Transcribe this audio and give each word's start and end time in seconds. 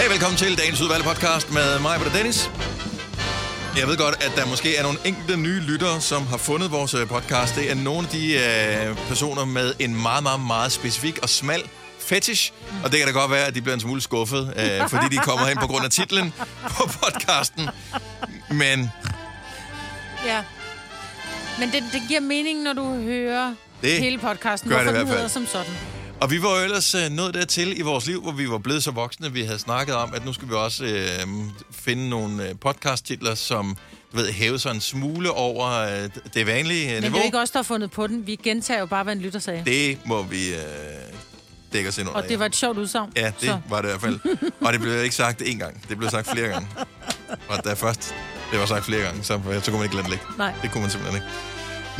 Hey, 0.00 0.08
velkommen 0.08 0.38
til 0.38 0.58
dagens 0.58 0.80
udvalgte 0.80 1.08
podcast 1.08 1.52
med 1.52 1.78
mig, 1.78 1.96
og 1.96 2.12
Dennis. 2.14 2.50
Jeg 3.78 3.86
ved 3.88 3.96
godt, 3.96 4.14
at 4.24 4.32
der 4.36 4.46
måske 4.46 4.76
er 4.76 4.82
nogle 4.82 4.98
enkelte 5.04 5.36
nye 5.36 5.60
lyttere, 5.60 6.00
som 6.00 6.26
har 6.26 6.36
fundet 6.36 6.70
vores 6.70 6.94
øh, 6.94 7.08
podcast. 7.08 7.56
Det 7.56 7.70
er 7.70 7.74
nogle 7.74 7.98
af 7.98 8.12
de 8.12 8.34
øh, 8.34 8.96
personer 9.08 9.44
med 9.44 9.74
en 9.78 10.02
meget, 10.02 10.22
meget, 10.22 10.40
meget 10.40 10.72
specifik 10.72 11.18
og 11.22 11.28
smal 11.28 11.62
fetish. 11.98 12.52
Og 12.84 12.90
det 12.90 12.98
kan 12.98 13.06
da 13.08 13.12
godt 13.12 13.30
være, 13.30 13.46
at 13.46 13.54
de 13.54 13.60
bliver 13.60 13.74
en 13.74 13.80
smule 13.80 14.00
skuffet, 14.00 14.54
øh, 14.56 14.88
fordi 14.88 15.16
de 15.16 15.16
kommer 15.16 15.46
hen 15.46 15.56
på 15.56 15.66
grund 15.66 15.84
af 15.84 15.90
titlen 15.90 16.32
på 16.76 16.88
podcasten. 17.02 17.68
Men 18.50 18.90
Ja. 20.26 20.42
Men 21.58 21.72
det, 21.72 21.84
det 21.92 22.02
giver 22.08 22.20
mening, 22.20 22.62
når 22.62 22.72
du 22.72 23.02
hører 23.02 23.54
Det 23.82 24.00
hele 24.00 24.18
podcasten, 24.18 24.70
det 24.70 24.78
hvorfor 24.78 24.96
i 24.96 25.00
den 25.00 25.08
hedder 25.08 25.28
som 25.28 25.46
sådan. 25.46 25.99
Og 26.20 26.30
vi 26.30 26.42
var 26.42 26.58
jo 26.58 26.64
ellers 26.64 26.94
øh, 26.94 27.10
nået 27.10 27.34
dertil 27.34 27.78
i 27.78 27.82
vores 27.82 28.06
liv, 28.06 28.22
hvor 28.22 28.32
vi 28.32 28.50
var 28.50 28.58
blevet 28.58 28.82
så 28.84 28.90
voksne, 28.90 29.26
at 29.26 29.34
vi 29.34 29.42
havde 29.42 29.58
snakket 29.58 29.94
om, 29.94 30.14
at 30.14 30.24
nu 30.24 30.32
skal 30.32 30.48
vi 30.48 30.54
også 30.54 30.84
øh, 30.84 31.26
finde 31.72 32.08
nogle 32.08 32.48
øh, 32.48 32.54
podcast-titler, 32.60 33.34
som 33.34 33.76
du 34.12 34.16
ved, 34.16 34.32
hæve 34.32 34.58
sig 34.58 34.70
en 34.70 34.80
smule 34.80 35.30
over 35.30 35.68
øh, 35.70 36.08
det 36.34 36.46
vanlige 36.46 36.82
øh, 36.82 36.94
Men 36.94 36.94
det 36.94 37.02
niveau. 37.02 37.16
er 37.16 37.22
jo 37.22 37.24
ikke 37.24 37.38
os, 37.38 37.50
der 37.50 37.58
har 37.58 37.62
fundet 37.62 37.90
på 37.90 38.06
den. 38.06 38.26
Vi 38.26 38.34
gentager 38.44 38.80
jo 38.80 38.86
bare, 38.86 39.04
hvad 39.04 39.12
en 39.12 39.20
lytter 39.20 39.38
sagde. 39.38 39.62
Det 39.64 39.98
må 40.04 40.22
vi 40.22 40.48
øh, 40.48 40.56
dække 41.72 41.88
os 41.88 41.98
ind 41.98 42.08
under. 42.08 42.22
Og 42.22 42.28
det 42.28 42.38
var 42.38 42.46
et 42.46 42.56
sjovt 42.56 42.78
udsagn. 42.78 43.12
Ja, 43.16 43.26
det 43.40 43.48
så. 43.48 43.58
var 43.68 43.82
det 43.82 43.88
i 43.88 43.90
hvert 43.90 44.00
fald. 44.00 44.18
Og 44.66 44.72
det 44.72 44.80
blev 44.80 45.02
ikke 45.04 45.14
sagt 45.16 45.42
én 45.42 45.58
gang. 45.58 45.88
Det 45.88 45.98
blev 45.98 46.10
sagt 46.10 46.30
flere 46.30 46.48
gange. 46.48 46.68
Og 47.48 47.64
da 47.64 47.72
først 47.72 48.14
det 48.50 48.60
var 48.60 48.66
sagt 48.66 48.84
flere 48.84 49.02
gange, 49.02 49.22
så, 49.24 49.40
så 49.62 49.70
kunne 49.70 49.78
man 49.78 49.84
ikke 49.84 49.96
lade 49.96 50.02
det 50.04 50.10
ligge. 50.10 50.24
Nej. 50.38 50.54
Det 50.62 50.70
kunne 50.72 50.80
man 50.82 50.90
simpelthen 50.90 51.22
ikke. 51.22 51.34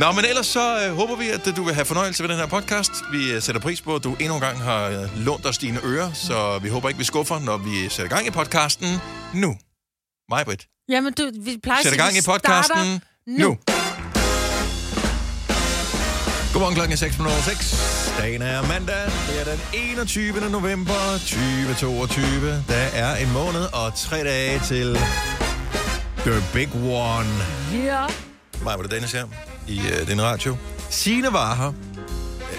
Nå, 0.01 0.11
men 0.11 0.25
ellers 0.25 0.47
så 0.47 0.85
øh, 0.85 0.95
håber 0.95 1.15
vi, 1.15 1.29
at 1.29 1.47
øh, 1.47 1.55
du 1.55 1.63
vil 1.63 1.73
have 1.73 1.85
fornøjelse 1.85 2.23
ved 2.23 2.29
den 2.29 2.37
her 2.37 2.45
podcast. 2.45 2.91
Vi 3.11 3.31
øh, 3.31 3.41
sætter 3.41 3.61
pris 3.61 3.81
på, 3.81 3.95
at 3.95 4.03
du 4.03 4.15
endnu 4.19 4.35
en 4.35 4.41
gang 4.41 4.57
har 4.57 4.87
øh, 4.87 5.25
lånt 5.25 5.45
os 5.45 5.57
dine 5.57 5.79
ører, 5.83 6.13
så 6.13 6.59
vi 6.63 6.69
håber 6.69 6.89
ikke, 6.89 6.97
vi 6.97 7.03
skuffer, 7.03 7.39
når 7.39 7.57
vi 7.57 7.89
sætter 7.89 8.15
gang 8.15 8.27
i 8.27 8.29
podcasten 8.29 8.87
nu. 9.33 9.55
Mig, 10.29 10.45
Britt. 10.45 10.67
Jamen, 10.89 11.13
du, 11.13 11.31
vi 11.43 11.57
plejer 11.63 11.79
at 11.79 11.83
Sætter 11.83 11.97
sige, 11.97 12.03
gang 12.03 12.13
vi 12.13 12.19
i 12.19 12.21
podcasten 12.25 12.77
starter 12.77 12.99
nu. 13.25 13.47
nu. 13.47 13.57
Godmorgen 16.53 16.75
klokken 16.75 16.93
er 16.93 16.97
6 16.97 17.17
minutter 17.17 17.41
6. 17.41 18.15
Dagen 18.17 18.41
er 18.41 18.61
mandag. 18.67 19.05
Det 19.27 19.39
er 19.41 19.45
den 19.51 19.59
21. 19.73 20.49
november 20.51 21.01
2022. 21.11 22.63
Der 22.67 22.85
er 23.03 23.15
en 23.15 23.31
måned 23.31 23.65
og 23.73 23.95
tre 23.95 24.23
dage 24.23 24.59
til 24.59 24.95
The 26.17 26.43
Big 26.53 26.69
One. 26.75 27.29
Ja. 27.73 28.05
Mig 28.63 28.73
var 28.77 28.81
det 28.81 28.91
Dennis 28.91 29.11
her 29.11 29.50
i 29.67 29.81
øh, 29.81 30.07
din 30.07 30.21
radio. 30.21 30.57
Signe 30.89 31.33
var 31.33 31.55
her. 31.55 31.67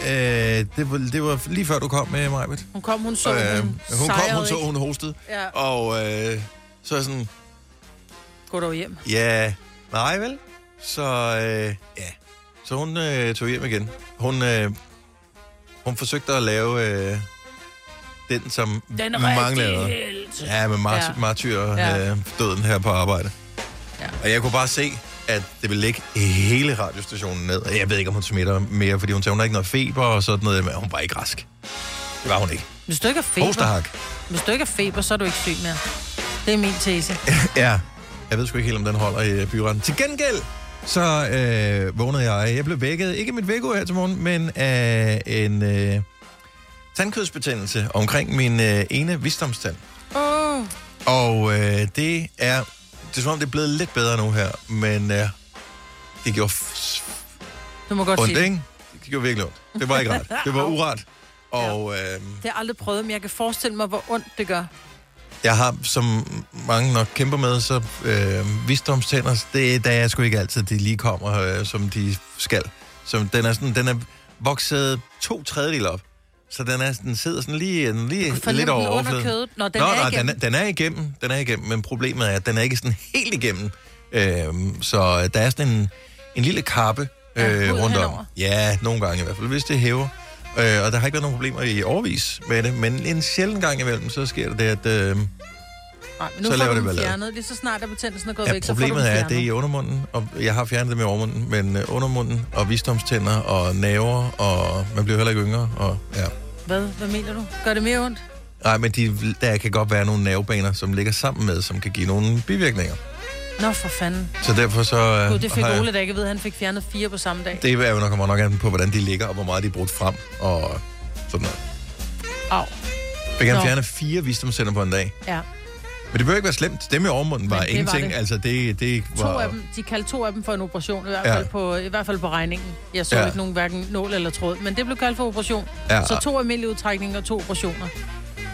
Øh, 0.07 0.67
det, 0.77 0.91
var, 0.91 0.99
det 1.13 1.23
var 1.23 1.41
lige 1.47 1.65
før 1.67 1.79
du 1.79 1.89
kom 1.89 2.09
med 2.09 2.29
mig. 2.29 2.47
Hun 2.73 2.83
kom, 2.83 3.01
hun 3.01 3.17
så, 3.17 3.35
Øh, 3.35 3.57
hun, 3.61 3.81
hun 3.99 4.09
kom, 4.09 4.37
hun 4.37 4.47
så, 4.47 4.55
hun 4.65 4.77
hostede. 4.77 5.15
Ja. 5.29 5.49
Og 5.49 6.07
øh, 6.07 6.41
så 6.83 6.97
er 6.97 7.03
sådan, 7.03 7.29
Gå 8.51 8.61
dog 8.61 8.75
hjem. 8.75 8.97
Ja, 9.11 9.55
nej 9.93 10.19
vel? 10.19 10.39
Så 10.83 11.03
øh, 11.03 11.75
ja, 11.99 12.11
så 12.65 12.75
hun 12.77 12.97
øh, 12.97 13.35
tog 13.35 13.49
hjem 13.49 13.65
igen. 13.65 13.91
Hun, 14.19 14.43
øh, 14.43 14.71
hun 15.85 15.97
forsøgte 15.97 16.33
at 16.33 16.43
lave 16.43 16.87
øh, 16.89 17.19
den, 18.29 18.51
som 18.51 18.83
Den 18.99 19.13
mange 19.13 19.57
lavede. 19.57 19.89
Ja, 20.47 20.69
med 20.69 20.77
Ja. 20.85 20.95
ja. 20.95 21.13
martyr 21.17 21.61
Ja. 21.61 22.11
øh, 22.11 22.17
døden 22.39 22.63
her 22.63 22.79
på 22.79 22.91
arbejde. 22.91 23.31
Ja. 24.01 24.07
Og 24.23 24.31
jeg 24.31 24.41
kunne 24.41 24.53
bare 24.53 24.69
se, 24.69 24.93
at 25.33 25.43
det 25.63 25.71
ville 25.71 25.81
ligge 25.81 26.03
hele 26.17 26.75
radiostationen 26.79 27.47
ned. 27.47 27.57
Og 27.61 27.79
jeg 27.79 27.91
ved 27.91 27.99
ikke, 27.99 28.09
om 28.09 28.15
hun 28.15 28.23
smitter 28.23 28.59
mere, 28.71 28.99
fordi 29.01 29.13
hun 29.13 29.23
sagde, 29.23 29.33
hun 29.33 29.39
har 29.39 29.45
ikke 29.45 29.53
noget 29.53 29.67
feber 29.67 30.03
og 30.03 30.23
sådan 30.23 30.45
noget, 30.45 30.65
men 30.65 30.75
hun 30.75 30.89
var 30.93 30.99
ikke 30.99 31.17
rask. 31.17 31.47
Det 32.23 32.31
var 32.31 32.39
hun 32.39 32.51
ikke. 32.51 32.65
Hvis 32.87 33.01
du 33.01 33.09
ikke 33.09 33.19
har 33.21 33.23
feber, 33.23 33.47
Hosterhak. 33.47 33.89
hvis 34.29 34.41
du 34.41 34.51
ikke 34.51 34.65
har 34.65 34.73
feber, 34.73 35.01
så 35.01 35.15
er 35.15 35.19
du 35.19 35.25
ikke 35.25 35.37
syg 35.37 35.55
mere. 35.63 35.77
Det 36.47 36.55
er 36.55 36.59
min 36.59 36.73
tese. 36.81 37.17
Ja, 37.57 37.79
jeg 38.31 38.39
ved 38.39 38.47
sgu 38.47 38.59
ikke 38.59 38.67
helt, 38.67 38.79
om 38.79 38.85
den 38.85 38.95
holder 38.95 39.21
i 39.21 39.31
øh, 39.31 39.47
byretten. 39.47 39.81
Til 39.81 39.97
gengæld, 39.97 40.37
så 40.87 41.29
øh, 41.29 41.99
vågnede 41.99 42.33
jeg. 42.33 42.57
Jeg 42.57 42.65
blev 42.65 42.81
vækket, 42.81 43.15
ikke 43.15 43.33
mit 43.33 43.49
vækkeord 43.49 43.77
her 43.77 43.85
til 43.85 43.95
morgen, 43.95 44.23
men 44.25 44.51
af 44.55 45.23
en 45.27 45.63
øh, 45.63 46.01
tandkødsbetændelse 46.97 47.89
omkring 47.95 48.37
min 48.37 48.61
øh, 48.61 48.85
ene 48.91 49.23
visdomstand. 49.23 49.77
Oh, 50.15 50.65
Og 51.07 51.53
øh, 51.61 51.89
det 51.97 52.27
er, 52.39 52.65
det 53.13 53.19
er 53.19 53.23
som 53.23 53.33
om, 53.33 53.39
det 53.39 53.47
er 53.47 53.51
blevet 53.51 53.69
lidt 53.69 53.95
bedre 53.95 54.17
nu 54.17 54.31
her, 54.31 54.51
men 54.69 55.11
øh, 55.11 55.29
det 56.25 56.35
gjorde 56.35 56.53
f- 56.53 57.03
du 57.89 57.95
må 57.95 58.05
godt 58.05 58.21
ondt, 58.21 58.29
sige 58.29 58.39
det. 58.39 58.45
ikke? 58.45 58.63
Det 58.93 59.11
gjorde 59.11 59.23
virkelig 59.23 59.45
ondt. 59.45 59.57
Det 59.79 59.89
var 59.89 59.99
ikke 59.99 60.13
ret. 60.13 60.27
Det 60.45 60.55
var 60.55 60.65
uret. 60.65 61.05
Og 61.51 61.93
øh, 61.93 61.99
Det 61.99 62.11
har 62.21 62.21
jeg 62.45 62.53
aldrig 62.57 62.77
prøvet, 62.77 63.05
men 63.05 63.11
jeg 63.11 63.21
kan 63.21 63.31
forestille 63.31 63.77
mig, 63.77 63.87
hvor 63.87 64.05
ondt 64.09 64.27
det 64.39 64.47
gør. 64.47 64.65
Jeg 65.45 65.57
har, 65.57 65.77
som 65.83 66.27
mange 66.67 66.93
nok 66.93 67.07
kæmper 67.15 67.37
med, 67.37 67.61
så 67.61 67.83
øh, 68.05 68.69
visdomstænder, 68.69 69.45
det 69.53 69.85
der 69.85 69.91
er 69.91 70.09
sgu 70.09 70.23
ikke 70.23 70.39
altid, 70.39 70.63
de 70.63 70.79
lige 70.79 70.97
kommer, 70.97 71.33
øh, 71.41 71.67
som 71.67 71.91
de 71.91 72.17
skal. 72.39 72.63
Så 73.05 73.27
den 73.33 73.45
er, 73.47 73.53
sådan, 73.53 73.75
den 73.75 73.89
er 73.89 73.95
vokset 74.41 75.01
to 75.21 75.43
tredjedel 75.43 75.87
op. 75.87 76.01
Så 76.53 76.63
den, 76.65 76.81
er, 76.81 76.93
den 77.05 77.17
sidder 77.17 77.41
sådan 77.41 77.55
lige, 77.55 77.89
den 77.89 78.09
lige 78.09 78.35
lidt 78.53 78.69
over 78.69 78.87
overfladen. 78.89 79.23
kødet. 79.23 79.49
Nå, 79.57 79.69
den 79.69 79.81
Nå, 79.83 79.87
er 79.89 79.95
nej, 79.95 80.09
igennem. 80.09 80.27
den, 80.41 80.45
er, 80.45 80.51
den 80.51 80.55
er 80.55 80.67
igennem, 80.69 81.07
den 81.23 81.31
er 81.31 81.37
igennem, 81.37 81.69
men 81.69 81.83
problemet 81.83 82.27
er, 82.31 82.33
at 82.37 82.47
den 82.47 82.59
er 82.59 82.63
ikke 82.63 82.77
sådan 82.77 82.97
helt 83.15 83.35
igennem. 83.35 83.71
Øh, 84.13 84.45
så 84.81 85.29
der 85.35 85.41
er 85.41 85.51
sådan 85.51 85.69
en, 85.69 85.89
en 86.35 86.43
lille 86.43 86.63
kappe 86.63 87.09
Ja, 87.37 87.51
øh, 87.53 87.69
hud 87.71 87.79
rundt 87.81 87.97
om. 87.97 88.15
Ja, 88.37 88.77
nogle 88.83 89.01
gange 89.01 89.21
i 89.21 89.25
hvert 89.25 89.37
fald, 89.37 89.49
hvis 89.49 89.65
det 89.65 89.79
hæver. 89.79 90.09
Øh, 90.59 90.85
og 90.85 90.93
der 90.93 90.99
har 90.99 91.07
ikke 91.07 91.15
været 91.15 91.23
nogen 91.23 91.35
problemer 91.37 91.63
i 91.63 91.83
overvis 91.83 92.41
med 92.49 92.63
det, 92.63 92.75
men 92.75 93.07
en 93.07 93.23
sjælden 93.23 93.61
gang 93.61 93.81
imellem, 93.81 94.11
så 94.11 94.27
sker 94.27 94.53
det, 94.57 94.65
at... 94.65 94.87
Øh, 94.87 95.17
Nej, 95.17 96.31
men 96.37 96.45
nu 96.45 96.51
Så 96.51 96.57
laver 96.57 96.75
det 96.75 96.85
ballade. 96.85 97.07
fjernet. 97.07 97.35
Lige 97.35 97.43
så 97.43 97.57
snart 97.57 97.83
er 97.83 97.87
betændelsen 97.87 98.31
er 98.31 98.35
gået 98.35 98.47
Ja, 98.47 98.53
væk, 98.53 98.65
så 98.65 98.75
problemet 98.75 99.09
er, 99.11 99.25
at 99.25 99.29
det 99.29 99.37
er 99.37 99.43
i 99.43 99.51
undermunden, 99.51 100.03
og 100.13 100.29
jeg 100.41 100.55
har 100.55 100.65
fjernet 100.65 100.89
det 100.89 100.97
med 100.97 101.05
overmunden, 101.05 101.51
men 101.51 101.77
øh, 101.77 101.85
undermunden 101.89 102.47
og 102.53 102.69
visdomstænder 102.71 103.37
og 103.37 103.77
naver, 103.77 104.31
og 104.41 104.87
man 104.97 105.05
bliver 105.05 105.17
heller 105.17 105.31
ikke 105.31 105.43
yngre, 105.43 105.71
og 105.77 105.99
ja. 106.17 106.25
Hvad? 106.67 106.81
Hvad 106.99 107.09
mener 107.09 107.33
du? 107.35 107.45
Gør 107.65 107.75
det 107.75 107.83
mere 107.83 107.99
ondt? 107.99 108.19
Nej, 108.65 108.79
men 108.79 108.91
de, 108.91 109.17
der 109.41 109.57
kan 109.57 109.71
godt 109.71 109.91
være 109.91 110.05
nogle 110.05 110.25
nervebaner, 110.25 110.73
som 110.73 110.93
ligger 110.93 111.13
sammen 111.13 111.47
med, 111.47 111.63
som 111.63 111.81
kan 111.81 111.91
give 111.91 112.07
nogle 112.07 112.43
bivirkninger. 112.47 112.95
Nå, 113.61 113.73
for 113.73 113.89
fanden. 113.89 114.31
Så 114.43 114.53
derfor 114.53 114.83
så... 114.83 114.97
øh, 114.97 115.31
Gud, 115.31 115.39
det 115.39 115.53
fik 115.53 115.65
jeg- 115.65 115.81
Ole 115.81 115.93
da 115.93 115.99
ikke 115.99 116.15
vide. 116.15 116.27
Han 116.27 116.39
fik 116.39 116.55
fjernet 116.55 116.85
fire 116.93 117.09
på 117.09 117.19
samme 117.19 117.45
dag. 117.45 117.59
Det 117.63 117.73
er 117.73 117.91
jo 117.91 117.99
nok, 117.99 118.09
kommer 118.11 118.27
nok 118.27 118.41
an 118.41 118.59
på, 118.59 118.69
hvordan 118.69 118.91
de 118.91 118.99
ligger, 118.99 119.27
og 119.27 119.35
hvor 119.35 119.43
meget 119.43 119.63
de 119.63 119.69
er 119.69 119.73
brudt 119.73 119.91
frem, 119.91 120.15
og 120.41 120.81
sådan 121.29 121.41
noget. 121.41 121.59
Au. 122.51 122.65
Fik 123.39 123.49
han 123.49 123.63
fjernet 123.63 123.85
fire 123.85 124.25
visdomstænder 124.25 124.73
på 124.73 124.83
en 124.83 124.91
dag. 124.91 125.13
Ja. 125.29 125.41
Men 126.13 126.19
det 126.19 126.27
behøver 126.27 126.37
ikke 126.37 126.45
være 126.45 126.53
slemt. 126.53 126.81
Dem 126.91 127.05
i 127.05 127.09
overmunden 127.09 127.51
var 127.51 127.57
det 127.61 127.67
var 127.69 127.79
ingenting. 127.79 128.11
det. 128.11 128.17
Altså, 128.17 128.37
det, 128.37 128.81
det 128.81 129.05
To 129.19 129.23
var... 129.23 129.41
af 129.41 129.49
dem, 129.51 129.63
de 129.77 129.83
kaldte 129.83 130.11
to 130.11 130.25
af 130.25 130.33
dem 130.33 130.45
for 130.45 130.53
en 130.53 130.61
operation, 130.61 131.07
i 131.07 131.09
hvert 131.09 131.25
Ja. 131.27 131.37
fald, 131.37 131.47
på, 131.47 131.77
i 131.77 131.89
hvert 131.89 132.07
fald 132.07 132.19
på 132.19 132.29
regningen. 132.29 132.69
Jeg 132.95 133.07
så 133.07 133.17
Ja. 133.19 133.25
ikke 133.25 133.37
nogen 133.37 133.53
hverken 133.53 133.87
nål 133.91 134.13
eller 134.15 134.31
tråd, 134.31 134.57
men 134.63 134.75
det 134.77 134.85
blev 134.87 134.97
kaldt 134.97 135.17
for 135.17 135.27
operation. 135.27 135.69
Ja. 135.91 136.07
Så 136.07 136.19
to 136.23 136.39
almindelige 136.39 136.71
udtrækninger 136.71 137.19
og 137.19 137.25
to 137.25 137.37
operationer. 137.37 137.87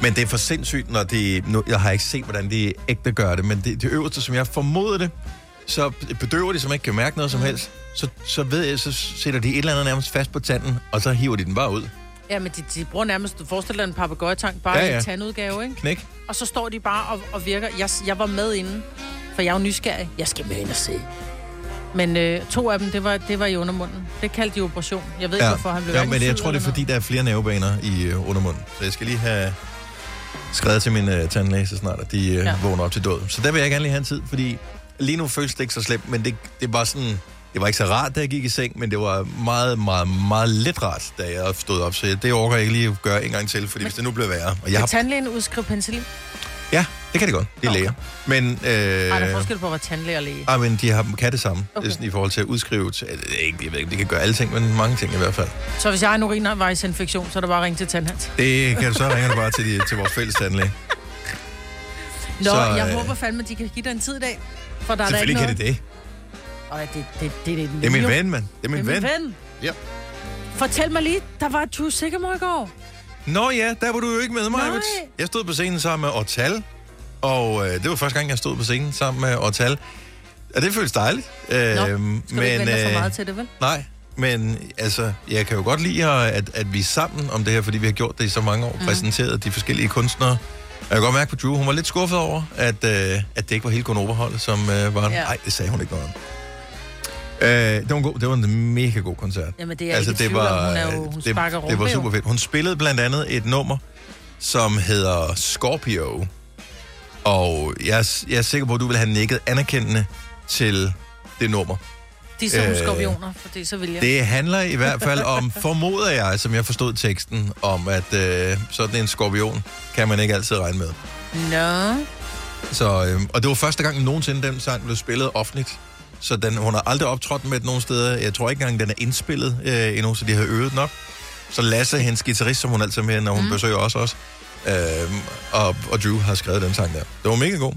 Men 0.03 0.15
det 0.15 0.23
er 0.23 0.27
for 0.27 0.37
sindssygt, 0.37 0.91
når 0.93 1.03
de... 1.03 1.43
Nu, 1.47 1.63
jeg 1.69 1.81
har 1.81 1.91
ikke 1.91 2.05
set, 2.05 2.25
hvordan 2.25 2.51
de 2.51 2.73
ægte 2.89 3.13
gør 3.13 3.35
det, 3.37 3.45
men 3.45 3.61
det, 3.65 3.83
det 3.83 3.91
øverste, 3.91 4.21
som 4.21 4.35
jeg 4.35 4.47
formodede 4.47 4.99
det, 4.99 5.11
så 5.67 5.91
bedøver 6.21 6.53
de, 6.53 6.61
som 6.61 6.73
ikke 6.73 6.83
kan 6.83 6.95
mærke 6.95 7.17
noget 7.17 7.31
som 7.33 7.41
helst. 7.41 7.71
Så, 7.97 8.09
så, 8.27 8.43
ved 8.43 8.65
jeg, 8.65 8.79
så 8.79 8.93
sætter 8.93 9.41
de 9.41 9.49
et 9.51 9.59
eller 9.59 9.73
andet 9.73 9.87
nærmest 9.87 10.11
fast 10.11 10.33
på 10.33 10.41
tanden, 10.41 10.79
og 10.93 11.03
så 11.03 11.13
hiver 11.13 11.37
de 11.37 11.45
den 11.45 11.55
bare 11.55 11.71
ud. 11.71 11.83
Ja, 12.31 12.39
men 12.39 12.53
de, 12.57 12.65
de 12.75 12.85
bruger 12.85 13.05
nærmest, 13.05 13.39
du 13.39 13.45
forestiller 13.47 13.85
dig 13.85 13.91
en 13.91 13.95
papegøjetang, 13.95 14.63
bare 14.63 14.79
Ja, 14.79 14.87
ja, 14.87 14.97
en 14.97 15.05
tandudgave, 15.05 15.63
ikke? 15.65 15.77
Knæk. 15.77 16.07
Og 16.29 16.35
så 16.35 16.47
står 16.47 16.69
de 16.69 16.81
bare 16.81 17.07
og, 17.15 17.21
og 17.33 17.47
virker. 17.47 17.69
Jeg, 17.79 17.91
jeg 18.07 18.19
var 18.19 18.27
med 18.27 18.55
inden, 18.55 18.83
for 19.35 19.43
jeg 19.43 19.49
er 19.51 19.53
jo 19.55 19.59
nysgerrig. 19.59 20.09
Jeg 20.19 20.29
skal 20.29 20.47
med 20.47 20.57
ind 20.57 20.71
og 20.71 20.77
se. 20.77 21.01
Men 21.95 22.17
øh, 22.17 22.41
to 22.51 22.71
af 22.71 22.79
dem, 22.79 22.91
det 22.91 23.05
var, 23.05 23.17
det 23.17 23.39
var 23.39 23.47
i 23.47 23.57
undermunden. 23.57 24.09
Det 24.21 24.33
kaldte 24.33 24.57
de 24.57 24.61
operation. 24.65 25.03
Jeg 25.21 25.31
ved 25.31 25.37
ikke, 25.37 25.45
Ja, 25.45 25.51
hvorfor 25.51 25.71
han 25.71 25.83
blev 25.83 25.95
ja 25.95 26.05
men 26.05 26.23
jeg 26.23 26.37
tror, 26.37 26.53
det 26.53 26.59
er 26.59 26.65
fordi, 26.65 26.85
der 26.85 26.95
er 26.95 27.01
flere 27.01 27.23
nervebaner 27.23 27.73
i 27.83 28.03
øh, 28.03 28.29
undermunden. 28.29 28.63
Så 28.79 28.85
jeg 28.85 28.93
skal 28.93 29.07
lige 29.07 29.19
have 29.19 29.55
skrevet 30.53 30.83
til 30.83 30.93
min 30.93 31.09
øh, 31.09 31.29
tandlæge 31.29 31.67
så 31.67 31.77
snart, 31.77 32.01
at 32.01 32.13
de 32.13 32.29
øh, 32.29 32.45
ja. 32.45 32.55
Vågner 32.63 32.85
op 32.85 32.93
til 32.93 33.05
død. 33.05 33.21
Så 33.29 33.41
der 33.43 33.53
vil 33.53 33.61
jeg 33.61 33.71
gerne 33.71 33.83
lige 33.83 33.91
have 33.91 33.99
en 33.99 34.05
tid, 34.05 34.23
fordi 34.29 34.59
lige 34.99 35.17
nu 35.17 35.29
føles 35.29 35.55
det 35.55 35.61
ikke 35.61 35.75
så 35.75 35.83
slemt, 35.83 36.09
men 36.09 36.25
det, 36.25 36.35
det 36.61 36.73
var 36.73 36.85
sådan... 36.85 37.21
Det 37.53 37.61
var 37.61 37.67
ikke 37.67 37.77
så 37.77 37.85
rart, 37.85 38.15
da 38.15 38.21
jeg 38.21 38.29
gik 38.29 38.45
i 38.45 38.49
seng, 38.49 38.79
men 38.79 38.91
det 38.91 38.99
var 38.99 39.27
meget, 39.45 39.79
meget, 39.79 40.09
meget 40.29 40.49
lidt 40.49 40.83
rart, 40.83 41.03
da 41.19 41.23
jeg 41.25 41.55
stod 41.55 41.81
op. 41.81 41.95
Så 41.95 42.17
det 42.23 42.33
overgår 42.33 42.55
jeg 42.55 42.61
ikke 42.63 42.73
lige 42.73 42.89
at 42.89 43.03
gøre 43.03 43.25
en 43.25 43.31
gang 43.31 43.49
til, 43.49 43.69
fordi 43.69 43.85
hvis 43.85 43.95
det 43.95 44.05
nu 44.05 44.11
bliver 44.11 44.29
værre... 44.29 44.57
Og 44.63 44.73
jeg 44.73 44.81
har, 44.81 44.87
tandlægen 44.87 45.29
udskrive 45.29 45.65
penicillin? 45.65 46.05
ja, 46.73 46.85
det 47.13 47.19
kan 47.19 47.29
det 47.29 47.35
godt. 47.35 47.47
Det 47.61 47.67
er 47.67 47.71
Okay. 47.71 47.81
læger. 47.81 47.93
Men, 48.27 48.51
øh, 48.65 48.69
Ej, 48.71 49.19
der 49.19 49.27
er 49.27 49.33
forskel 49.33 49.59
på 49.59 49.67
at 49.67 49.73
være 49.73 49.79
tandlæge 49.79 50.17
og 50.17 50.23
læge. 50.23 50.45
ej, 50.49 50.57
men 50.57 50.79
de 50.81 50.91
har, 50.91 51.07
kan 51.19 51.33
det 51.33 51.41
samme, 51.41 51.67
okay. 51.75 51.91
Sådan, 51.91 52.07
i 52.07 52.11
forhold 52.11 52.31
til 52.31 52.41
at 52.41 52.47
udskrive... 52.47 52.91
til- 52.91 53.07
øh, 53.07 53.19
Ikke, 53.47 53.59
jeg 53.63 53.73
ved 53.73 53.79
ikke, 53.79 53.91
det 53.91 53.99
kan 53.99 54.07
gøre 54.07 54.21
alle 54.21 54.35
ting, 54.35 54.53
men 54.55 54.75
mange 54.77 54.97
ting 54.97 55.15
i 55.15 55.17
hvert 55.17 55.35
fald. 55.35 55.49
Så 55.79 55.91
hvis 55.91 56.03
jeg 56.03 56.11
har 56.11 56.15
en 56.15 56.23
urinvejsinfektion, 56.23 57.29
så 57.33 57.39
er 57.39 57.41
det 57.41 57.49
bare 57.49 57.59
at 57.59 57.65
ringe 57.65 57.77
til 57.77 57.87
tandhans. 57.87 58.31
Det 58.39 58.77
kan 58.79 58.89
du 58.93 58.95
så 58.95 59.09
ringe 59.15 59.37
bare 59.37 59.51
til, 59.51 59.65
de, 59.65 59.81
til 59.89 59.97
vores 59.97 60.13
fælles 60.13 60.35
tandlæge. 60.35 60.73
Nå, 62.39 62.45
Så, 62.45 62.57
jeg 62.77 62.89
øh, 62.89 62.95
håber 62.95 63.15
fandme, 63.15 63.43
at 63.43 63.49
de 63.49 63.55
kan 63.57 63.71
give 63.75 63.83
dig 63.85 63.91
en 63.91 64.01
tid 64.01 64.17
i 64.17 64.21
dag. 64.21 64.39
For 64.81 64.95
der 64.95 65.05
er 65.05 65.09
der 65.09 65.17
Selvfølgelig 65.17 65.31
ikke 65.33 65.57
kan 65.59 65.67
noget. 65.67 65.77
det 65.77 65.83
det. 65.93 65.98
Øj, 66.71 66.81
det, 66.95 67.05
det, 67.21 67.33
det, 67.47 67.57
det, 67.59 67.71
Det 67.81 67.87
er 67.87 67.91
min 67.91 68.07
ven, 68.09 68.31
mand. 68.31 68.45
Det 68.63 68.67
er 68.67 68.69
min 68.77 68.87
Det 68.87 68.97
er 68.97 69.01
ven. 69.01 69.03
min 69.03 69.25
ven. 69.25 69.35
Ja. 69.63 69.71
Fortæl 70.55 70.91
mig 70.93 71.03
lige, 71.03 71.21
der 71.41 71.49
var 71.49 71.65
True 71.73 71.93
Sigamore 71.93 72.37
i 72.37 72.39
går. 72.39 72.71
Nå 73.27 73.51
ja, 73.51 73.75
der 73.81 73.93
var 73.93 74.01
du 74.01 74.13
jo 74.15 74.19
ikke 74.19 74.35
med 74.35 74.49
mig, 74.51 74.61
Nej. 74.69 74.81
Jeg 75.19 75.27
stod 75.27 75.45
på 75.45 75.53
scenen 75.53 75.81
sammen 75.81 76.01
med 76.11 76.17
Ortal, 76.19 76.63
Og 77.21 77.67
øh, 77.69 77.83
det 77.83 77.91
var 77.91 77.97
første 77.97 78.19
gang, 78.19 78.31
jeg 78.31 78.39
stod 78.39 78.57
på 78.57 78.65
scenen 78.65 78.93
sammen 78.93 79.21
med 79.21 79.37
Ortal. 79.37 79.79
Og 80.57 80.63
det 80.63 80.75
føles 80.75 80.93
dejligt. 80.93 81.31
Nå, 81.51 81.57
Øhm, 81.57 82.23
skal 82.27 82.35
men, 82.37 82.37
du 82.37 82.43
ikke 82.43 82.59
vente 82.59 82.83
for 82.83 82.89
øh, 82.89 82.95
meget 82.95 83.13
til 83.13 83.27
det, 83.27 83.37
vel? 83.37 83.49
Nej, 83.61 83.85
men 84.17 84.59
altså, 84.79 85.13
jeg 85.31 85.47
kan 85.47 85.57
jo 85.57 85.63
godt 85.63 85.81
lide, 85.83 86.05
at, 86.11 86.51
at 86.55 86.73
vi 86.73 86.81
er 86.81 86.85
sammen 86.85 87.31
om 87.31 87.45
det 87.45 87.53
her, 87.53 87.63
fordi 87.63 87.79
vi 87.79 87.87
har 87.87 87.93
gjort 87.93 88.19
det 88.19 88.25
i 88.25 88.29
så 88.29 88.41
mange 88.41 88.67
år, 88.67 88.77
mm. 88.81 88.87
præsenteret 88.87 89.45
de 89.45 89.51
forskellige 89.51 89.89
kunstnere. 89.89 90.31
Og 90.31 90.87
jeg 90.91 90.97
kan 90.97 91.01
godt 91.03 91.15
mærke 91.15 91.31
på 91.31 91.37
Drew, 91.37 91.57
hun 91.57 91.67
var 91.67 91.73
lidt 91.73 91.87
skuffet 91.87 92.19
over, 92.19 92.43
at, 92.57 92.85
øh, 92.85 93.23
at 93.37 93.49
det 93.49 93.51
ikke 93.55 93.65
var 93.65 93.71
hele 93.71 93.83
Gunova-holdet, 93.85 94.41
som 94.41 94.71
øh, 94.71 94.95
var... 94.95 95.01
Nej, 95.09 95.11
Ja. 95.13 95.25
det 95.45 95.53
sagde 95.53 95.71
hun 95.71 95.81
ikke 95.81 95.93
noget 95.93 96.07
om. 96.07 96.13
Øh, 97.41 97.49
det, 97.49 97.91
var 97.91 97.97
en 97.97 98.03
god, 98.03 98.19
det 98.19 98.29
var 98.29 98.35
en 98.35 98.75
mega 98.75 99.01
god 99.01 99.17
koncert. 99.17 99.55
Jamen, 99.59 99.77
det 99.79 99.93
er 99.93 99.97
altså, 99.97 100.11
ikke 100.11 100.25
det 100.25 100.35
var, 100.35 100.69
hun, 100.69 100.77
er 100.77 100.83
jo, 100.95 101.05
hun 101.05 101.13
det, 101.15 101.25
det 101.69 101.79
var 101.79 101.89
super 101.89 102.11
fedt. 102.11 102.25
Hun 102.25 102.39
spillede 102.39 102.77
blandt 102.77 103.01
andet 103.01 103.37
et 103.37 103.45
nummer, 103.47 103.77
som 104.39 104.79
hedder 104.79 105.33
Scorpio. 105.37 106.27
Og 107.25 107.75
jeg, 107.87 107.99
er- 107.99 108.25
jeg 108.29 108.37
er 108.37 108.43
sikker 108.43 108.67
på, 108.67 108.75
at 108.75 108.81
du 108.81 108.87
vil 108.87 108.97
have 108.97 109.11
nikket 109.11 109.39
anerkendende 109.47 110.05
til 110.49 110.93
det 111.41 111.51
nummer. 111.51 111.77
De 112.41 112.47
er 112.47 112.51
så 112.51 112.57
Øh, 112.65 112.77
skorpioner, 112.79 113.33
fordi 113.37 113.65
så 113.65 113.77
vil 113.77 113.93
jeg. 113.93 114.03
Det 114.03 114.27
handler 114.27 114.61
i 114.61 114.75
hvert 114.77 115.03
fald 115.03 115.21
om, 115.21 115.51
formoder 115.63 116.11
jeg, 116.11 116.41
som 116.41 116.55
jeg 116.55 116.67
forstod 116.67 116.93
teksten, 116.95 117.53
om 117.63 117.89
at 117.89 118.13
øh, 118.15 118.57
sådan 118.71 119.01
en 119.01 119.07
skorpion 119.07 119.65
kan 119.95 120.09
man 120.09 120.21
ikke 120.21 120.35
altid 120.35 120.57
regne 120.59 120.79
med. 120.79 120.89
Nå. 121.51 122.05
Så, 122.73 123.05
øh, 123.07 123.21
og 123.35 123.43
det 123.43 123.49
var 123.49 123.55
første 123.55 123.83
gang 123.83 124.03
nogensinde, 124.03 124.43
den 124.49 124.61
sang 124.61 124.85
blev 124.85 124.97
spillet 124.97 125.31
offentligt. 125.35 125.79
Så 126.21 126.37
den, 126.37 126.57
hun 126.57 126.75
har 126.75 126.83
aldrig 126.87 127.09
optrådt 127.09 127.45
med 127.45 127.61
den 127.61 127.67
nogen 127.67 127.81
steder. 127.81 128.17
Jeg 128.17 128.35
tror 128.35 128.51
ikke 128.51 128.63
engang, 128.63 128.81
den 128.81 128.91
er 128.91 128.95
indspillet 128.99 129.59
øh, 129.65 129.99
endnu, 129.99 130.15
så 130.15 130.25
de 130.25 130.35
har 130.35 130.45
øvet 130.45 130.71
den 130.71 130.79
op. 130.79 130.91
Så 131.51 131.63
Lasse, 131.63 131.99
hendes 131.99 132.23
guitarist, 132.23 132.61
som 132.61 132.71
hun 132.71 132.83
altid 132.83 133.03
er 133.03 133.07
med, 133.07 133.21
når 133.21 133.33
hun 133.33 133.45
mm. 133.45 133.51
besøger 133.51 133.77
os 133.77 133.95
også, 133.95 134.15
øh, 134.67 134.75
og, 135.53 135.77
og 135.91 136.03
Drew 136.03 136.19
har 136.19 136.35
skrevet 136.35 136.63
den 136.63 136.75
sang 136.75 136.93
der. 136.95 136.99
Det 137.23 137.31
var 137.31 137.37
mega 137.37 137.57
god. 137.57 137.73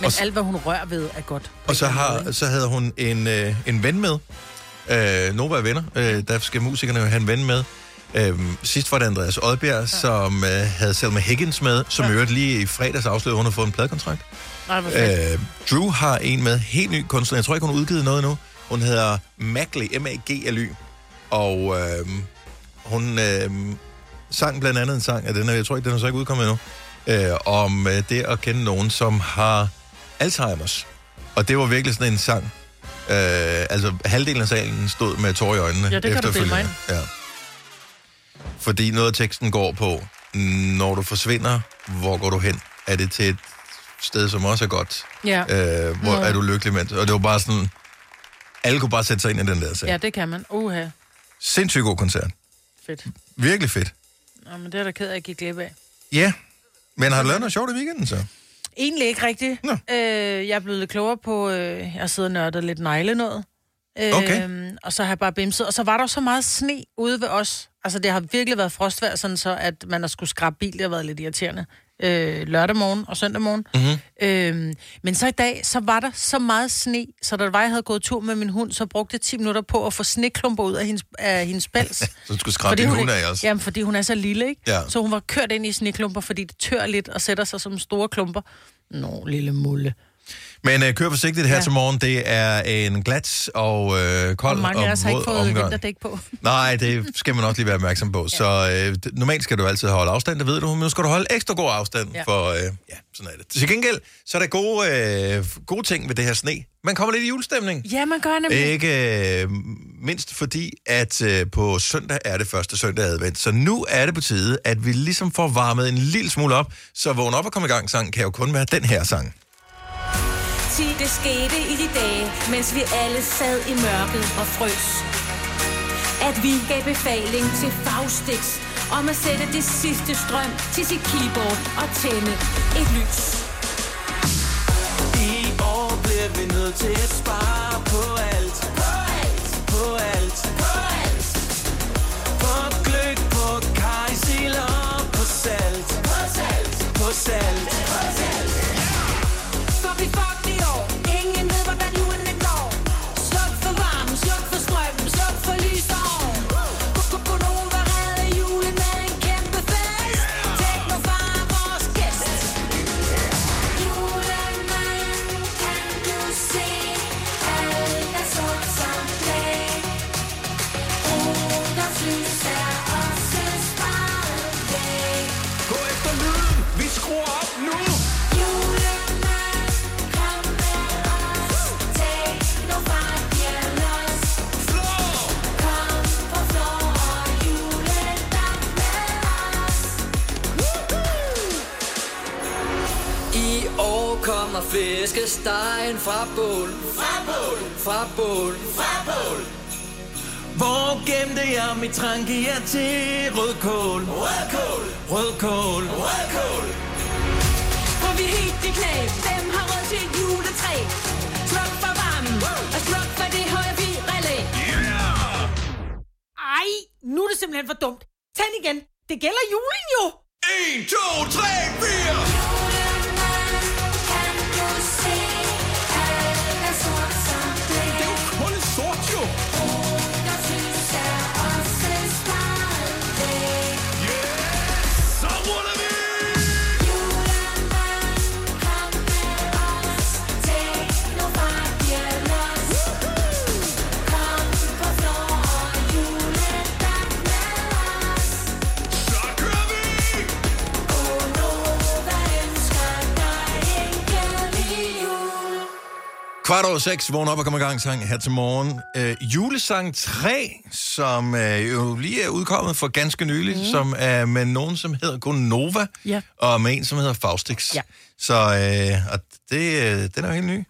Men 0.00 0.06
og 0.06 0.12
alt, 0.20 0.32
hvad 0.32 0.42
hun 0.42 0.56
rører 0.56 0.86
ved, 0.86 1.08
er 1.16 1.20
godt. 1.20 1.50
Og 1.66 1.76
så, 1.76 1.86
har, 1.86 2.32
så 2.32 2.46
havde 2.46 2.66
hun 2.66 2.92
en, 2.96 3.26
øh, 3.26 3.54
en 3.66 3.82
ven 3.82 4.00
med. 4.00 4.18
Øh, 4.90 5.34
Nova 5.34 5.56
er 5.56 5.60
venner. 5.60 5.82
Øh, 5.94 6.22
der 6.28 6.38
skal 6.38 6.62
musikerne 6.62 7.00
jo 7.00 7.06
have 7.06 7.20
en 7.20 7.26
ven 7.26 7.44
med. 7.44 7.64
Øh, 8.14 8.38
sidst 8.62 8.92
var 8.92 8.98
det 8.98 9.06
Andreas 9.06 9.38
Oddbjerg, 9.38 9.80
ja. 9.80 9.86
som 9.86 10.44
øh, 10.44 10.70
havde 10.78 10.94
Selma 10.94 11.20
Higgins 11.20 11.62
med, 11.62 11.84
som. 11.88 12.04
Ja. 12.04 12.10
øvrigt 12.10 12.30
lige 12.30 12.60
i 12.60 12.66
fredags 12.66 13.06
afslørede, 13.06 13.36
at 13.36 13.38
hun 13.38 13.46
har 13.46 13.50
fået 13.50 13.66
en 13.66 13.72
pladekontrakt. 13.72 14.20
Nej. 14.68 14.78
Øh, 14.78 15.38
Drew 15.70 15.90
har 15.90 16.16
en 16.16 16.42
med, 16.42 16.58
helt 16.58 16.90
ny 16.90 17.04
kunstner. 17.08 17.36
Jeg 17.36 17.44
tror 17.44 17.54
ikke, 17.54 17.66
hun 17.66 17.74
har 17.74 17.80
udgivet 17.80 18.04
noget 18.04 18.18
endnu. 18.18 18.38
Hun 18.68 18.80
hedder 18.80 19.18
Magly, 19.38 19.96
M-A-G-L-Y. 19.98 20.72
Og 21.30 21.80
øh, 21.80 22.06
hun 22.84 23.18
øh, 23.18 23.50
sang 24.30 24.60
blandt 24.60 24.78
andet 24.78 24.94
en 24.94 25.00
sang 25.00 25.26
af 25.26 25.34
den 25.34 25.48
jeg 25.48 25.66
tror 25.66 25.76
ikke, 25.76 25.88
den 25.88 25.96
er 25.96 26.00
så 26.00 26.06
ikke 26.06 26.18
udkommet 26.18 26.44
endnu, 26.44 26.58
øh, 27.06 27.36
om 27.46 27.86
øh, 27.86 28.02
det 28.08 28.22
at 28.22 28.40
kende 28.40 28.64
nogen, 28.64 28.90
som 28.90 29.20
har 29.20 29.68
Alzheimer's. 30.22 30.86
Og 31.34 31.48
det 31.48 31.58
var 31.58 31.66
virkelig 31.66 31.94
sådan 31.94 32.12
en 32.12 32.18
sang. 32.18 32.44
Øh, 33.10 33.66
altså, 33.70 33.94
halvdelen 34.04 34.42
af 34.42 34.48
salen 34.48 34.88
stod 34.88 35.16
med 35.16 35.34
tårer 35.34 35.56
i 35.56 35.58
øjnene. 35.58 35.88
Ja, 35.88 36.00
det 36.00 36.12
kan 36.12 36.22
du 36.22 36.44
mig 36.48 36.66
Ja. 36.88 37.00
Fordi 38.60 38.90
noget 38.90 39.06
af 39.06 39.14
teksten 39.14 39.50
går 39.50 39.72
på, 39.72 40.04
når 40.78 40.94
du 40.94 41.02
forsvinder, 41.02 41.60
hvor 41.86 42.16
går 42.16 42.30
du 42.30 42.38
hen? 42.38 42.60
Er 42.86 42.96
det 42.96 43.12
til 43.12 43.28
et 43.28 43.36
sted, 44.00 44.28
som 44.28 44.44
også 44.44 44.64
er 44.64 44.68
godt? 44.68 45.02
Ja. 45.24 45.40
Øh, 45.40 45.96
hvor 46.02 46.12
Nå. 46.16 46.22
er 46.22 46.32
du 46.32 46.40
lykkelig 46.40 46.72
med? 46.74 46.92
Og 46.92 47.06
det 47.06 47.12
var 47.12 47.18
bare 47.18 47.40
sådan... 47.40 47.68
Alle 48.64 48.80
kunne 48.80 48.90
bare 48.90 49.04
sætte 49.04 49.20
sig 49.22 49.30
ind 49.30 49.40
i 49.40 49.52
den 49.52 49.62
der 49.62 49.74
sag. 49.74 49.86
ja, 49.88 49.96
det 49.96 50.12
kan 50.12 50.28
man. 50.28 50.44
Uha, 50.50 50.86
Sindssygt 51.40 51.82
god 51.84 51.96
koncert. 51.96 52.30
fedt. 52.86 53.04
Virkelig 53.36 53.70
fedt. 53.70 53.94
Nå, 54.50 54.56
men 54.56 54.72
det 54.72 54.80
er 54.80 54.84
da 54.84 54.90
ked 54.90 55.06
af, 55.06 55.10
at 55.10 55.14
jeg 55.14 55.22
gik 55.22 55.36
glip 55.38 55.58
af. 55.58 55.74
Ja. 56.12 56.32
Men 56.96 57.12
har 57.12 57.22
du 57.22 57.28
lavet 57.28 57.40
noget 57.40 57.52
sjovt 57.52 57.70
i 57.70 57.74
weekenden 57.74 58.06
så? 58.06 58.24
Egentlig 58.76 59.08
ikke 59.08 59.26
rigtigt. 59.26 59.64
Nå. 59.64 59.72
Øh, 59.72 59.96
jeg 60.48 60.48
er 60.56 60.58
blevet 60.60 60.78
lidt 60.78 60.90
klogere 60.90 61.16
på, 61.24 61.50
øh, 61.50 61.78
jeg 61.78 61.92
har 61.92 62.06
siddet 62.06 62.28
og 62.28 62.32
nørdet 62.32 62.64
lidt 62.64 62.78
negle 62.78 63.14
noget. 63.14 63.44
Øh, 63.98 64.12
Okay. 64.14 64.70
Og 64.82 64.92
så 64.92 65.02
har 65.02 65.10
jeg 65.10 65.18
bare 65.18 65.32
bimset. 65.32 65.66
Og 65.66 65.74
så 65.74 65.82
var 65.82 65.96
der 65.96 66.06
så 66.06 66.20
meget 66.20 66.44
sne 66.44 66.82
ude 66.96 67.20
ved 67.20 67.28
os. 67.28 67.68
Altså, 67.84 67.98
det 67.98 68.10
har 68.10 68.20
virkelig 68.20 68.58
været 68.58 68.72
frostvejr, 68.72 69.16
sådan 69.16 69.36
så, 69.36 69.56
at 69.60 69.74
man 69.86 70.00
har 70.02 70.08
skulle 70.08 70.30
skrabe 70.30 70.56
bil. 70.60 70.72
Det 70.72 70.80
har 70.80 70.88
været 70.88 71.06
lidt 71.06 71.20
irriterende. 71.20 71.66
Øh, 72.02 72.48
lørdag 72.48 72.76
morgen 72.76 73.04
og 73.08 73.16
søndag 73.16 73.42
morgen. 73.42 73.66
Mm-hmm. 73.74 74.68
Øh, 74.68 74.74
men 75.02 75.14
så 75.14 75.26
i 75.26 75.30
dag, 75.30 75.60
så 75.64 75.80
var 75.80 76.00
der 76.00 76.10
så 76.14 76.38
meget 76.38 76.70
sne, 76.70 77.06
så 77.22 77.36
da 77.36 77.48
var, 77.48 77.60
jeg 77.60 77.70
havde 77.70 77.82
gået 77.82 78.02
tur 78.02 78.20
med 78.20 78.34
min 78.34 78.48
hund, 78.48 78.72
så 78.72 78.86
brugte 78.86 79.14
jeg 79.14 79.20
10 79.20 79.36
minutter 79.36 79.62
på 79.62 79.86
at 79.86 79.92
få 79.92 80.02
sneklumper 80.02 80.64
ud 80.64 80.74
af 80.74 80.86
hendes, 80.86 81.04
af 81.18 81.46
hendes 81.46 81.68
pels. 81.68 81.96
Så 82.26 82.32
du 82.32 82.38
skulle 82.38 82.54
skrabe 82.54 82.76
din 82.76 82.88
hun 82.88 82.98
hund 82.98 83.10
af 83.10 83.30
også. 83.30 83.46
Jamen, 83.46 83.60
fordi 83.60 83.82
hun 83.82 83.96
er 83.96 84.02
så 84.02 84.14
lille, 84.14 84.48
ikke? 84.48 84.60
Ja. 84.66 84.80
Så 84.88 85.00
hun 85.00 85.10
var 85.10 85.20
kørt 85.20 85.52
ind 85.52 85.66
i 85.66 85.72
sneklumper, 85.72 86.20
fordi 86.20 86.44
det 86.44 86.56
tør 86.58 86.86
lidt 86.86 87.08
og 87.08 87.20
sætter 87.20 87.44
sig 87.44 87.60
som 87.60 87.78
store 87.78 88.08
klumper. 88.08 88.40
Nå, 88.90 89.24
lille 89.26 89.52
mulle. 89.52 89.94
Men 90.64 90.82
øh, 90.82 90.94
kør 90.94 91.08
forsigtigt 91.08 91.46
her 91.46 91.54
ja. 91.54 91.60
Til 91.62 91.72
morgen. 91.72 91.98
Det 91.98 92.22
er 92.24 92.60
en 92.60 93.02
glat 93.02 93.50
og 93.54 93.98
øh, 94.00 94.36
kold 94.36 94.56
Og 94.56 94.62
mange 94.62 94.86
har 94.86 95.10
våd 95.12 95.18
ikke 95.18 95.30
omgang. 95.32 95.56
vinterdæk 95.56 95.94
på. 96.02 96.18
Nej, 96.40 96.76
det 96.76 97.06
skal 97.14 97.34
man 97.34 97.44
også 97.44 97.58
lige 97.58 97.66
være 97.66 97.74
opmærksom 97.74 98.12
på. 98.12 98.22
Ja. 98.32 98.36
Så 98.36 98.70
øh, 98.72 99.12
normalt 99.12 99.42
skal 99.42 99.58
du 99.58 99.66
altid 99.66 99.88
holde 99.88 100.10
afstand, 100.10 100.38
det 100.38 100.46
ved 100.46 100.60
du, 100.60 100.68
men 100.68 100.78
nu 100.78 100.88
skal 100.88 101.04
du 101.04 101.08
holde 101.08 101.26
ekstra 101.30 101.54
god 101.54 101.70
afstand, 101.72 102.08
ja. 102.14 102.22
For 102.22 102.46
øh, 102.46 102.58
ja, 102.62 102.94
sådan 103.14 103.32
er 103.32 103.36
det. 103.38 103.46
Til 103.48 103.68
gengæld, 103.68 104.00
så 104.26 104.38
er 104.38 104.42
der 104.42 104.48
gode, 104.48 104.88
øh, 105.36 105.44
gode 105.66 105.82
ting 105.86 106.08
ved 106.08 106.14
det 106.14 106.24
her 106.24 106.32
sne. 106.34 106.64
Man 106.84 106.94
kommer 106.94 107.12
lidt 107.12 107.24
i 107.24 107.28
julestemning. 107.28 107.86
Ja, 107.86 108.04
man 108.04 108.20
gør 108.20 108.38
nemlig. 108.38 108.66
Ikke 108.66 109.42
øh, 109.42 109.48
mindst 110.02 110.34
fordi, 110.34 110.70
at 110.86 111.22
øh, 111.22 111.46
på 111.52 111.78
søndag 111.78 112.18
er 112.24 112.38
det 112.38 112.48
første 112.48 112.76
søndag 112.76 113.04
advent. 113.04 113.38
Så 113.38 113.50
nu 113.50 113.86
er 113.88 114.06
det 114.06 114.14
på 114.14 114.20
tide, 114.20 114.58
at 114.64 114.86
vi 114.86 114.92
ligesom 114.92 115.32
får 115.32 115.48
varmet 115.48 115.88
en 115.88 115.98
lille 115.98 116.30
smule 116.30 116.54
op. 116.54 116.72
Så 116.94 117.12
vågn 117.12 117.34
op 117.34 117.46
og 117.46 117.52
kom 117.52 117.64
i 117.64 117.68
gang 117.68 117.90
sang 117.90 118.12
kan 118.12 118.22
jo 118.22 118.30
kun 118.30 118.54
være 118.54 118.66
den 118.70 118.84
her 118.84 119.04
sang. 119.04 119.34
10. 120.78 120.84
Det 120.98 121.10
skete 121.10 121.58
i 121.72 121.74
de 121.82 121.88
dage, 122.00 122.24
mens 122.50 122.74
vi 122.74 122.82
alle 123.02 123.22
sad 123.22 123.58
i 123.72 123.74
mørket 123.86 124.24
og 124.40 124.46
frøs. 124.56 124.86
At 126.28 126.36
vi 126.44 126.52
gav 126.68 126.82
befaling 126.92 127.46
til 127.60 127.70
Faustix 127.84 128.42
om 128.98 129.08
at 129.08 129.16
sætte 129.16 129.46
det 129.56 129.64
sidste 129.64 130.12
strøm 130.24 130.50
til 130.74 130.84
sit 130.86 131.02
keyboard 131.10 131.58
og 131.80 131.86
tænde 132.02 132.34
et 132.80 132.88
lys. 132.96 133.18
I 135.28 135.36
år 135.74 135.90
bliver 136.04 136.30
vi 136.38 136.44
nødt 136.54 136.74
til 136.74 136.94
at 137.06 137.10
spare 137.20 137.74
på 137.92 138.02
alt. 138.34 138.58
På 138.80 138.90
alt. 139.22 139.50
På 139.72 139.84
alt. 140.14 140.40
På 140.58 140.64
alt. 140.74 140.77
Kommer 194.48 194.68
flæskestegen 194.70 195.96
fra 196.06 196.18
bål. 196.36 196.70
Fra 196.98 197.12
bål. 197.28 197.58
Fra 197.84 198.00
bål. 198.16 198.54
Fra 198.78 198.92
bål. 199.08 199.40
Hvor 200.58 200.88
gemte 201.08 201.44
jeg 201.58 201.72
mit 201.82 201.94
trangier 202.00 202.60
til 202.72 202.92
rødkål? 203.38 204.00
Rødkål. 204.22 204.84
Rødkål. 205.12 205.82
Rødkål. 206.02 206.66
Får 208.02 208.12
vi 208.18 208.24
helt 208.36 208.62
i 208.70 208.72
knæ, 208.78 208.94
hvem 209.24 209.44
har 209.56 209.64
råd 209.70 209.84
til 209.90 210.00
et 210.06 210.12
juletræ? 210.20 210.74
Sluk 211.50 211.72
for 211.82 211.92
varmen, 212.00 212.36
og 212.76 212.80
sluk 212.88 213.08
for 213.18 213.28
det 213.34 213.44
høje 213.54 213.72
relæ. 214.10 214.36
Ej, 216.58 216.68
nu 217.14 217.18
er 217.24 217.28
det 217.30 217.38
simpelthen 217.40 217.66
for 217.72 217.78
dumt. 217.84 218.02
Tænd 218.36 218.54
igen. 218.62 218.78
Det 219.08 219.16
gælder 219.24 219.44
julen 219.54 219.84
jo. 219.96 220.04
1, 220.76 220.88
2, 220.88 220.96
3, 221.36 221.42
4. 221.80 222.37
Kvart 256.48 256.64
over 256.64 256.78
seks, 256.78 257.12
vågn 257.12 257.28
op 257.28 257.38
og 257.38 257.44
kom 257.44 257.54
i 257.54 257.58
gang 257.58 257.80
sang 257.80 258.08
her 258.08 258.18
til 258.18 258.30
morgen. 258.30 258.80
Øh, 258.96 259.16
julesang 259.34 259.94
3, 259.94 260.52
som 260.72 261.34
øh, 261.34 261.70
jo 261.72 261.96
lige 261.96 262.22
er 262.22 262.28
udkommet 262.28 262.76
for 262.76 262.88
ganske 262.88 263.24
nylig, 263.24 263.56
mm. 263.56 263.64
som 263.64 263.94
er 263.98 264.24
med 264.24 264.44
nogen, 264.44 264.76
som 264.76 264.94
hedder 264.94 265.18
Gunova, 265.18 265.86
Ja. 266.04 266.20
og 266.38 266.60
med 266.60 266.72
en, 266.76 266.84
som 266.84 266.98
hedder 266.98 267.12
Faustix. 267.12 267.74
Ja. 267.74 267.80
Så 268.18 268.34
øh, 268.34 269.12
og 269.12 269.20
det, 269.50 269.82
øh, 269.82 270.08
den 270.14 270.24
er 270.24 270.28
jo 270.28 270.34
helt 270.34 270.46
ny. 270.46 270.64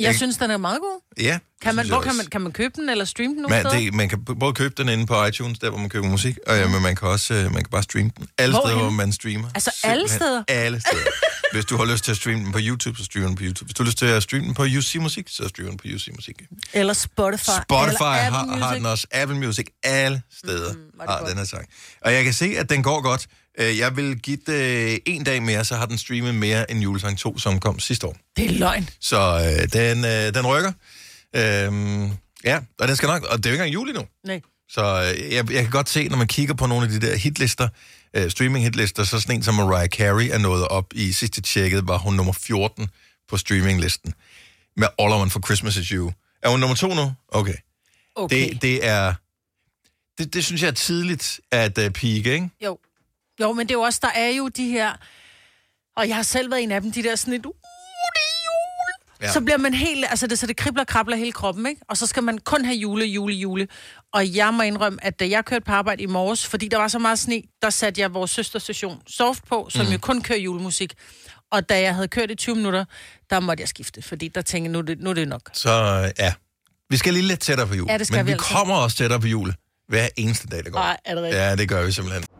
Jeg 0.00 0.14
synes, 0.14 0.36
den 0.36 0.50
er 0.50 0.56
meget 0.56 0.80
god. 0.80 1.00
Ja, 1.20 1.38
Kan 1.62 1.74
man, 1.74 1.88
hvor 1.88 2.00
kan 2.00 2.16
man, 2.16 2.26
kan 2.26 2.40
man 2.40 2.52
købe 2.52 2.74
den, 2.76 2.88
eller 2.88 3.04
streame 3.04 3.34
den 3.34 3.46
Man, 3.48 3.64
det, 3.64 3.94
man 3.94 4.08
kan 4.08 4.24
både 4.24 4.52
købe 4.52 4.74
den 4.76 4.88
inde 4.88 5.06
på 5.06 5.24
iTunes, 5.24 5.58
der 5.58 5.70
hvor 5.70 5.78
man 5.78 5.88
køber 5.88 6.08
musik, 6.08 6.38
og 6.46 6.56
ja, 6.56 6.68
men 6.68 6.82
man 6.82 6.96
kan 6.96 7.08
også 7.08 7.34
øh, 7.34 7.42
man 7.44 7.52
kan 7.52 7.70
bare 7.70 7.82
streame 7.82 8.10
den. 8.16 8.26
Alle 8.38 8.52
Hvorhenne? 8.52 8.70
steder, 8.70 8.82
hvor 8.82 8.90
man 8.90 9.12
streamer. 9.12 9.48
Altså, 9.54 9.70
alle 9.84 10.08
Simpelthen 10.08 10.18
steder? 10.18 10.44
Alle 10.64 10.80
steder. 10.80 11.04
Hvis 11.52 11.64
du 11.64 11.76
har 11.76 11.84
lyst 11.84 12.04
til 12.04 12.10
at 12.10 12.16
streame 12.16 12.44
den 12.44 12.52
på 12.52 12.58
YouTube, 12.62 12.98
så 12.98 13.04
streamer 13.04 13.28
den 13.28 13.36
på 13.36 13.42
YouTube. 13.44 13.64
Hvis 13.64 13.74
du 13.74 13.82
har 13.82 13.86
lyst 13.86 13.98
til 13.98 14.06
at 14.06 14.22
streame 14.22 14.46
den 14.46 14.54
på 14.54 14.62
UC 14.62 14.96
Musik, 15.00 15.28
så 15.28 15.48
streamer 15.48 15.70
den 15.70 15.78
på 15.78 15.84
UC 15.94 16.08
Musik. 16.14 16.42
Eller 16.72 16.92
Spotify. 16.92 17.50
Spotify 17.62 17.92
eller 17.92 18.30
har, 18.30 18.40
Apple 18.42 18.64
har 18.64 18.74
den 18.74 18.86
også. 18.86 19.06
Apple 19.12 19.38
Music, 19.38 19.66
alle 19.82 20.22
steder 20.38 20.72
mm, 20.72 20.78
hvor 20.94 21.04
er 21.04 21.10
har 21.10 21.18
godt. 21.18 21.28
den 21.30 21.38
her 21.38 21.44
sang. 21.44 21.66
Og 22.00 22.12
jeg 22.12 22.24
kan 22.24 22.32
se, 22.32 22.54
at 22.58 22.70
den 22.70 22.82
går 22.82 23.00
godt. 23.02 23.26
Øh, 23.58 23.78
Jeg 23.78 23.96
vil 23.96 24.18
give 24.18 24.38
det 24.46 24.98
en 25.06 25.24
dag 25.24 25.42
mere, 25.42 25.64
så 25.64 25.76
har 25.76 25.86
den 25.86 25.98
streamet 25.98 26.34
mere 26.34 26.70
end 26.70 26.80
Julesang 26.80 27.18
2, 27.18 27.38
som 27.38 27.60
kom 27.60 27.78
sidste 27.80 28.06
år. 28.06 28.16
Det 28.36 28.46
er 28.46 28.52
løgn. 28.52 28.88
Så 29.00 29.18
øh, 29.20 29.68
den, 29.72 30.04
øh, 30.04 30.34
den 30.34 30.46
rykker. 30.46 30.72
Øhm, 31.36 32.10
ja, 32.44 32.60
og 32.78 32.88
den 32.88 32.96
skal 32.96 33.06
nok, 33.06 33.22
og 33.22 33.38
det 33.38 33.46
er 33.46 33.50
jo 33.50 33.54
ikke 33.54 33.62
engang 33.64 33.74
jul 33.74 33.88
endnu. 33.88 34.04
Nej. 34.26 34.40
Så 34.68 34.82
øh, 35.16 35.32
jeg, 35.34 35.50
jeg 35.52 35.62
kan 35.62 35.70
godt 35.70 35.88
se, 35.88 36.08
når 36.08 36.16
man 36.16 36.26
kigger 36.26 36.54
på 36.54 36.66
nogle 36.66 36.84
af 36.86 36.90
de 36.92 37.00
der 37.06 37.16
hitlister, 37.16 37.68
øh, 38.16 38.30
streaming-hitlister, 38.30 39.04
så 39.04 39.20
sådan 39.20 39.36
en 39.36 39.42
som 39.42 39.54
Mariah 39.54 39.88
Carey 39.88 40.28
er 40.32 40.38
nået 40.38 40.68
op 40.68 40.86
i 40.94 41.12
sidste 41.12 41.40
tjekket, 41.40 41.88
var 41.88 41.98
hun 41.98 42.14
nummer 42.14 42.32
14 42.32 42.88
på 43.28 43.36
streaminglisten. 43.36 44.14
Med 44.76 44.88
All 44.98 45.10
I 45.10 45.14
Want 45.14 45.32
for 45.32 45.40
Christmas 45.46 45.76
Is 45.76 45.88
You. 45.88 46.12
Er 46.42 46.48
hun 46.50 46.60
nummer 46.60 46.76
to 46.76 46.94
nu? 46.94 47.12
Okay. 47.28 47.54
Okay. 48.16 48.48
Det, 48.48 48.62
det 48.62 48.86
er... 48.86 49.14
Det, 50.18 50.34
det 50.34 50.44
synes 50.44 50.62
jeg 50.62 50.68
er 50.68 50.72
tidligt 50.72 51.40
at 51.52 51.78
uh, 51.78 51.84
peak, 51.84 52.26
ikke? 52.26 52.50
Jo. 52.64 52.78
Jo, 53.40 53.52
men 53.52 53.68
det 53.68 53.74
er 53.74 53.78
jo 53.78 53.82
også, 53.82 54.00
der 54.02 54.10
er 54.14 54.28
jo 54.28 54.48
de 54.48 54.68
her... 54.68 54.92
Og 55.96 56.08
jeg 56.08 56.16
har 56.16 56.22
selv 56.22 56.50
været 56.50 56.62
en 56.62 56.72
af 56.72 56.80
dem, 56.80 56.92
de 56.92 57.02
der 57.02 57.16
sådan 57.16 57.34
et... 57.34 57.46
Uh, 57.46 57.52
det 57.52 58.20
er 58.20 58.40
jul! 58.46 59.26
Ja. 59.26 59.32
Så 59.32 59.40
bliver 59.40 59.58
man 59.58 59.74
helt... 59.74 60.04
Altså, 60.10 60.26
det, 60.26 60.38
så 60.38 60.46
det 60.46 60.56
kribler 60.56 60.82
og 60.82 60.86
krabler 60.86 61.16
hele 61.16 61.32
kroppen, 61.32 61.66
ikke? 61.66 61.80
Og 61.88 61.96
så 61.96 62.06
skal 62.06 62.22
man 62.22 62.38
kun 62.38 62.64
have 62.64 62.76
jule, 62.76 63.04
jule, 63.04 63.34
jule. 63.34 63.68
Og 64.12 64.34
jeg 64.34 64.54
må 64.54 64.62
indrømme, 64.62 65.04
at 65.04 65.20
da 65.20 65.28
jeg 65.28 65.44
kørte 65.44 65.64
på 65.64 65.72
arbejde 65.72 66.02
i 66.02 66.06
morges, 66.06 66.46
fordi 66.46 66.68
der 66.68 66.76
var 66.76 66.88
så 66.88 66.98
meget 66.98 67.18
sne, 67.18 67.42
der 67.62 67.70
satte 67.70 68.00
jeg 68.00 68.14
vores 68.14 68.30
søsterstation 68.30 69.02
Soft 69.06 69.46
på, 69.48 69.66
som 69.70 69.86
mm. 69.86 69.92
jo 69.92 69.98
kun 69.98 70.22
kører 70.22 70.38
julemusik. 70.38 70.94
Og 71.52 71.68
da 71.68 71.80
jeg 71.80 71.94
havde 71.94 72.08
kørt 72.08 72.30
i 72.30 72.34
20 72.34 72.56
minutter, 72.56 72.84
der 73.30 73.40
måtte 73.40 73.60
jeg 73.60 73.68
skifte, 73.68 74.02
fordi 74.02 74.28
der 74.28 74.42
tænkte 74.42 74.68
jeg, 74.68 74.72
nu 74.72 74.80
det, 74.80 75.00
nu 75.00 75.10
er 75.10 75.14
det 75.14 75.28
nok. 75.28 75.50
Så 75.52 75.70
ja, 76.18 76.34
vi 76.90 76.96
skal 76.96 77.12
lige 77.12 77.26
lidt 77.26 77.40
tættere 77.40 77.66
på 77.66 77.74
jul. 77.74 77.88
Ja, 77.90 77.98
det 77.98 78.06
skal 78.06 78.16
Men 78.16 78.26
vi 78.26 78.30
vi 78.30 78.32
altså. 78.32 78.54
kommer 78.54 78.74
også 78.74 78.96
tættere 78.96 79.20
på 79.20 79.26
jul 79.26 79.54
hver 79.88 80.08
eneste 80.16 80.48
dag, 80.48 80.64
der 80.64 80.70
går. 80.70 80.78
Ej, 80.78 80.96
er 81.04 81.14
det 81.14 81.24
rigtigt? 81.24 81.42
Ja, 81.42 81.56
det 81.56 81.68
gør 81.68 81.86
vi 81.86 81.92
simpelthen. 81.92 82.39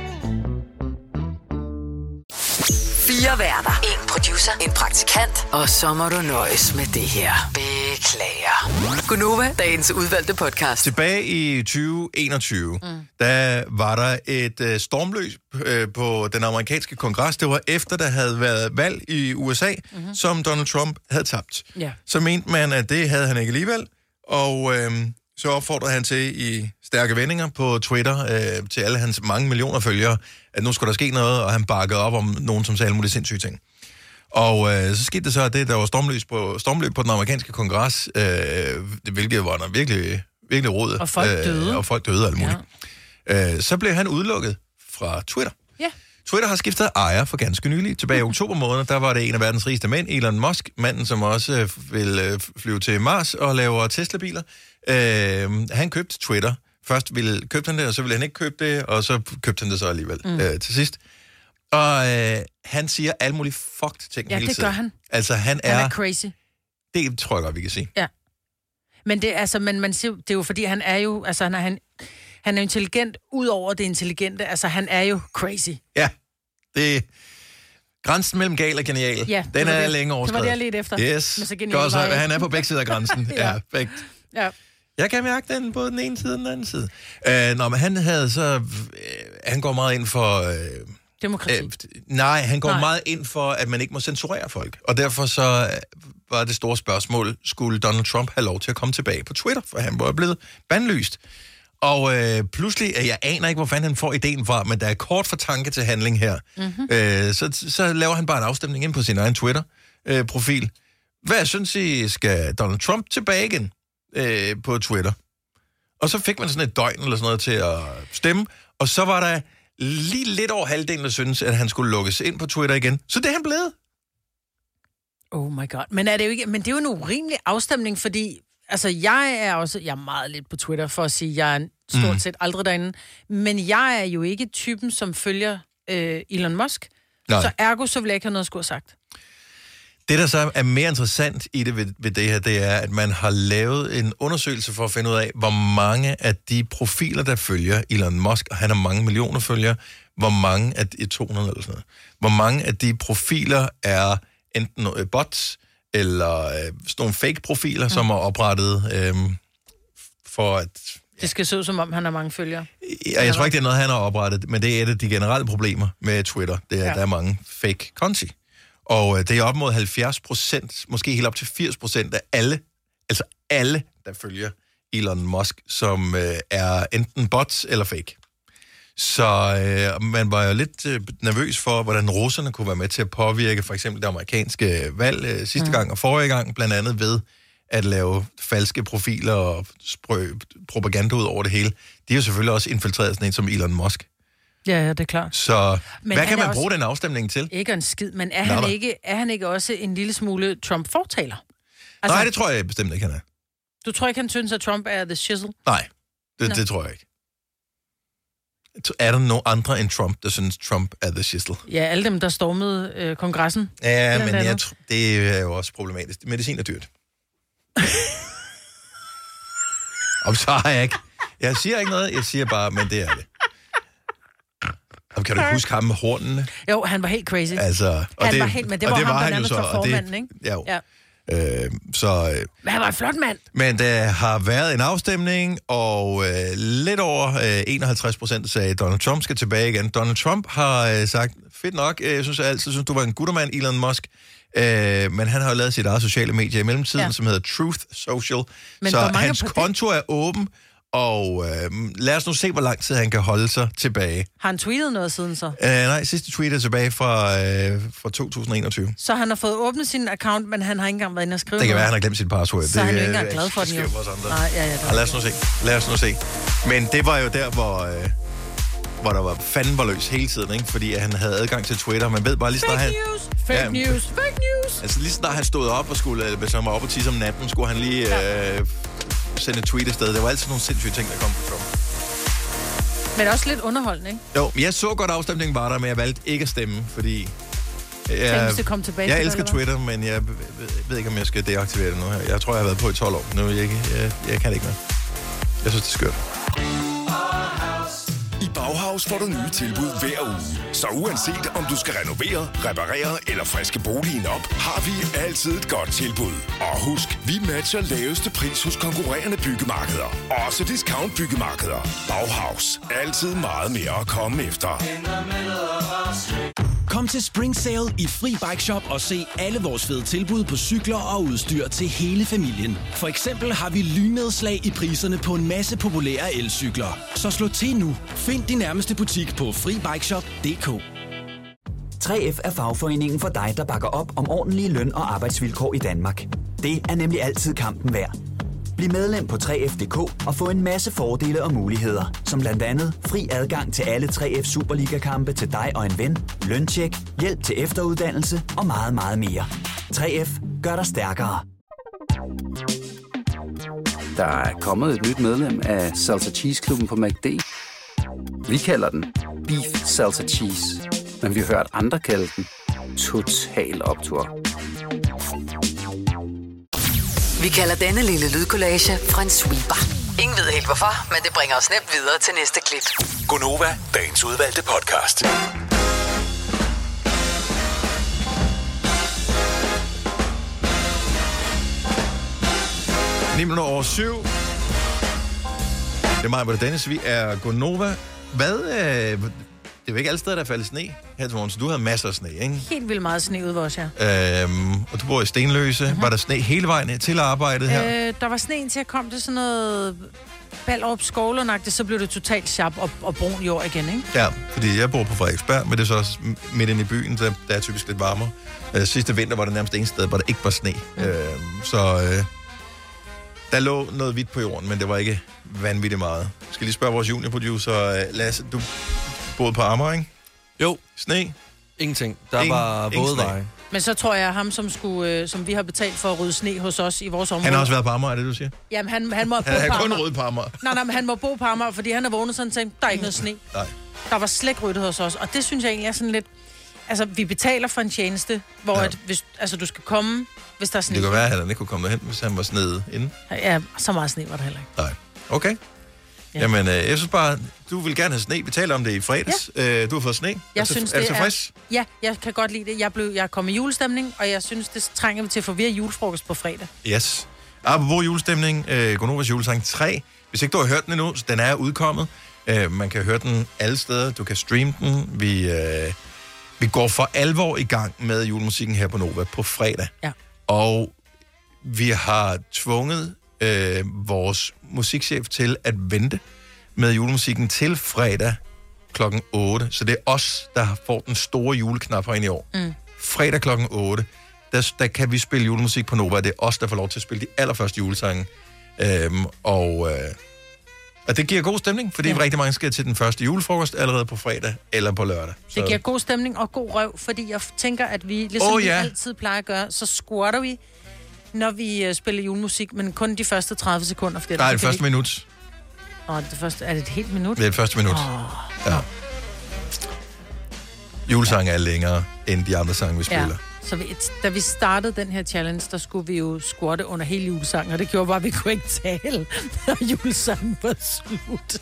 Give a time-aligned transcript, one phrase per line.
[3.21, 3.71] Fire værter.
[3.83, 4.51] En producer.
[4.61, 5.47] En praktikant.
[5.51, 7.31] Og så må du nøjes med det her.
[7.53, 9.07] Beklager.
[9.07, 10.83] Gunova, dagens udvalgte podcast.
[10.83, 12.79] Tilbage i 2021, mm.
[13.19, 17.37] der var der et øh, stormløs øh, på den amerikanske kongres.
[17.37, 20.15] Det var efter, der havde været valg i USA, mm-hmm.
[20.15, 21.63] som Donald Trump havde tabt.
[21.79, 21.91] Ja.
[22.05, 23.87] Så mente man, at det havde han ikke alligevel,
[24.27, 24.91] og øh,
[25.41, 29.79] så opfordrede han til i stærke vendinger på Twitter øh, til alle hans mange millioner
[29.79, 30.17] følgere,
[30.53, 32.95] at nu skulle der ske noget, og han bakkede op om nogen, som sagde alle
[32.95, 33.59] mulige sindssyge ting.
[34.31, 37.11] Og øh, så skete det så, at det, der var stormløb på, stormløb på den
[37.11, 38.23] amerikanske kongres, øh,
[39.11, 40.93] hvilket var noget virkelig, virkelig råd.
[40.99, 41.77] Og folk døde.
[41.77, 42.57] og folk døde alt muligt.
[43.29, 43.53] Ja.
[43.53, 44.55] Øh, så blev han udelukket
[44.91, 45.51] fra Twitter.
[45.79, 45.89] Ja.
[46.27, 47.97] Twitter har skiftet ejer for ganske nylig.
[47.97, 51.05] Tilbage i oktober måned, der var det en af verdens rigeste mænd, Elon Musk, manden,
[51.05, 54.41] som også øh, vil øh, flyve til Mars og laver Tesla-biler.
[54.89, 56.53] Øh, han købte Twitter.
[56.83, 59.63] Først ville købte han det, og så ville han ikke købe det, og så købte
[59.63, 60.39] han det så alligevel mm.
[60.39, 60.97] øh, til sidst.
[61.71, 64.67] Og øh, han siger alle mulige fucked ting Ja, hele det tiden.
[64.67, 64.91] gør han.
[65.09, 65.85] Altså, han Han er...
[65.85, 66.25] er crazy.
[66.93, 67.87] Det tror jeg godt, vi kan sige.
[67.97, 68.07] Ja.
[69.05, 71.55] Men det, altså, men man siger, det er jo fordi, han er jo, altså, han
[71.55, 71.79] er, han,
[72.43, 74.45] han er intelligent, ud over det intelligente.
[74.45, 75.69] Altså, han er jo crazy.
[75.95, 76.09] Ja,
[76.75, 77.03] det...
[78.03, 79.89] Grænsen mellem gal og genial, Ja, det den er det.
[79.89, 80.43] længe Det var overskrevet.
[80.43, 80.99] det, jeg ledte efter.
[80.99, 83.27] Yes, Men så genial Godt, så han er på begge sider af grænsen.
[83.31, 83.35] ja.
[83.47, 83.53] Ja.
[83.53, 83.91] ja, perfekt.
[84.35, 84.49] Ja.
[84.97, 86.89] Jeg kan mærke den på den ene side og den anden side.
[87.27, 88.61] Øh, nå, men han havde så...
[88.93, 90.41] Øh, han går meget ind for...
[90.41, 90.55] Øh,
[91.21, 91.53] Demokrati.
[91.55, 91.69] øh,
[92.07, 92.79] nej, han går nej.
[92.79, 94.77] Meget ind for, at man ikke må censurere folk.
[94.87, 98.75] Og derfor så øh, var det store spørgsmål, skulle Donald Trump have lov til at
[98.75, 99.61] komme tilbage på Twitter?
[99.65, 100.37] For han var blevet
[100.69, 101.17] bandlyst.
[101.81, 104.87] Og øh, pludselig, øh, jeg aner ikke, hvor fanden han får ideen fra, men der
[104.87, 106.39] er kort for tanke til handling her.
[106.57, 106.87] Mm-hmm.
[106.91, 110.69] Øh, så, så laver han bare en afstemning ind på sin egen Twitter-profil.
[111.23, 113.71] Hvad synes I, skal Donald Trump tilbage igen
[114.15, 115.11] øh, på Twitter?
[116.01, 117.79] Og så fik man sådan et døgn eller sådan noget til at
[118.11, 118.45] stemme,
[118.79, 119.41] og så var der
[119.79, 122.99] lige lidt over halvdelen, der synes, at han skulle lukkes ind på Twitter igen.
[123.07, 123.73] Så det er han blevet.
[125.31, 125.83] Oh my god.
[125.89, 128.39] Men, er det jo ikke, men det er jo en urimelig afstemning, fordi
[128.71, 129.79] Altså, jeg er også...
[129.79, 132.19] Jeg er meget lidt på Twitter, for at sige, at jeg er stort mm.
[132.19, 132.93] set aldrig derinde.
[133.29, 136.87] Men jeg er jo ikke typen, som følger øh, Elon Musk.
[137.29, 137.41] Nej.
[137.41, 138.95] Så ergo, så vil jeg ikke have noget at skulle have sagt.
[140.09, 142.91] Det, der så er mere interessant i det ved, ved det her, det er, at
[142.91, 147.23] man har lavet en undersøgelse for at finde ud af, hvor mange af de profiler,
[147.23, 149.75] der følger Elon Musk, og han har mange millioner følgere,
[150.17, 151.85] hvor mange af de 200 eller sådan noget,
[152.19, 154.17] hvor mange af de profiler er
[154.55, 155.57] enten øh, bots,
[155.93, 157.89] eller øh, sådan nogle fake-profiler, mm.
[157.89, 159.15] som er oprettet øh,
[160.27, 160.67] for at
[161.21, 162.65] Det skal se ud, som om han har mange følgere.
[163.05, 164.97] Ja, jeg tror ikke, det er noget, han har oprettet, men det er et af
[164.97, 166.57] de generelle problemer med Twitter.
[166.69, 166.89] Det er, ja.
[166.89, 166.93] Ja.
[166.93, 168.31] der er mange fake konti.
[168.91, 172.21] Og øh, det er op mod 70 procent, måske helt op til 80 procent af
[172.33, 172.59] alle,
[173.09, 174.49] altså alle, der følger
[174.93, 178.15] Elon Musk, som øh, er enten bots eller fake.
[178.97, 179.27] Så
[179.93, 183.09] øh, man var jo lidt øh, nervøs for, hvordan russerne kunne være med til at
[183.09, 185.71] påvirke for eksempel det amerikanske valg øh, sidste mm.
[185.71, 187.19] gang og forrige gang, blandt andet ved
[187.69, 190.27] at lave falske profiler og sprø
[190.67, 191.69] propaganda ud over det hele.
[192.07, 194.07] De er jo selvfølgelig også infiltreret sådan en som Elon Musk.
[194.67, 195.35] Ja, ja, det er klart.
[195.35, 197.49] Så Men hvad kan man også- bruge den afstemning til?
[197.51, 198.69] Ikke en skid, men er, Nå han da.
[198.69, 201.35] ikke, er han ikke også en lille smule Trump-fortaler?
[202.03, 203.19] Altså, Nej, det tror jeg bestemt ikke, han er.
[203.85, 205.49] Du tror ikke, han synes, at Trump er the shizzle?
[205.65, 205.87] Nej,
[206.39, 206.55] det, Nå.
[206.55, 207.05] det tror jeg ikke.
[208.99, 211.55] Er der nogen andre end Trump, der synes, Trump er the shizzle?
[211.71, 213.69] Ja, alle dem, der stormede øh, kongressen.
[213.83, 216.19] Ja, men jeg, tr- det er jo også problematisk.
[216.25, 216.89] Medicin er dyrt.
[220.25, 220.95] Om så har jeg ikke...
[221.39, 223.25] Jeg siger ikke noget, jeg siger bare, men det er det.
[225.15, 226.47] Og kan du huske ham med hornene?
[226.69, 227.53] Jo, han var helt crazy.
[227.57, 229.35] Altså, og han det, var helt, men det var, det ham, var der han jo
[229.35, 230.27] nærmest var formanden, ikke?
[230.45, 230.65] Ja, jo.
[230.67, 230.79] Ja.
[231.31, 233.37] Øh, så, øh, Men han var en flot mand.
[233.53, 238.79] men der har været en afstemning, og øh, lidt over øh, 51 procent sagde, at
[238.79, 239.89] Donald Trump skal tilbage igen.
[239.89, 243.03] Donald Trump har øh, sagt, fedt nok, øh, jeg synes jeg altid, synes, du var
[243.03, 244.07] en guttermand, Elon Musk.
[244.57, 247.11] Øh, men han har jo lavet sit eget sociale medie i mellemtiden, ja.
[247.11, 248.41] Som hedder Truth Social.
[248.81, 250.47] Men så hans konto er åben,
[250.93, 254.25] og øh, lad os nu se, hvor lang tid han kan holde sig tilbage.
[254.39, 255.45] Har han tweetet noget siden så?
[255.45, 258.93] Øh, nej, sidste tweet er tilbage fra, øh, fra 2021.
[258.97, 261.39] Så han har fået åbnet sin account, men han har ikke engang været inde og
[261.39, 262.03] skrive Det kan være, han noget.
[262.03, 262.63] har glemt sit password.
[262.63, 263.81] Så er han jo ikke øh, engang glad for den, jo.
[264.29, 265.31] Nej, ja, ja, det lad os nu se.
[265.65, 266.15] Lad os nu se.
[266.67, 268.09] Men det var jo der, hvor, øh,
[269.01, 270.65] hvor der var fanden var løs hele tiden, ikke?
[270.65, 272.09] Fordi han havde adgang til Twitter.
[272.09, 272.93] Man ved bare lige snart, Fake han...
[273.11, 273.21] news!
[273.47, 273.69] Fake Ja.
[273.69, 274.03] news!
[274.07, 274.81] Fake news!
[274.81, 277.09] Altså lige snart han stod op og skulle, øh, hvis han var oppe og tisse
[277.09, 278.05] om natten, skulle han lige
[278.55, 278.65] øh,
[279.37, 280.13] sende et tweet afsted.
[280.13, 281.77] Der var altid nogle sindssyge ting, der kom fra Trump.
[283.17, 284.21] Men også lidt underholdende, ikke?
[284.35, 287.29] Jo, jeg så godt, afstemningen var der, men jeg valgte ikke at stemme, fordi...
[288.09, 289.43] Jeg, hvis det kom tilbage jeg det, elsker?
[289.43, 292.19] Twitter, men jeg ved, ved ikke, om jeg skal deaktivere det nu her.
[292.29, 293.25] Jeg tror, jeg har været på i 12 år.
[293.35, 293.81] Nu jeg ikke...
[293.95, 294.75] Jeg, jeg kan det ikke mere.
[295.63, 296.80] Jeg synes, det er skørt.
[298.41, 300.73] I Bauhaus får du nye tilbud hver uge.
[300.73, 304.93] Så uanset om du skal renovere, reparere eller friske boligen op, har vi
[305.25, 306.35] altid et godt tilbud.
[306.61, 310.09] Og husk, vi matcher laveste pris hos konkurrerende byggemarkeder.
[310.47, 311.81] Også discount byggemarkeder.
[312.09, 312.81] Bauhaus.
[313.03, 314.71] Altid meget mere at komme efter.
[316.91, 320.57] Kom til Spring Sale i Fri Bike Shop og se alle vores fede tilbud på
[320.57, 322.77] cykler og udstyr til hele familien.
[322.93, 326.97] For eksempel har vi lynnedslag i priserne på en masse populære elcykler.
[327.15, 327.95] Så slå til nu.
[328.15, 330.67] Find din nærmeste butik på FriBikeShop.dk
[332.03, 336.27] 3F er fagforeningen for dig, der bakker op om ordentlige løn- og arbejdsvilkår i Danmark.
[336.63, 338.17] Det er nemlig altid kampen værd.
[338.77, 343.27] Bliv medlem på 3F.dk og få en masse fordele og muligheder, som blandt andet fri
[343.31, 346.17] adgang til alle 3F Superliga-kampe til dig og en ven,
[346.47, 349.45] løntjek, hjælp til efteruddannelse og meget, meget mere.
[349.95, 351.39] 3F gør dig stærkere.
[354.17, 357.25] Der er kommet et nyt medlem af Salsa Cheese Klubben på MACD.
[358.49, 359.13] Vi kalder den
[359.47, 360.89] Beef Salsa Cheese,
[361.21, 362.47] men vi har hørt andre kalde den
[362.97, 364.23] Total Optor.
[367.41, 369.79] Vi kalder denne lille lydkollage en sweeper.
[370.21, 372.85] Ingen ved helt hvorfor, men det bringer os nemt videre til næste klip.
[373.27, 375.17] Gonova, dagens udvalgte podcast.
[383.37, 384.15] Ni minutter over syv.
[386.17, 386.89] Det er mig, hvor det Dennis.
[386.89, 387.95] Vi er Gonova.
[388.33, 388.59] Hvad...
[388.59, 389.29] Øh,
[389.81, 391.67] det er jo ikke alle steder, der er faldet sne her til morgen, så du
[391.67, 392.55] havde masser af sne, ikke?
[392.55, 394.43] Helt vildt meget sne ude hos jer.
[394.43, 395.85] Øhm, og du bor i Stenløse.
[395.85, 396.01] Mm-hmm.
[396.01, 398.07] Var der sne hele vejen til arbejdet her?
[398.07, 399.97] Øh, der var sne indtil jeg kom til sådan noget
[400.65, 404.03] Ballerup skovlernagtigt, så blev det totalt sharp og, og brun jord igen, ikke?
[404.15, 406.19] Ja, fordi jeg bor på Frederiksberg, men det er så også
[406.53, 408.29] midt inde i byen, der, der er typisk lidt varmere.
[408.73, 410.73] Øh, sidste vinter var det nærmest en sted, hvor der ikke var sne.
[410.97, 411.03] Mm.
[411.03, 411.15] Øh,
[411.63, 412.23] så øh,
[413.51, 416.29] der lå noget hvidt på jorden, men det var ikke vanvittigt meget.
[416.51, 418.61] Skal lige spørge vores juniorproducer, øh, Lasse, du
[419.37, 420.09] boede på Amager, ikke?
[420.59, 420.77] Jo.
[420.95, 421.33] Sne?
[421.79, 422.17] Ingenting.
[422.31, 423.47] Der Ingen- var våde veje.
[423.71, 426.19] Men så tror jeg, at ham, som, skulle, øh, som vi har betalt for at
[426.19, 427.43] rydde sne hos os i vores område...
[427.43, 428.49] Han har også været på Amager, er det du siger?
[428.71, 430.03] Jamen, han, han må bo Han er på kun Amager.
[430.03, 430.49] rød på Amager.
[430.63, 432.81] Nej, nej, men han må bo på Amager, fordi han er vågnet sådan og tænkt,
[432.81, 433.35] der er ikke noget sne.
[433.53, 433.65] Nej.
[434.09, 436.25] Der var slet ikke ryddet hos os, og det synes jeg egentlig er sådan lidt...
[436.89, 438.85] Altså, vi betaler for en tjeneste, hvor ja.
[438.85, 440.25] at, hvis, altså, du skal komme,
[440.57, 440.95] hvis der er sne.
[440.95, 443.11] Det kan være, at han ikke kunne komme derhen, hvis han var sned inden.
[443.31, 444.71] Ja, så meget sne var der heller ikke.
[444.77, 444.93] Nej.
[445.29, 445.55] Okay.
[446.33, 446.39] Ja.
[446.39, 447.39] Jamen, øh, jeg synes bare,
[447.69, 448.45] du vil gerne have sne.
[448.45, 449.49] Vi taler om det i fredags.
[449.55, 449.83] Ja.
[449.83, 450.27] Øh, du har fået sne.
[450.55, 451.51] Jeg er, du- synes, er du det tilfreds?
[451.55, 452.79] Er, ja, jeg kan godt lide det.
[452.79, 455.53] Jeg, blev, jeg kom i julestemning, og jeg synes, det trænger vi til at få
[455.53, 456.67] mere julefrokost på fredag.
[456.87, 457.27] Yes.
[457.63, 460.01] Apropos julestemning, øh, Gonovas julesang 3.
[460.29, 462.07] Hvis ikke du har hørt den endnu, så den er udkommet.
[462.47, 464.11] Øh, man kan høre den alle steder.
[464.11, 465.09] Du kan streame den.
[465.13, 465.93] Vi, øh,
[466.59, 469.87] vi går for alvor i gang med julemusikken her på Nova på fredag.
[470.03, 470.11] Ja.
[470.47, 470.91] Og
[471.65, 476.19] vi har tvunget øh, vores musikchef til at vente
[476.75, 478.35] med julemusikken til fredag
[478.93, 479.67] klokken 8.
[479.71, 482.47] Så det er os, der får den store juleknap herinde i år.
[482.53, 482.73] Mm.
[482.99, 484.05] Fredag klokken 8,
[484.51, 486.17] der, der kan vi spille julemusik på Nova.
[486.21, 488.25] Det er os, der får lov til at spille de allerførste julesange.
[488.79, 489.97] Øhm, og, øh,
[491.07, 492.19] og det giver god stemning, fordi ja.
[492.19, 495.33] rigtig mange skal til den første julefrokost allerede på fredag eller på lørdag.
[495.55, 498.81] Det giver god stemning og god røv, fordi jeg tænker, at vi, ligesom oh, ja.
[498.81, 500.59] vi altid plejer at gøre, så squatter vi,
[501.33, 504.19] når vi uh, spiller julemusik, men kun de første 30 sekunder.
[504.19, 505.27] Fordi Nej, det første minut.
[506.09, 507.37] Åh, det første, er det et helt minut?
[507.37, 507.93] Det er det første minut.
[507.93, 508.21] Åh.
[508.65, 508.77] Ja.
[511.11, 513.27] Julesange er længere end de andre sange, vi spiller.
[513.27, 513.35] Ja.
[513.63, 517.25] Så vi, da vi startede den her challenge, der skulle vi jo squatte under hele
[517.25, 519.25] julesangen, og det gjorde bare, at vi kunne ikke tale,
[519.67, 521.41] når julesangen var slut.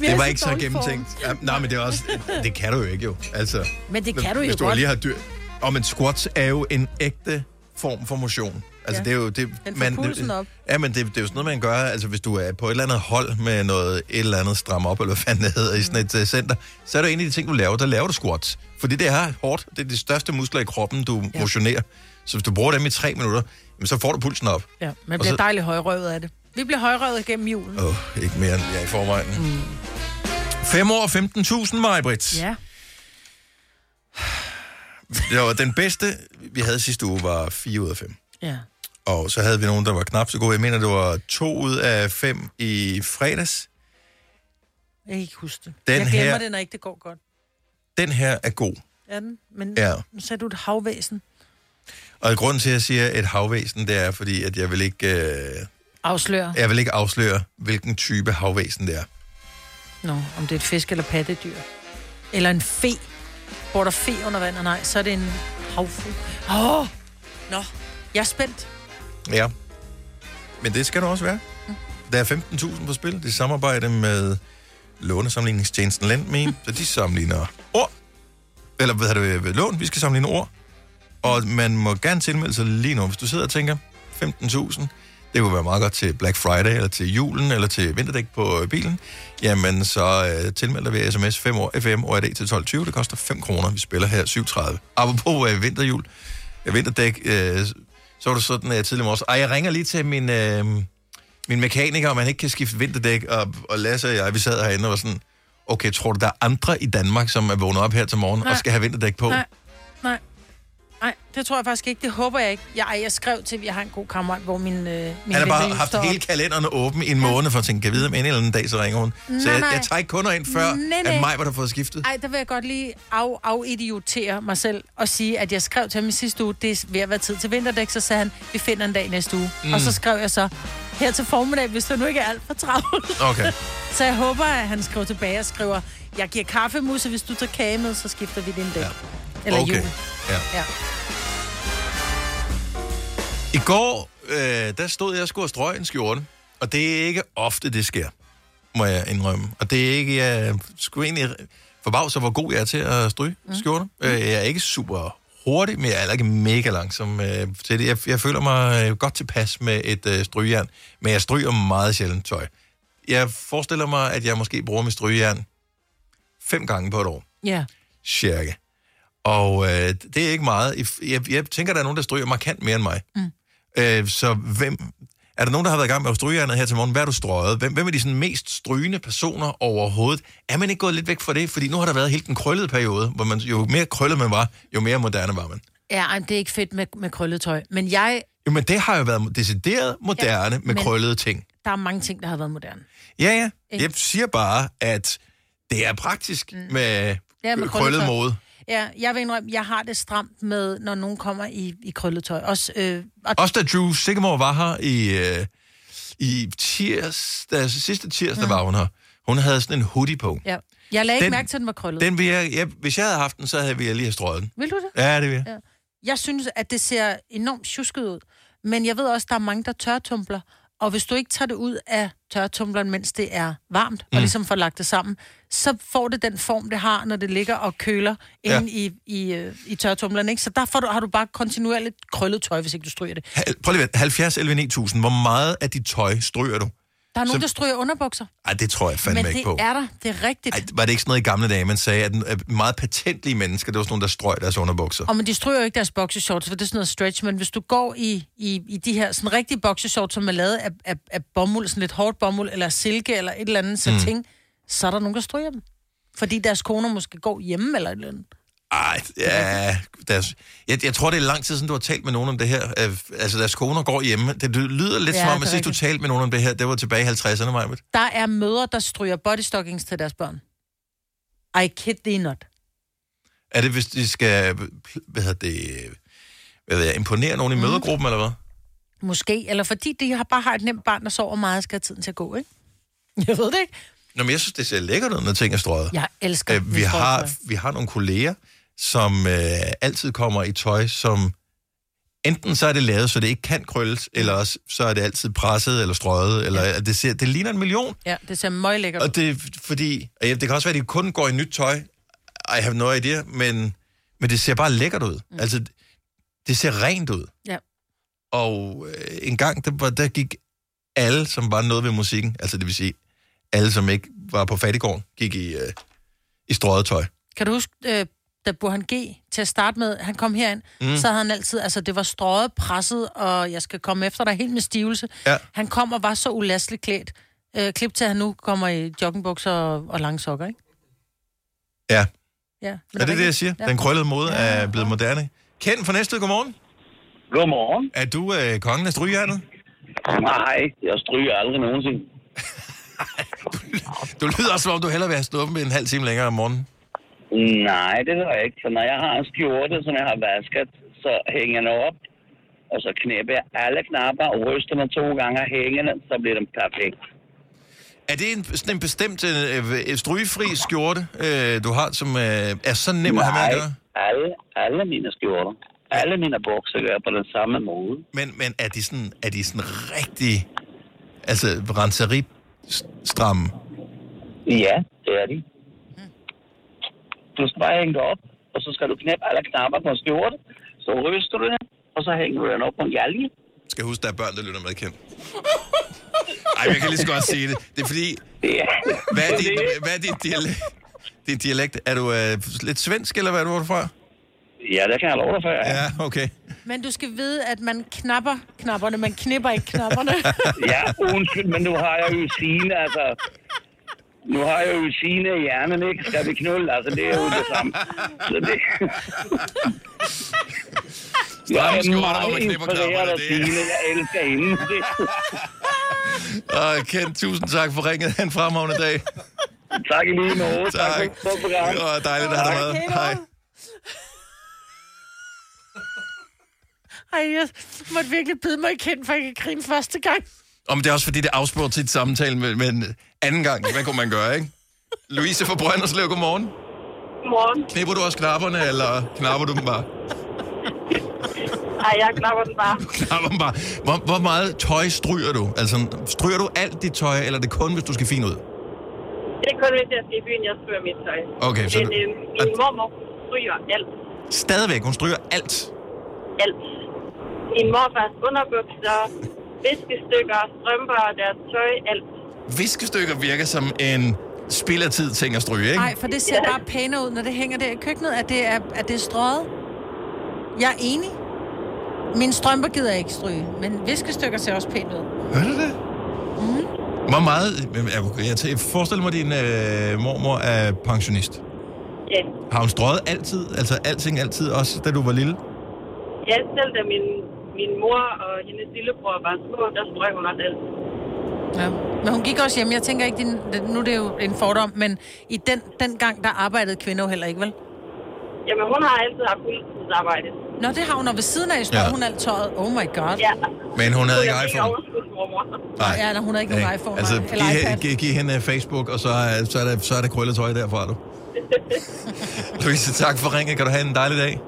[0.00, 1.08] Det var ikke så gennemtænkt.
[1.26, 2.02] Ja, nej, men det er også...
[2.42, 3.16] Det kan du jo ikke, jo.
[3.34, 4.76] Altså, Men det kan du jo hvis du godt.
[4.76, 5.14] lige har dyr...
[5.60, 7.44] Og men squats er jo en ægte
[7.76, 8.64] form for motion.
[8.86, 9.04] Altså, Ja.
[9.04, 9.28] det er jo...
[9.28, 9.48] Det,
[9.80, 10.46] Den pulsen op.
[10.68, 12.66] Ja, men det, det er jo sådan noget, man gør, altså hvis du er på
[12.66, 15.52] et eller andet hold med noget, et eller andet stram op, eller hvad fanden det
[15.54, 16.54] hedder, i sådan et uh, center,
[16.84, 18.58] så er det en af de ting, du laver, der laver du squats.
[18.80, 19.66] Fordi det er hårdt.
[19.70, 21.40] Det er de største muskler i kroppen, du ja.
[21.40, 21.80] motionerer.
[22.24, 23.42] Så hvis du bruger dem i tre minutter,
[23.78, 24.64] jamen, så får du pulsen op.
[24.80, 26.30] Ja, man Og bliver så- dejligt højrøvet af det.
[26.54, 27.78] Vi bliver højrøvet gennem julen.
[27.78, 29.26] Åh, oh, ikke mere end jeg er i forvejen.
[29.38, 29.60] Mm.
[30.64, 31.06] 5 år,
[31.74, 32.38] 15.000, Majbrits.
[32.40, 32.54] Ja.
[35.30, 38.14] Det var den bedste, vi havde sidste uge, var 4 ud af 5.
[38.42, 38.58] Ja.
[39.04, 40.52] Og så havde vi nogen, der var knap så gode.
[40.52, 43.68] Jeg mener, det var 2 ud af 5 i fredags.
[45.06, 45.74] Jeg kan ikke huske det.
[45.86, 47.18] Den jeg glemmer her- det, når ikke det går godt.
[47.98, 48.74] Den her er god.
[49.08, 49.38] Er den?
[49.56, 49.94] Men Ja.
[50.12, 51.22] nu sagde du et havvæsen.
[52.20, 55.06] Og grunden til, at jeg siger et havvæsen, det er, fordi at jeg vil ikke,
[55.24, 55.66] øh,
[56.04, 56.52] Afslør.
[56.56, 59.04] jeg vil ikke afsløre, hvilken type havvæsen det er.
[60.02, 61.56] Nå, om det er et fisk eller pattedyr.
[62.32, 62.88] Eller en fe.
[63.72, 64.64] Bor der fe under vandet?
[64.64, 65.32] Nej, så er det en
[65.74, 66.14] havfugl.
[66.50, 66.80] Åh!
[66.80, 66.86] Oh!
[67.50, 67.64] Nå,
[68.14, 68.68] jeg er spændt.
[69.30, 69.48] Ja.
[70.62, 71.38] Men det skal du også være.
[72.12, 73.22] Der er 15.000 på spil.
[73.22, 74.36] De samarbejder med
[75.00, 77.90] lånesamligningstjenesten LendMe, så de sammenligner ord.
[78.80, 79.56] Eller hvad hedder det?
[79.56, 79.80] Lån.
[79.80, 80.48] Vi skal sammenligne ord.
[81.22, 83.76] Og man må gerne tilmelde sig lige nu, hvis du sidder og tænker
[84.22, 84.86] 15.000.
[85.32, 88.62] Det kunne være meget godt til Black Friday, eller til julen, eller til vinterdæk på
[88.62, 88.98] øh, bilen.
[89.42, 92.84] Jamen, så øh, tilmelder vi sms 5 år FM og til 12.20.
[92.84, 93.70] Det koster 5 kroner.
[93.70, 94.78] Vi spiller her 7.30.
[94.96, 96.04] Apropos øh, vinterjul,
[96.66, 97.66] øh, vinterdæk, øh,
[98.18, 99.22] så var det sådan øh, tidligere morges.
[99.28, 100.64] Ej, jeg ringer lige til min, øh,
[101.48, 103.24] min mekaniker, om han ikke kan skifte vinterdæk.
[103.28, 105.20] Og, og Lasse og jeg, vi sad herinde og var sådan,
[105.66, 108.40] okay, tror du, der er andre i Danmark, som er vågnet op her til morgen
[108.40, 108.52] Nej.
[108.52, 109.28] og skal have vinterdæk på?
[109.28, 109.44] Nej,
[110.02, 110.18] nej.
[111.02, 112.02] Nej, det tror jeg faktisk ikke.
[112.02, 112.62] Det håber jeg ikke.
[112.76, 115.34] Jeg, jeg skrev til, at jeg har en god kammerat, hvor min, øh, min Han
[115.34, 118.06] har bare haft hele kalenderen åben i en måned for at tænke, kan jeg vide,
[118.06, 119.12] om en eller anden dag, så ringer hun.
[119.26, 119.68] Så Nej, jeg, nej.
[119.68, 121.14] jeg tager ikke kunder ind før, Nej, nej.
[121.14, 122.06] at mig var der fået skiftet.
[122.06, 125.88] Ej, der vil jeg godt lige af, afidiotere mig selv og sige, at jeg skrev
[125.88, 128.18] til ham i sidste uge, det er ved at være tid til vinterdæk, så sagde
[128.18, 129.50] han, vi finder en dag næste uge.
[129.62, 129.68] Mm.
[129.68, 129.74] Mm.
[129.74, 130.48] Og så skrev jeg så,
[130.92, 133.20] her til formiddag, hvis du nu ikke er alt for travlt.
[133.20, 133.52] Okay.
[133.96, 135.80] Så jeg håber, at han skriver tilbage og skriver,
[136.18, 138.82] jeg giver kaffemus, og hvis du tager kage med, så skifter vi din dæk.
[138.82, 138.88] Ja.
[139.46, 139.74] Eller Okay.
[139.74, 139.82] jul.
[140.28, 140.38] Ja.
[140.54, 140.64] Ja.
[143.54, 146.26] I går, øh, der stod jeg og skulle have strøg en skjorte,
[146.60, 148.08] og det er ikke ofte, det sker,
[148.76, 149.50] må jeg indrømme.
[149.58, 151.36] Og det er ikke, jeg skulle egentlig
[151.84, 153.54] forbavse, hvor god jeg er til at stryge mm.
[153.54, 153.86] skjorter.
[154.00, 157.78] Øh, jeg er ikke super hurtig, men jeg er heller ikke mega langsom øh, til
[157.78, 157.86] det.
[157.86, 160.68] Jeg, jeg føler mig øh, godt tilpas med et øh, strygejern,
[161.00, 162.46] men jeg stryger meget sjældent tøj.
[163.08, 165.46] Jeg forestiller mig, at jeg måske bruger mit strygejern
[166.44, 167.24] fem gange på et år.
[167.44, 167.64] Ja.
[168.06, 168.52] Cirka.
[169.24, 170.98] Og øh, det er ikke meget.
[171.02, 173.00] Jeg, jeg tænker, der er nogen, der stryger markant mere end mig.
[173.16, 173.30] Mm.
[173.78, 174.76] Øh, så hvem...
[175.38, 176.92] Er der nogen, der har været i gang med at stryge her til morgen?
[176.92, 177.58] Hvad er du strøget?
[177.58, 180.24] Hvem, hvem er de sådan mest strygende personer overhovedet?
[180.48, 181.50] Er man ikke gået lidt væk fra det?
[181.50, 184.30] Fordi nu har der været helt en krøllet periode, hvor man, jo mere krøllet man
[184.30, 185.60] var, jo mere moderne var man.
[185.90, 187.62] Ja, ej, det er ikke fedt med, med krøllet tøj.
[187.70, 191.44] Men jeg, Jo, men det har jo været decideret moderne ja, med krøllede ting.
[191.64, 192.80] der er mange ting, der har været moderne.
[193.18, 193.50] Ja, ja.
[193.70, 193.84] Ikke?
[193.84, 195.18] Jeg siger bare, at
[195.70, 196.58] det er praktisk mm.
[196.70, 198.36] med, Ja, med krøllet krøllet mode.
[198.68, 202.38] Ja, jeg vil indrømme, jeg har det stramt med, når nogen kommer i, i krølletøj.
[202.40, 205.46] Også, øh, og Også da Drew Sigamore var her i, øh,
[206.18, 208.86] i tirsdag, sidste tirsdag var hun her.
[209.28, 210.38] Hun havde sådan en hoodie på.
[210.44, 210.56] ja.
[210.92, 212.00] Jeg lagde ikke Den- mærke til, at den var krøllet.
[212.00, 214.42] Den vil jeg, jeg, hvis jeg havde haft den, så havde vi lige have strøget
[214.42, 214.52] den.
[214.56, 215.02] Vil du det?
[215.02, 215.44] Ja, det vil jeg.
[215.46, 215.56] Ja.
[216.02, 218.18] Jeg synes, at det ser enormt tjusket ud.
[218.64, 220.40] Men jeg ved også, at der er mange, der tørretumbler.
[220.82, 224.16] Og hvis du ikke tager det ud af tørretumbleren, mens det er varmt, mm.
[224.16, 225.16] og ligesom får lagt det sammen,
[225.50, 228.14] så får det den form, det har, når det ligger og køler
[228.44, 228.60] Ja.
[228.60, 230.28] inde i, i, øh, i tørretumbleren.
[230.28, 230.42] Ikke?
[230.42, 233.24] Så der får du, har du bare kontinuerligt krøllet tøj, hvis ikke du stryger det.
[233.34, 233.98] Hal- Prøv lige at vente.
[233.98, 235.02] 70 11 9000.
[235.02, 236.68] Hvor meget af dit tøj stryger du?
[237.14, 238.26] Der er nogen, Så- der stryger underbukser.
[238.44, 239.56] Ej, det tror jeg fandme Men ikke det på.
[239.60, 239.86] er der.
[240.02, 240.54] Det er rigtigt.
[240.54, 243.34] Ej, var det ikke sådan noget i gamle dage, man sagde, at at meget patentlige
[243.34, 245.04] mennesker, det var sådan nogle, der strøg deres underbukser?
[245.06, 247.36] Og men de stryger jo ikke deres boxershorts, for det er sådan noget stretch, men
[247.36, 250.70] hvis du går i, i, i de her sådan rigtige boxershorts, som er lavet af,
[250.84, 254.24] af, af bomuld, sådan lidt hårdt bomuld, eller silke, eller et eller andet satin, mm.
[254.68, 255.62] så er der nogen, der stryger dem.
[256.16, 258.24] Fordi deres koner måske går hjemme, eller et eller andet.
[258.72, 259.76] Ej, ja,
[260.08, 260.34] deres,
[260.68, 262.48] jeg, jeg tror, det er lang tid siden, du har talt med nogen om det
[262.48, 262.68] her.
[262.78, 264.32] Øh, Altså, deres koner går hjemme.
[264.32, 266.54] Det lyder lidt Ja, som om, at sidst du talte med nogen om det her,
[266.54, 267.78] det var tilbage i 50'erne, Majbet.
[267.92, 270.40] Der er mødre, der stryger bodystockings til deres børn.
[271.64, 272.44] I kid thee not.
[273.50, 274.54] Er det, hvis de skal,
[275.06, 275.88] hvad hedder det,
[276.66, 277.60] hvad ved jeg, imponere nogen i Mm.
[277.62, 278.30] mødergruppen, eller hvad?
[279.02, 279.48] Måske.
[279.48, 281.80] Eller fordi de har bare har et nemt barn, der sover meget og skal have
[281.80, 282.50] tiden til at gå, ikke?
[283.28, 283.72] Jeg ved det ikke.
[284.14, 285.90] Nå, men jeg synes, det ser lækkert ud, når ting er strøget.
[285.92, 288.34] Jeg elsker Øh, vi, har, vi har nogle kolleger,
[288.82, 291.32] som øh, altid kommer i tøj, som
[292.24, 295.02] enten så er det lavet, så det ikke kan krølles, eller også så er det
[295.02, 296.80] altid presset eller strøget, eller ja.
[296.80, 297.96] det, ser, det ligner en million.
[298.06, 299.08] Ja, det ser meget lækkert ud.
[299.08, 301.52] Og det fordi, og ja, det kan også være, at de kun går i nyt
[301.52, 301.82] tøj.
[302.58, 303.76] I have no idea, men,
[304.20, 305.20] men det ser bare lækkert ud.
[305.30, 305.40] Mm.
[305.40, 305.64] Altså,
[306.46, 307.26] det ser rent ud.
[307.48, 307.56] Ja.
[308.32, 310.36] Og øh, en gang, der, der gik
[310.96, 312.94] alle, som var noget ved musikken, altså det vil sige,
[313.52, 315.72] alle, som ikke var på fattigården, gik i, øh,
[316.48, 317.04] i strøget tøj.
[317.36, 318.06] Kan du huske, øh,
[318.46, 319.16] da Burhan G.
[319.30, 320.96] til at starte med, han kom herind, Mm.
[320.96, 324.34] så havde han altid, altså det var strøget, presset, og jeg skal komme efter dig
[324.34, 325.08] helt med stivelse.
[325.26, 325.36] Ja.
[325.52, 327.12] Han kom og var så ulasteligt klædt.
[327.56, 330.60] Øh, klip til, at han nu kommer i joggingbukser og, og lange sokker, ikke?
[331.90, 332.06] Ja.
[332.62, 332.78] Ja.
[332.92, 333.54] Men er det det, jeg siger?
[333.54, 335.28] Den krøllede mode er blevet moderne.
[335.60, 336.54] Ken fra Næstved, godmorgen.
[337.32, 337.90] Godmorgen.
[337.94, 339.40] Er du øh, kongen af strygejernet?
[340.20, 342.00] Nej, jeg stryger aldrig nogensinde.
[344.20, 346.26] Du lyder også, som om du hellere vil have stået med en halv time længere
[346.26, 346.66] om morgenen.
[347.70, 348.58] Nej, det gør jeg ikke.
[348.62, 350.68] For når jeg har en skjorte, som jeg har vasket,
[351.04, 351.96] så hænger den op.
[352.72, 356.14] Og så knæpper jeg alle knapper og ryster den to gange og hænger den, så
[356.22, 357.02] bliver den perfekt.
[358.10, 359.58] Er det en, sådan en bestemt øh,
[359.90, 363.54] øh, strygefri skjorte, øh, du har, som øh, er så nem at have med at
[363.58, 363.70] gøre?
[363.94, 365.52] alle, alle mine skjorter,
[365.90, 367.96] alle mine bukser gør på den samme måde.
[368.18, 369.66] Men, men er de sådan, er de sådan
[369.96, 370.48] rigtig,
[371.28, 371.46] altså
[371.80, 372.24] renseri
[373.04, 373.44] stramme?
[374.46, 375.42] Ja, det er de.
[377.36, 378.20] Du skal bare hænge det op,
[378.54, 380.36] og så skal du knæppe alle knapper på en skjorte.
[380.84, 381.64] Så ryster du den,
[381.96, 383.26] og så hænger du den op på en jalge.
[383.72, 384.92] Skal huske, der er børn, der lytter med, Ken.
[386.58, 387.56] Ej, jeg kan lige så godt sige det.
[387.74, 388.08] Det er fordi...
[389.14, 389.52] Hvad er din,
[389.84, 390.60] hvad er din, dialekt,
[391.26, 391.74] din dialekt?
[391.90, 392.32] Er du øh,
[392.68, 393.80] lidt svensk, eller hvad er du fra?
[394.76, 395.50] Ja, det kan jeg love dig for.
[395.50, 396.26] Ja, okay.
[396.64, 400.12] Men du skal vide, at man knapper knapperne, man knipper ikke knapperne.
[400.72, 400.82] Ja,
[401.16, 403.02] undskyld, men nu har jeg jo Signe, altså...
[404.24, 406.04] Nu har jeg jo Signe i hjernen, ikke?
[406.04, 406.72] Skal vi knulle?
[406.76, 407.72] Altså, det er jo det samme.
[408.28, 408.58] Så det...
[411.50, 413.60] Jeg er meget inspireret af Signe.
[413.72, 414.56] Jeg elsker hende.
[416.60, 418.18] Og Ken, tusind tak for ringet.
[418.18, 419.00] En fremragende dag.
[419.92, 420.70] tak i lige måde.
[420.70, 420.92] Tak.
[420.96, 421.74] Tak for programmet.
[421.74, 422.94] Det var dejligt at have dig med.
[422.94, 423.14] Hej.
[427.12, 427.48] Ej, jeg
[427.94, 430.24] måtte virkelig bide mig i kendt, for jeg kan grine første gang.
[430.68, 432.74] Om det er også fordi, det afsporer til et samtale, men, men
[433.22, 434.46] anden gang, hvad kunne man gøre, ikke?
[435.10, 436.44] Louise fra Brønderslev, godmorgen.
[437.22, 437.60] Godmorgen.
[437.72, 439.84] Knipper du også knapperne, eller knapper du dem bare?
[441.86, 442.76] Ej, jeg knapper den bare.
[443.00, 443.54] Knapper dem bare.
[443.86, 445.44] Hvor, hvor meget tøj stryger du?
[445.60, 445.76] Altså,
[446.16, 448.36] stryger du alt dit tøj, eller er det kun, hvis du skal fin ud?
[449.42, 451.18] Det er kun, hvis jeg skal i byen, jeg stryger mit tøj.
[451.48, 452.06] Okay, så Men du- øh,
[452.48, 452.88] min mormor
[453.26, 453.88] stryger alt.
[454.42, 455.52] Stadigvæk, hun stryger alt.
[456.44, 456.56] Alt.
[457.56, 458.96] Min morfars underbukser,
[459.68, 462.04] viskestykker, strømper, deres tøj, alt.
[462.58, 464.16] Viskestykker virker som en
[464.48, 465.76] spild af tid ting at stryge, ikke?
[465.76, 468.46] Nej, for det ser bare pænere ud, når det hænger der i køkkenet, at det
[468.46, 469.42] er, at det er strøget.
[470.60, 471.10] Jeg er enig.
[472.16, 475.04] Mine strømper gider jeg ikke stryge, men viskestykker ser også pænt ud.
[475.34, 475.72] Gør det det?
[476.38, 476.66] Mm.
[477.12, 477.48] Hvor meget...
[477.74, 477.84] Jeg,
[478.18, 481.42] jeg, jeg forestiller mig, at din øh, mormor er pensionist.
[482.10, 482.22] Ja.
[482.52, 483.46] Har hun strøget altid?
[483.58, 485.36] Altså alting altid, også da du var lille?
[486.28, 487.04] Ja, selv da min,
[487.60, 490.58] min mor og hendes lillebror var små, der strøg hun også alt.
[491.60, 491.66] Ja.
[492.04, 492.70] Men hun gik også hjem.
[492.78, 493.32] Jeg tænker ikke, din,
[493.72, 494.90] nu er det jo en fordom, men
[495.28, 497.52] i den, den gang, der arbejdede kvinder heller ikke, vel?
[498.48, 500.28] Jamen, hun har altid haft fuldtidsarbejde.
[500.62, 501.90] Nå, det har hun, og ved siden af står Ja.
[501.94, 502.50] hun alt tøjet.
[502.56, 503.16] Oh my god.
[503.26, 503.32] Ja.
[503.80, 504.74] Men hun havde ikke Jeg fik iPhone.
[505.78, 505.94] Nej.
[506.02, 506.98] Ja, nej, hun har ikke nogen iPhone.
[506.98, 507.26] Altså, nej.
[507.32, 507.76] Eller giv, iPad.
[507.84, 510.80] giv, giv hende Facebook, og så, er- så er det, så er det krølletøj derfra,
[510.90, 510.94] du.
[512.64, 513.56] Louise, tak for ringet.
[513.56, 514.40] Kan du have en dejlig dag?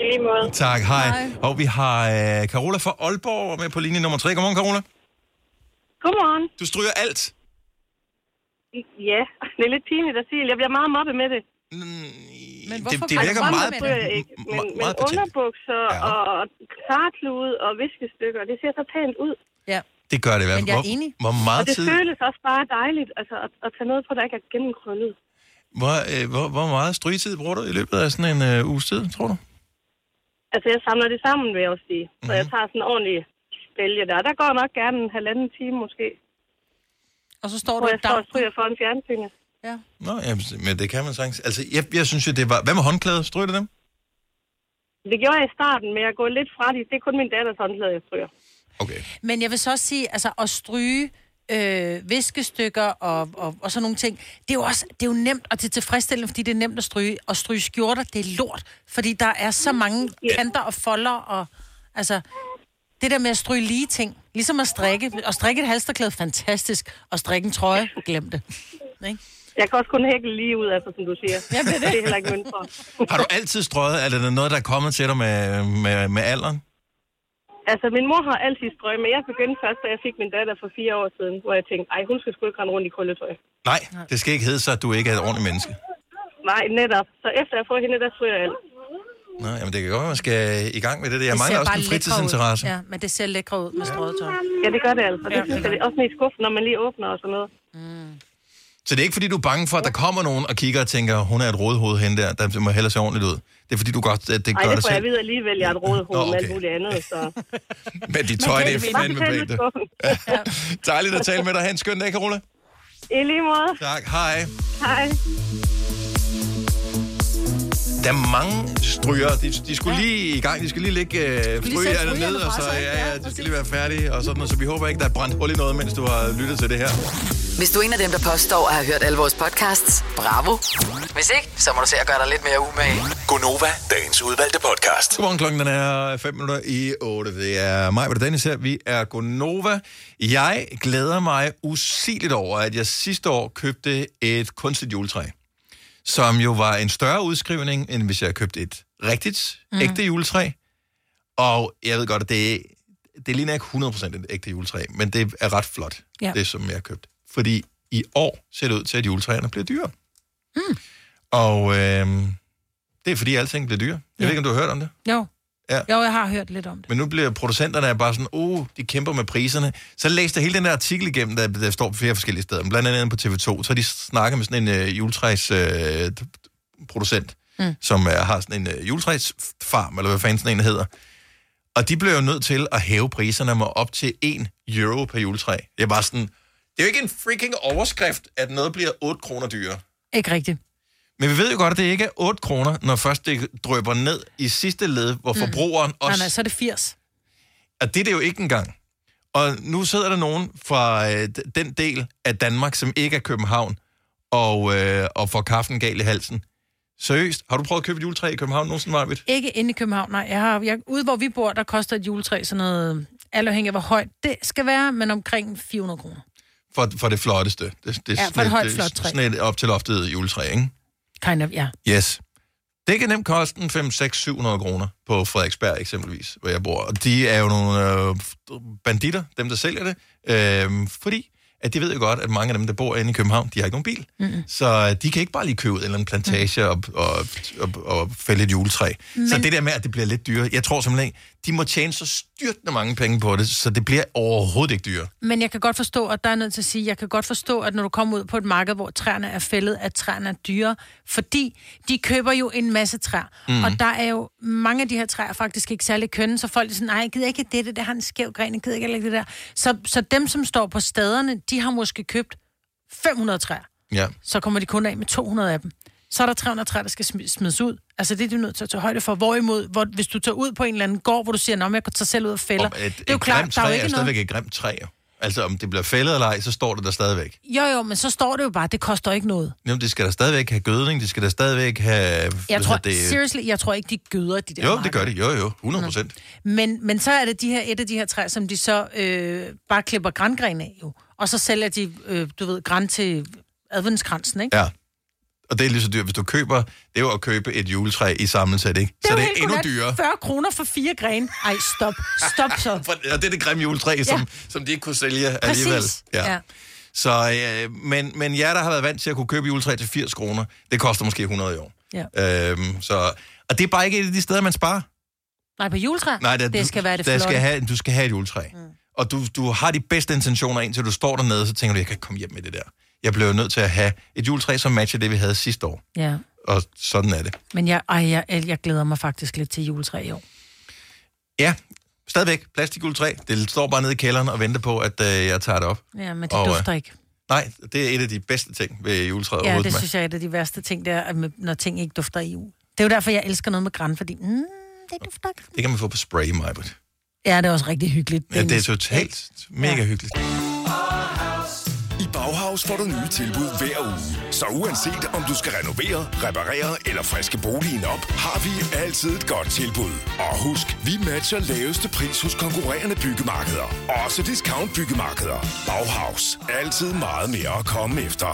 [0.00, 0.44] I lige måde.
[0.64, 1.08] Tak, hej.
[1.46, 4.28] Og vi har øh, Carola fra Aalborg med på linje nummer 3.
[4.36, 4.80] Godmorgen, Carola.
[6.04, 6.44] Godmorgen.
[6.60, 7.20] Du stryger alt.
[9.10, 9.22] Ja,
[9.56, 10.40] det er lidt pinligt at sige.
[10.50, 11.42] Jeg bliver meget mobbet med det.
[12.70, 13.72] Men Det, det virker Altså, meget...
[14.04, 15.10] jeg ikke, men, men meget patent.
[15.12, 15.98] underbukser ja.
[16.12, 16.26] og
[16.76, 19.34] klarklude og viskestykker, det ser så pænt ud.
[19.74, 19.80] Ja.
[20.12, 20.74] Det gør det i hvert Men fald.
[20.74, 21.10] jeg er Hvor, enig.
[21.24, 21.86] hvor og meget det tid...
[21.94, 25.12] føles også bare dejligt altså, at, at tage noget på, der ikke er gennemkrøllet.
[25.80, 28.84] Hvor, øh, hvor, hvor meget strygetid bruger du i løbet af sådan en øh, uges
[28.90, 29.36] tid, tror du?
[30.54, 32.06] Altså, jeg samler det sammen, vil jeg også sige.
[32.26, 32.38] Så Mhm.
[32.40, 33.18] jeg tager sådan en ordentlig
[33.78, 34.18] bælge der.
[34.28, 36.06] Der går nok gerne en halvanden time måske.
[37.42, 39.30] Og så står Hvor du jeg står og stryger foran fjernsynet.
[39.68, 39.74] Ja.
[40.06, 41.40] Nå, jamen, men det kan man sagtens.
[41.48, 42.58] Altså, jeg, jeg synes jo, det var...
[42.66, 43.22] Hvad med håndklæder?
[43.30, 43.66] Stryger du dem?
[45.12, 46.80] Det gjorde jeg i starten, men jeg går lidt fra det.
[46.90, 48.28] Det er kun min datters håndklæde, jeg stryger.
[49.28, 51.10] Men jeg vil så også sige, altså at stryge
[51.50, 55.16] øh, viskestykker og, og, og sådan nogle ting, det er jo også det er jo
[55.16, 57.16] nemt, og det er tilfredsstillende, fordi det er nemt at stryge.
[57.26, 61.46] Og stryge skjorter, det er lort, fordi der er så mange kanter og folder, og
[61.94, 62.20] altså,
[63.02, 66.98] det der med at stryge lige ting, ligesom at strikke, og strikke et halsterklæde, fantastisk,
[67.10, 68.40] og strikke en trøje, glem det.
[69.06, 69.18] Ikke?
[69.56, 71.38] Jeg kan også kun hækle lige ud, altså, som du siger.
[71.52, 71.80] Ja, det er det.
[71.80, 72.66] det er heller ikke mønt for.
[73.10, 74.04] Har du altid strøget?
[74.04, 76.62] Er det noget, der er kommet til dig med, med, med alderen?
[77.72, 80.54] Altså, min mor har altid strøg, men jeg begyndte først, da jeg fik min datter
[80.62, 82.92] for fire år siden, hvor jeg tænkte, ej, hun skal sgu ikke rende rundt i
[82.96, 83.32] krølletøj.
[83.70, 85.72] Nej, det skal ikke hedde sig, at du ikke er et ordentligt menneske.
[86.52, 87.08] Nej, netop.
[87.22, 88.58] Så efter jeg får hende, der stryger jeg alt.
[89.44, 90.38] Nå, jamen det kan godt være, man skal
[90.78, 91.18] i gang med det.
[91.20, 91.26] der.
[91.30, 92.62] Jeg Det mangler ser også bare en fritidsinteresse.
[92.64, 92.70] Ud.
[92.72, 94.32] Ja, men det ser lækre ud med strøget tøj.
[94.64, 95.24] Ja, det gør det altså.
[95.28, 97.18] Det Ja, synes det jeg, gør også ned i skuffen, når man lige åbner og
[97.22, 97.48] sådan noget.
[98.86, 100.80] Så det er ikke, fordi du er bange for, at der kommer nogen og kigger
[100.84, 103.36] og tænker, hun er et rådhoved hende der, der må hellere se ordentligt ud.
[103.68, 105.58] Det er fordi, du godt at det Ej, gør det det får jeg vide alligevel,
[105.58, 106.38] jeg er et rådehoved Nå, med okay.
[106.38, 107.42] alt muligt andet, så...
[108.14, 109.50] Men dit tøj, det er fandme pænt.
[109.50, 111.62] fortæl Dejligt at tale med dig.
[111.62, 112.40] Ha' en skøn dag, Carola.
[113.10, 113.78] I lige måde.
[113.80, 114.46] Tak, hej.
[114.80, 115.08] Hej.
[118.04, 119.36] Der er mange stryger.
[119.36, 120.62] De, de skulle lige i gang.
[120.62, 123.64] De skal lige lægge øh, strygerne ned, og så ja, ja, de skal lige være
[123.64, 124.14] færdige.
[124.14, 124.50] Og sådan, noget.
[124.50, 126.70] så vi håber ikke, der er brændt hul i noget, mens du har lyttet til
[126.70, 126.88] det her.
[127.58, 130.58] Hvis du er en af dem, der påstår at have hørt alle vores podcasts, bravo.
[131.14, 133.02] Hvis ikke, så må du se at gøre dig lidt mere umage.
[133.26, 135.16] Gonova, dagens udvalgte podcast.
[135.16, 137.34] Godmorgen, klokken den er 5 minutter i 8.
[137.34, 138.56] Det er mig, og Dennis her.
[138.56, 139.80] Vi er Gonova.
[140.20, 145.22] Jeg glæder mig usigeligt over, at jeg sidste år købte et kunstigt juletræ.
[146.08, 149.78] Som jo var en større udskrivning, end hvis jeg købte et rigtigt, mm.
[149.80, 150.50] ægte juletræ.
[151.36, 152.62] Og jeg ved godt, at det,
[153.26, 156.32] det ligner ikke 100% et ægte juletræ, men det er ret flot, Ja.
[156.34, 157.06] det som jeg har købt.
[157.30, 159.90] Fordi i år ser det ud til, at juletræerne bliver dyre.
[160.56, 160.76] Mm.
[161.30, 162.06] Og øh,
[163.04, 163.88] det er fordi, alting bliver dyre.
[163.88, 164.24] Jeg ja.
[164.24, 164.88] ved ikke, om du har hørt om det?
[165.08, 165.26] Jo.
[165.70, 165.80] Ja.
[165.94, 166.88] Jo, jeg har hørt lidt om det.
[166.88, 169.72] Men nu bliver producenterne bare sådan, uh, de kæmper med priserne.
[169.96, 172.68] Så læste jeg hele den der artikel igennem, der, der står på flere forskellige steder,
[172.68, 175.58] blandt andet på TV2, så de snakket med sådan en uh, juletræs uh,
[176.88, 177.74] producent, Mm.
[177.80, 180.84] som uh, har sådan en uh, juletræsfarm, eller hvad fanden sådan en hedder.
[181.76, 185.18] Og de blev jo nødt til at hæve priserne med op til 1 euro per
[185.20, 185.56] juletræ.
[185.76, 189.20] Det er bare sådan, det er jo ikke en freaking overskrift, at noget bliver 8
[189.20, 189.78] kroner dyrere.
[190.14, 190.58] Ikke rigtigt.
[191.20, 193.94] Men vi ved jo godt, at det ikke er 8 kroner, når først det drøber
[193.94, 195.38] ned i sidste led, hvor Mm.
[195.40, 196.96] forbrugeren Nej, også nej, så er det 80.
[197.80, 198.74] og det er det jo ikke engang.
[199.34, 203.78] Og nu sidder der nogen fra øh, den del af Danmark, som ikke er København,
[204.30, 206.44] og, øh, og får kaffen gal i halsen.
[207.00, 209.22] Seriøst, har du prøvet at købe et juletræ i København nogensinde, Marvitt?
[209.26, 210.26] Ikke inde i København, nej.
[210.28, 213.68] Jeg har, jeg, ude hvor vi bor, der koster et juletræ sådan noget, alt afhængig
[213.68, 216.20] af hvor højt det skal være, men omkring 400 kroner.
[216.74, 217.64] For, for det flotteste.
[217.64, 219.08] Det, det, er Ja, for et højt, flot træ.
[219.08, 220.68] Sådan et op til loftet juletræ, ikke?
[221.22, 221.68] Kind of, ja.
[221.88, 222.20] Yes.
[222.86, 226.80] Det kan nemt koste en 5, 6, 700 kroner på Frederiksberg eksempelvis, hvor jeg bor.
[226.82, 228.16] Og de er jo nogle øh,
[228.84, 229.96] banditter, dem der sælger det,
[230.28, 233.12] øh, fordi at de ved jo godt, at mange af dem, der bor inde i
[233.12, 234.06] København, de har ikke nogen bil.
[234.20, 234.44] Mm-mm.
[234.46, 236.68] Så de kan ikke bare lige købe en eller anden plantage mm.
[236.68, 237.26] og, og,
[237.60, 238.92] og, og fælde et juletræ.
[239.14, 239.28] Men...
[239.28, 241.12] Så det der med, at det bliver lidt dyrere, jeg tror simpelthen
[241.46, 245.06] de må tjene så styrtende mange penge på det, så det bliver overhovedet ikke dyrere.
[245.22, 247.24] Men jeg kan godt forstå, at der er nødt til at sige, jeg kan godt
[247.24, 250.28] forstå, at når du kommer ud på et marked, hvor træerne er fældet, at træerne
[250.28, 250.76] er dyre,
[251.06, 253.30] fordi de køber jo en masse træer.
[253.48, 253.64] Mm.
[253.64, 256.70] Og der er jo mange af de her træer faktisk ikke særlig kønne, så folk
[256.70, 258.76] er sådan, nej, jeg gider ikke det, det, det har en skæv gren, jeg gider
[258.76, 259.24] ikke det der.
[259.54, 262.36] Så, så dem, som står på staderne, de har måske købt
[262.92, 263.64] 500 træer.
[263.92, 264.06] Ja.
[264.22, 265.70] Så kommer de kun af med 200 af dem.
[266.10, 267.76] Så er der 300 træer, der skal smi- smides ud.
[267.98, 269.14] Altså det er du nødt til at tage højde for.
[269.14, 271.72] Hvorimod, hvor, hvis du tager ud på en eller anden gård, hvor du siger, at
[271.72, 272.66] jeg kan tage selv ud og fælder.
[272.66, 274.24] Et, det er jo et klart, der er jo er ikke stadigvæk noget...
[274.24, 274.76] et grimt træ.
[275.20, 277.38] Altså, om det bliver fældet eller ej, så står det der stadigvæk.
[277.44, 279.52] Jo, jo, men så står det jo bare, det koster ikke noget.
[279.66, 282.32] Jamen, det skal der stadigvæk have gødning, det skal der stadigvæk have...
[282.48, 284.82] Jeg tror, det, seriously, jeg tror ikke, de gøder de der Jo, marker.
[284.82, 285.10] det gør de.
[285.10, 285.50] Jo, jo.
[285.60, 286.12] 100 procent.
[286.44, 288.86] Men, men så er det de her, et af de her træer, som de så
[288.96, 290.92] øh, bare klipper grængren af jo.
[291.18, 293.26] Og så sælger de, øh, du ved, græn til
[293.70, 294.56] adventskransen, ikke?
[294.56, 294.68] Ja.
[295.50, 296.04] Og det er lige så dyrt.
[296.04, 296.56] Hvis du køber...
[296.62, 298.94] Det er jo at købe et juletræ i sammensæt, ikke?
[299.06, 299.96] så det er endnu dyrere.
[299.96, 301.28] 40 kroner for fire grene.
[301.44, 301.94] Ej, stop.
[302.34, 302.80] Stop så.
[302.86, 304.02] For- Og det er det grimme juletræ, ja.
[304.04, 305.74] som, som de ikke kunne sælge alligevel.
[305.80, 306.02] Præcis.
[306.14, 306.38] Ja.
[306.94, 307.30] Så,
[307.64, 310.14] øh, men, men jer, der har været vant til at kunne købe juletræ til 80
[310.14, 311.72] kroner, det koster måske 100 i år.
[312.16, 312.50] ja.
[312.50, 313.12] Øhm, så,
[313.48, 314.80] og det er bare ikke et af de steder, man sparer.
[315.62, 316.16] Nej, på juletræ?
[316.22, 317.22] Nej, det, det skal være det der flotte.
[317.24, 318.42] skal have, Du skal have et juletræ.
[318.52, 318.58] Mm.
[318.98, 321.86] Og du, du har de bedste intentioner, indtil du står dernede, så tænker du, jeg
[321.86, 322.62] kan ikke komme hjem med det der.
[323.02, 325.82] Jeg blev nødt til at have et juletræ, som matcher det, vi havde sidste år.
[325.96, 326.16] Ja.
[326.48, 327.36] Og sådan er det.
[327.54, 330.22] Men jeg, ej, jeg, jeg glæder mig faktisk lidt til juletræ i år.
[331.40, 331.54] Ja,
[332.08, 333.14] stadigvæk plastikjuletræ.
[333.28, 335.82] Det står bare nede i kælderen og venter på, at øh, jeg tager det op.
[335.98, 336.92] Ja, men det Og, øh, dufter ikke.
[337.28, 340.04] Nej, det er et af de bedste ting ved juletræet Ja, det synes jeg er
[340.04, 342.44] et af de værste ting, der, at med- når ting ikke dufter i EU.
[342.44, 344.44] Det er jo derfor, jeg elsker noget med græn, fordi mm,
[344.90, 345.42] det dufter ikke.
[345.54, 346.76] Det kan man få på spray, Majbert.
[347.26, 348.24] Ja, det er også rigtig hyggeligt.
[348.34, 350.14] Ja, det er totalt mega hyggeligt.
[352.58, 354.32] I Bauhaus får du nye tilbud hver uge.
[354.32, 358.52] Så uanset om du skal renovere, reparere eller friske boligen op, har vi
[358.84, 359.92] altid et godt tilbud.
[360.18, 363.68] Og husk, vi matcher laveste pris hos konkurrerende byggemarkeder.
[364.04, 365.40] Også discount byggemarkeder.
[365.66, 366.38] Bauhaus.
[366.60, 368.30] Altid meget mere at komme efter.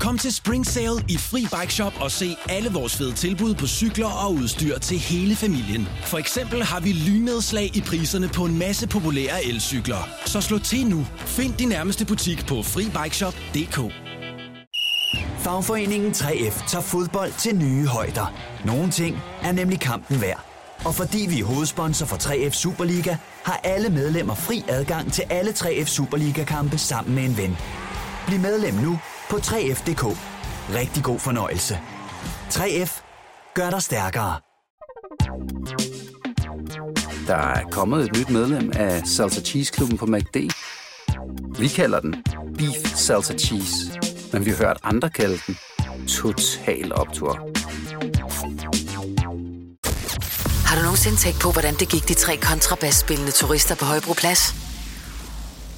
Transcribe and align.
Kom 0.00 0.18
til 0.18 0.34
Spring 0.34 0.66
Sale 0.66 1.04
i 1.08 1.16
Fri 1.16 1.40
Bike 1.40 1.74
Shop 1.74 1.92
og 2.00 2.10
se 2.10 2.36
alle 2.48 2.70
vores 2.70 2.96
fede 2.96 3.12
tilbud 3.12 3.54
på 3.54 3.66
cykler 3.66 4.06
og 4.06 4.34
udstyr 4.34 4.78
til 4.78 4.98
hele 4.98 5.36
familien. 5.36 5.88
For 6.04 6.18
eksempel 6.18 6.62
har 6.62 6.80
vi 6.80 6.92
lynnedslag 6.92 7.76
i 7.76 7.80
priserne 7.80 8.28
på 8.28 8.44
en 8.44 8.58
masse 8.58 8.88
populære 8.88 9.44
elcykler. 9.44 10.08
Så 10.26 10.40
slå 10.40 10.58
til 10.58 10.86
nu. 10.86 11.06
Find 11.18 11.54
din 11.54 11.68
nærmeste 11.68 11.99
butik 12.06 12.46
på 12.46 12.62
FriBikeShop.dk. 12.62 13.94
Fagforeningen 15.38 16.10
3F 16.10 16.68
tager 16.68 16.82
fodbold 16.82 17.32
til 17.38 17.56
nye 17.56 17.86
højder. 17.86 18.34
Nogle 18.64 18.90
ting 18.90 19.18
er 19.42 19.52
nemlig 19.52 19.80
kampen 19.80 20.20
værd. 20.20 20.44
Og 20.84 20.94
fordi 20.94 21.26
vi 21.28 21.40
er 21.40 21.44
hovedsponsor 21.44 22.06
for 22.06 22.16
3F 22.16 22.50
Superliga, 22.50 23.16
har 23.44 23.60
alle 23.64 23.90
medlemmer 23.90 24.34
fri 24.34 24.64
adgang 24.68 25.12
til 25.12 25.24
alle 25.30 25.50
3F 25.50 25.84
Superliga-kampe 25.84 26.78
sammen 26.78 27.14
med 27.14 27.24
en 27.24 27.36
ven. 27.36 27.56
Bliv 28.26 28.38
medlem 28.40 28.74
nu 28.74 28.98
på 29.30 29.36
3F.dk. 29.36 30.04
Rigtig 30.74 31.04
god 31.04 31.18
fornøjelse. 31.18 31.78
3F 32.50 33.02
gør 33.54 33.70
dig 33.70 33.82
stærkere. 33.82 34.40
Der 37.26 37.36
er 37.36 37.64
kommet 37.70 38.04
et 38.04 38.16
nyt 38.18 38.30
medlem 38.30 38.72
af 38.74 39.06
Salsa 39.06 39.40
Cheese 39.40 39.72
Klubben 39.72 39.98
på 39.98 40.06
MACD. 40.06 40.36
Vi 41.60 41.68
kalder 41.68 42.00
den 42.00 42.24
Beef 42.58 42.96
Salsa 42.96 43.34
Cheese, 43.34 43.76
men 44.32 44.44
vi 44.44 44.50
har 44.50 44.56
hørt 44.56 44.78
andre 44.82 45.10
kalde 45.10 45.40
den 45.46 45.58
Total 46.08 46.92
Optor. 46.92 47.32
Har 50.66 50.76
du 50.76 50.82
nogensinde 50.82 51.16
tænkt 51.16 51.40
på, 51.40 51.52
hvordan 51.52 51.74
det 51.74 51.88
gik 51.88 52.08
de 52.08 52.14
tre 52.14 52.36
kontrabasspillende 52.36 53.32
turister 53.32 53.74
på 53.74 53.84
Højbroplads? 53.84 54.54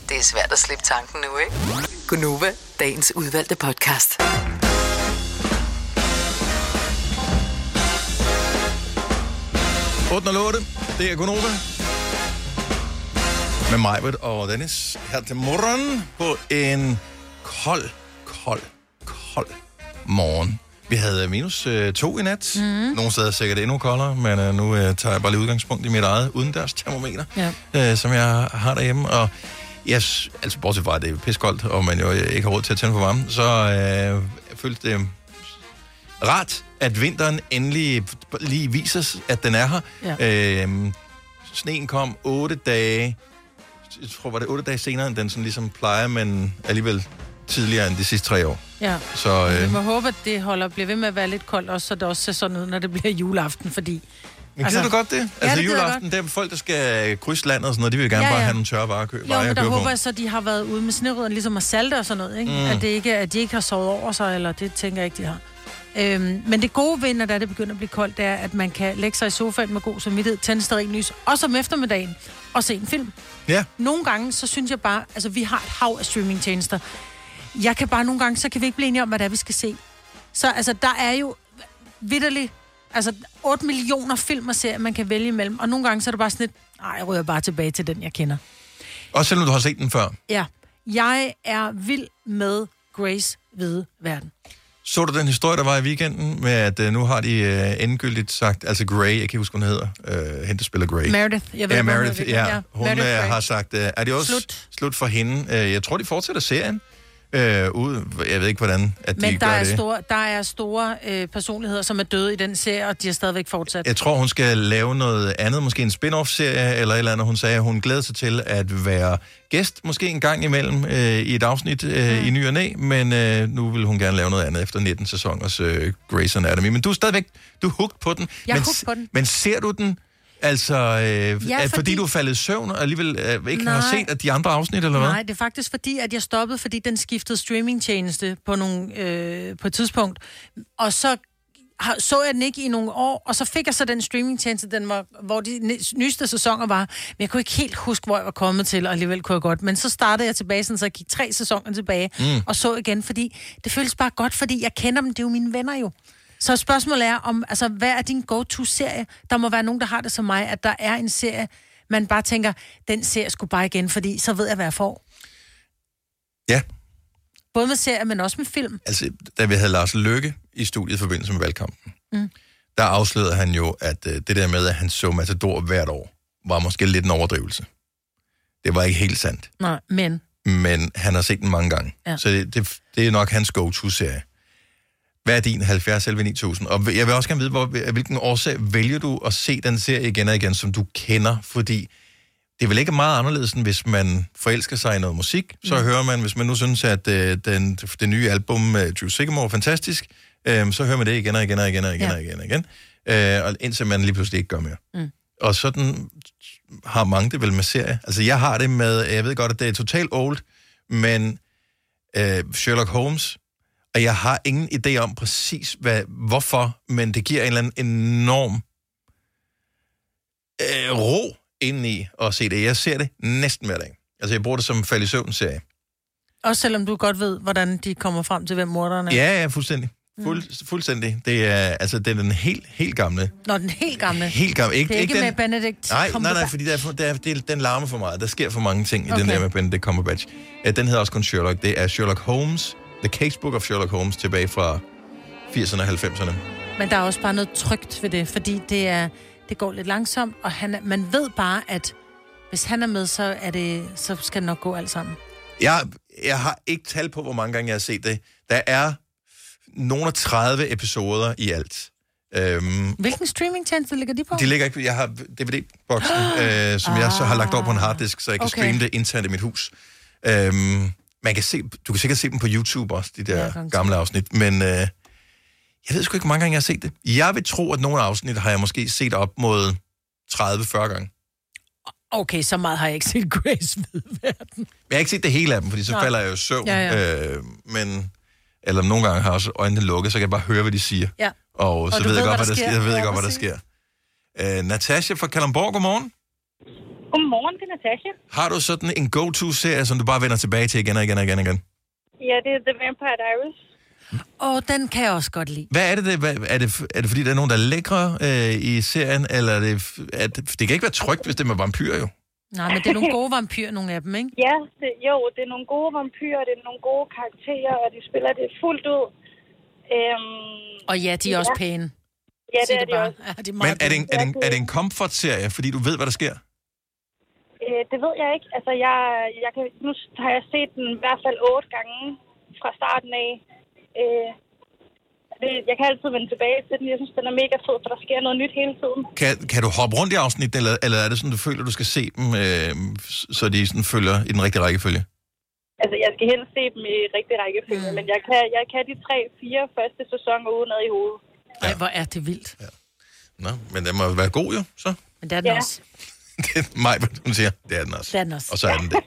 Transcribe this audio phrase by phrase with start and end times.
[0.09, 1.53] Det er svært at slippe tanken nu, ikke?
[2.09, 4.23] Gunova, dagens udvalgte podcast.
[10.13, 10.59] 808,
[10.99, 11.72] det er Gunova.
[13.73, 16.99] Med Majbert og Dennis her til morgen på en
[17.43, 17.83] kold,
[18.25, 18.61] kold,
[19.05, 19.47] kold
[20.07, 20.61] morgen.
[20.89, 22.53] Vi havde minus øh, to i nat.
[22.57, 22.63] Mm.
[22.63, 25.89] Nogle steder sikkert endnu koldere, men øh, nu øh, tager jeg bare lige udgangspunkt i
[25.89, 27.53] mit eget udendørs termometer, Ja.
[27.91, 29.11] øh, som jeg har derhjemme.
[29.11, 29.29] Og
[29.89, 32.73] yes, altså bortset fra, at det er piskoldt, og man jo ikke har råd til
[32.73, 35.09] at tænde for varmen, så øh, jeg følte det
[36.25, 38.05] rart, at vinteren endelig
[38.41, 39.81] lige viser, at den er her.
[40.21, 40.63] Ja.
[40.63, 40.93] Øhm,
[41.55, 43.17] sneen kom otte dage,
[44.01, 47.05] jeg tror, var det otte dage senere, end den sådan ligesom plejer, men alligevel
[47.47, 48.59] tidligere end de sidste tre år.
[48.81, 48.97] Ja.
[49.15, 51.71] Så Vi øh, må håbe, at det holder, bliver ved med at være lidt koldt,
[51.71, 54.01] også, så det også ser sådan ud, når det bliver juleaften, fordi...
[54.57, 55.31] men gider du godt det?
[55.41, 57.93] Altså det gider jeg juleaften, det er folk, der skal krydse landet og sådan noget,
[57.93, 58.45] de vil gerne Ja, bare ja.
[58.45, 59.71] have nogle tørre varer, kø, Jo, men der køre på.
[59.71, 62.19] håber jeg så, at de har været ude med snerødderne, ligesom at salte og sådan
[62.19, 62.53] noget, ikke?
[62.53, 62.59] Mm.
[62.65, 65.17] At, det ikke, at de ikke har sovet over sig, eller det tænker jeg ikke,
[65.17, 65.37] de har.
[65.97, 68.55] Øhm, men det gode ved, når det, det begynder at blive koldt, det er, at
[68.55, 72.17] man kan lægge sig i sofaen med god samvittighed, tænde stearinlys, også om eftermiddagen,
[72.55, 73.13] og se en film.
[73.49, 73.65] Ja.
[73.79, 76.79] Nogle gange, så synes jeg bare, altså vi har et hav af streamingtjenester.
[77.63, 79.29] Jeg kan bare nogle gange, så kan vi ikke blive enige om, hvad det er,
[79.29, 79.77] vi skal se.
[80.33, 81.37] Så altså, der er jo
[82.01, 82.53] vidderligt,
[82.95, 85.59] altså 8 millioner film og serier, man kan vælge imellem.
[85.59, 87.87] Og nogle gange, så er det bare sådan lidt, nej, jeg ryger bare tilbage til
[87.87, 88.37] den, jeg kender.
[89.13, 90.09] Også selvom du har set den før.
[90.29, 90.45] Ja,
[90.87, 94.33] jeg er vild med Grace Hvide Verden.
[94.85, 97.83] Så du den historie, der var i weekenden, med at øh, nu har de øh,
[97.83, 101.11] endegyldigt sagt, altså Grey, jeg kan ikke huske, hun hedder, øh, hende, der spiller Grey.
[101.11, 102.61] Meredith, jeg ved ja, Meredith, ja.
[102.73, 104.67] Hun Meredith har sagt, øh, er det også Slut.
[104.79, 105.47] slut, for hende?
[105.51, 106.81] Øh, jeg tror, de fortsætter serien.
[107.35, 109.73] Øh, ud, jeg ved ikke, hvordan at de Men der gør er, det.
[109.73, 113.13] store, der er store øh, personligheder, som er døde i den serie, og de har
[113.13, 113.87] stadigvæk fortsat.
[113.87, 117.27] Jeg tror, hun skal lave noget andet, måske en spin-off-serie eller et eller andet.
[117.27, 119.19] Hun sagde, at hun glæder sig til at være
[119.51, 122.27] gæst, måske en gang imellem øh, i et afsnit øh, Mm.
[122.27, 125.07] i ny og næ, men øh, nu vil hun gerne lave noget andet efter 19
[125.07, 126.69] sæsoners øh, Grey's Anatomy.
[126.69, 127.27] Men du er stadigvæk,
[127.63, 128.29] du er hooked på den.
[128.47, 129.09] Jeg er men, hooked på den.
[129.13, 129.99] Men ser du den,
[130.43, 131.41] altså, øh, ja, fordi...
[131.49, 133.75] fordi- fordi du er faldet i søvn og alligevel øh, ikke Nej.
[133.75, 135.09] har set at de andre afsnit, eller hvad?
[135.09, 139.57] Nej, det er faktisk fordi, at jeg stoppede, fordi den skiftede streamingtjeneste på, nogle, øh,
[139.57, 140.19] på et tidspunkt.
[140.79, 141.17] Og så
[141.81, 144.69] har- så jeg den ikke i nogle år, og så fik jeg så den streamingtjeneste,
[144.71, 146.79] den var, hvor de nyeste sæsoner var.
[146.79, 149.43] Men jeg kunne ikke helt huske, hvor jeg var kommet til, og alligevel kunne jeg
[149.43, 149.63] godt.
[149.63, 152.25] Men så startede jeg tilbage, sådan, så jeg gik tre sæsoner tilbage, mm.
[152.47, 155.29] og så igen, fordi det føles bare godt, fordi jeg kender dem, det er jo
[155.29, 155.91] mine venner jo.
[156.43, 159.07] Så spørgsmålet er, om, altså, hvad er din go-to-serie?
[159.31, 161.49] Der må være nogen, der har det som mig, at der er en serie,
[161.91, 162.53] man bare tænker,
[162.89, 165.05] den ser jeg sgu bare igen, fordi så ved jeg, hvad jeg får.
[166.49, 166.63] Ja.
[167.55, 168.81] Både med serier, men også med film.
[168.87, 172.31] Altså, da vi havde Lars Løkke i studiet i forbindelse med valgkampen, Mm.
[172.79, 176.13] der afslørede han jo, at øh, det der med, at han så Matador hvert år,
[176.49, 177.65] var måske lidt en overdrivelse.
[178.65, 180.21] Det var ikke helt sandt, Nej, men...
[180.45, 181.95] men han har set den mange gange.
[182.07, 182.17] Ja.
[182.17, 184.23] Så det, det, det er nok hans go-to-serie.
[185.25, 186.69] Hvad er din 70 11 9000?
[186.69, 190.09] Og jeg vil også gerne vide, hvor, hvilken årsag vælger du at se den serie
[190.09, 191.37] igen og igen, som du kender?
[191.43, 191.89] Fordi
[192.59, 195.55] det er vel ikke meget anderledes, end hvis man forelsker sig i noget musik.
[195.65, 195.85] Så mm.
[195.85, 199.45] hører man, hvis man nu synes, at øh, den, det nye album med Drew Sigamore
[199.45, 200.07] er fantastisk,
[200.49, 202.15] øh, så hører man det igen og igen og igen og igen Ja.
[202.15, 202.67] og igen og igen.
[203.09, 204.77] Øh, og indtil man lige pludselig ikke gør mere.
[204.95, 205.11] Mm.
[205.41, 206.11] Og sådan
[206.87, 207.99] har mange det vel med serie.
[208.05, 210.39] Altså, jeg har det med, jeg ved godt, at det er totalt old,
[210.91, 211.39] men
[212.17, 213.39] øh, Sherlock Holmes,
[213.95, 217.87] og jeg har ingen idé om præcis, hvad, hvorfor, men det giver en eller anden
[217.87, 218.63] enorm
[220.63, 222.63] øh, ro indeni at se det.
[222.63, 223.97] Jeg ser det næsten hver dag.
[224.21, 225.61] Altså, jeg bruger det som fald i søvn-serie.
[226.45, 229.15] Også selvom du godt ved, hvordan de kommer frem til, hvem morderen er.
[229.15, 229.91] Ja, ja, fuldstændig.
[230.23, 231.23] Fuld, fuldstændig.
[231.25, 233.31] Det er, altså, det er den helt, helt gamle.
[233.47, 234.29] Når den helt gamle.
[234.29, 234.77] Helt gamle.
[234.77, 235.35] Ikke, det er ikke, ikke med den...
[235.35, 238.21] Benedict Nej, nej, nej, fordi der er, der er, det er, den larmer for meget.
[238.21, 239.21] Der sker for mange ting i okay.
[239.21, 239.37] den Okay.
[239.37, 240.27] der med Benedict Cumberbatch.
[240.67, 241.63] Uh, den hedder også kun Sherlock.
[241.63, 244.79] Det er Sherlock Holmes, The Casebook of Sherlock Holmes, tilbage fra
[245.53, 246.33] 80'erne og 90'erne.
[246.79, 249.09] Men der er også bare noget trygt ved det, fordi det, er,
[249.49, 251.95] det går lidt langsomt, og han, man ved bare, at
[252.49, 255.15] hvis han er med, så, er det, så skal det nok gå alt sammen.
[255.61, 255.83] Jeg,
[256.25, 258.19] jeg har ikke tal på, hvor mange gange jeg har set det.
[258.51, 258.93] Der er
[259.77, 261.89] nogle af 30 episoder i alt.
[262.35, 264.37] Øhm, Hvilken streamingtjeneste ligger de på?
[264.41, 264.85] de ligger ikke...
[264.85, 268.41] Jeg har DVD-boksen, øh, som jeg så har lagt over på en harddisk, så jeg
[268.41, 268.63] kan Okay.
[268.63, 269.71] streame det internt i mit hus.
[270.27, 270.93] Øhm,
[271.25, 273.97] man kan se, du kan sikkert se dem på YouTube også, de der Ja, gamle
[273.97, 274.89] afsnit, men øh, jeg
[275.97, 276.93] ved sgu ikke, hvor mange gange jeg har set det.
[277.05, 279.75] Jeg vil tro, at nogle af afsnit har jeg måske set op mod
[280.33, 281.11] 30-40 gange.
[282.11, 284.03] Okay, så meget har jeg ikke set Grace ved.
[284.23, 286.03] Men jeg har ikke set det hele af dem, fordi så Nej.
[286.03, 286.67] falder jeg jo i søvn.
[286.67, 287.27] Ja, ja.
[287.29, 288.11] Øh, men,
[288.63, 290.81] eller nogle gange har jeg også øjnene lukket, så kan jeg bare høre, hvad de
[290.81, 291.09] siger.
[291.19, 291.31] Ja.
[291.55, 292.65] Og, Og så ved jeg godt, hvad der der sker.
[292.67, 292.73] sker.
[292.73, 293.59] Jeg ved Ja, godt, hvad der sker.
[294.59, 296.13] Øh, Natasha fra Kalamborg, godmorgen.
[297.13, 298.11] Godmorgen, det er Natasha.
[298.39, 301.25] Har du sådan en go-to-serie, som du bare vender tilbage til igen og igen og
[301.27, 301.59] igen og igen?
[302.29, 303.59] Ja, det er The Vampire Diaries.
[304.49, 305.67] Og den kan jeg også godt lide.
[305.75, 306.05] Hvad er det?
[306.11, 308.73] det hvad, er, det er det fordi, der er nogen, der er lækre øh, i
[308.93, 309.75] serien, eller er det,
[310.23, 312.09] er det, det kan ikke være trygt, hvis det er med vampyr, jo.
[312.59, 314.31] Nej, men det er nogle gode vampyrer, nogle af dem, ikke?
[314.47, 318.01] Ja, det, jo, det er nogle gode vampyrer, det er nogle gode karakterer, og de
[318.09, 319.05] spiller det fuldt ud.
[319.97, 321.87] Øhm, Og ja, de er også pæne.
[322.55, 323.07] Ja, Sig det er det de bare.
[323.09, 323.19] også.
[323.27, 325.69] Ja, de er Men er det, en, er, det en, er det en comfort-serie, fordi
[325.77, 326.35] du ved, hvad der sker?
[327.67, 328.49] Øh, det ved jeg ikke.
[328.57, 328.97] Altså, jeg,
[329.45, 329.91] jeg kan, nu
[330.23, 331.99] har jeg set den i hvert fald otte gange
[332.61, 333.31] fra starten af.
[334.03, 334.31] Øh,
[335.43, 336.87] det, jeg kan altid vende tilbage til den.
[336.93, 339.01] Jeg synes, den er mega fed, for der sker noget nyt hele tiden.
[339.21, 341.75] Kan, kan du hoppe rundt i afsnit, eller, eller er det sådan, du føler, du
[341.79, 342.73] skal se dem, øh,
[343.39, 345.03] så de sådan følger i den rigtige rækkefølge?
[345.83, 347.95] Altså, jeg skal helst se dem i rigtig rækkefølge, mm.
[347.99, 351.19] men jeg kan, jeg kan de tre, fire første sæsoner uden ad i hovedet.
[351.67, 352.51] Ej, hvor er det vildt.
[352.65, 352.71] Ja.
[353.45, 354.91] Nå, men den må være god jo, så.
[355.21, 355.57] Men det er den Ja.
[355.63, 355.75] også.
[356.37, 357.51] Det er mig, hvad hun siger.
[357.69, 358.11] Det er den også.
[358.13, 358.49] Det er den også.
[358.53, 359.01] Og så er den det.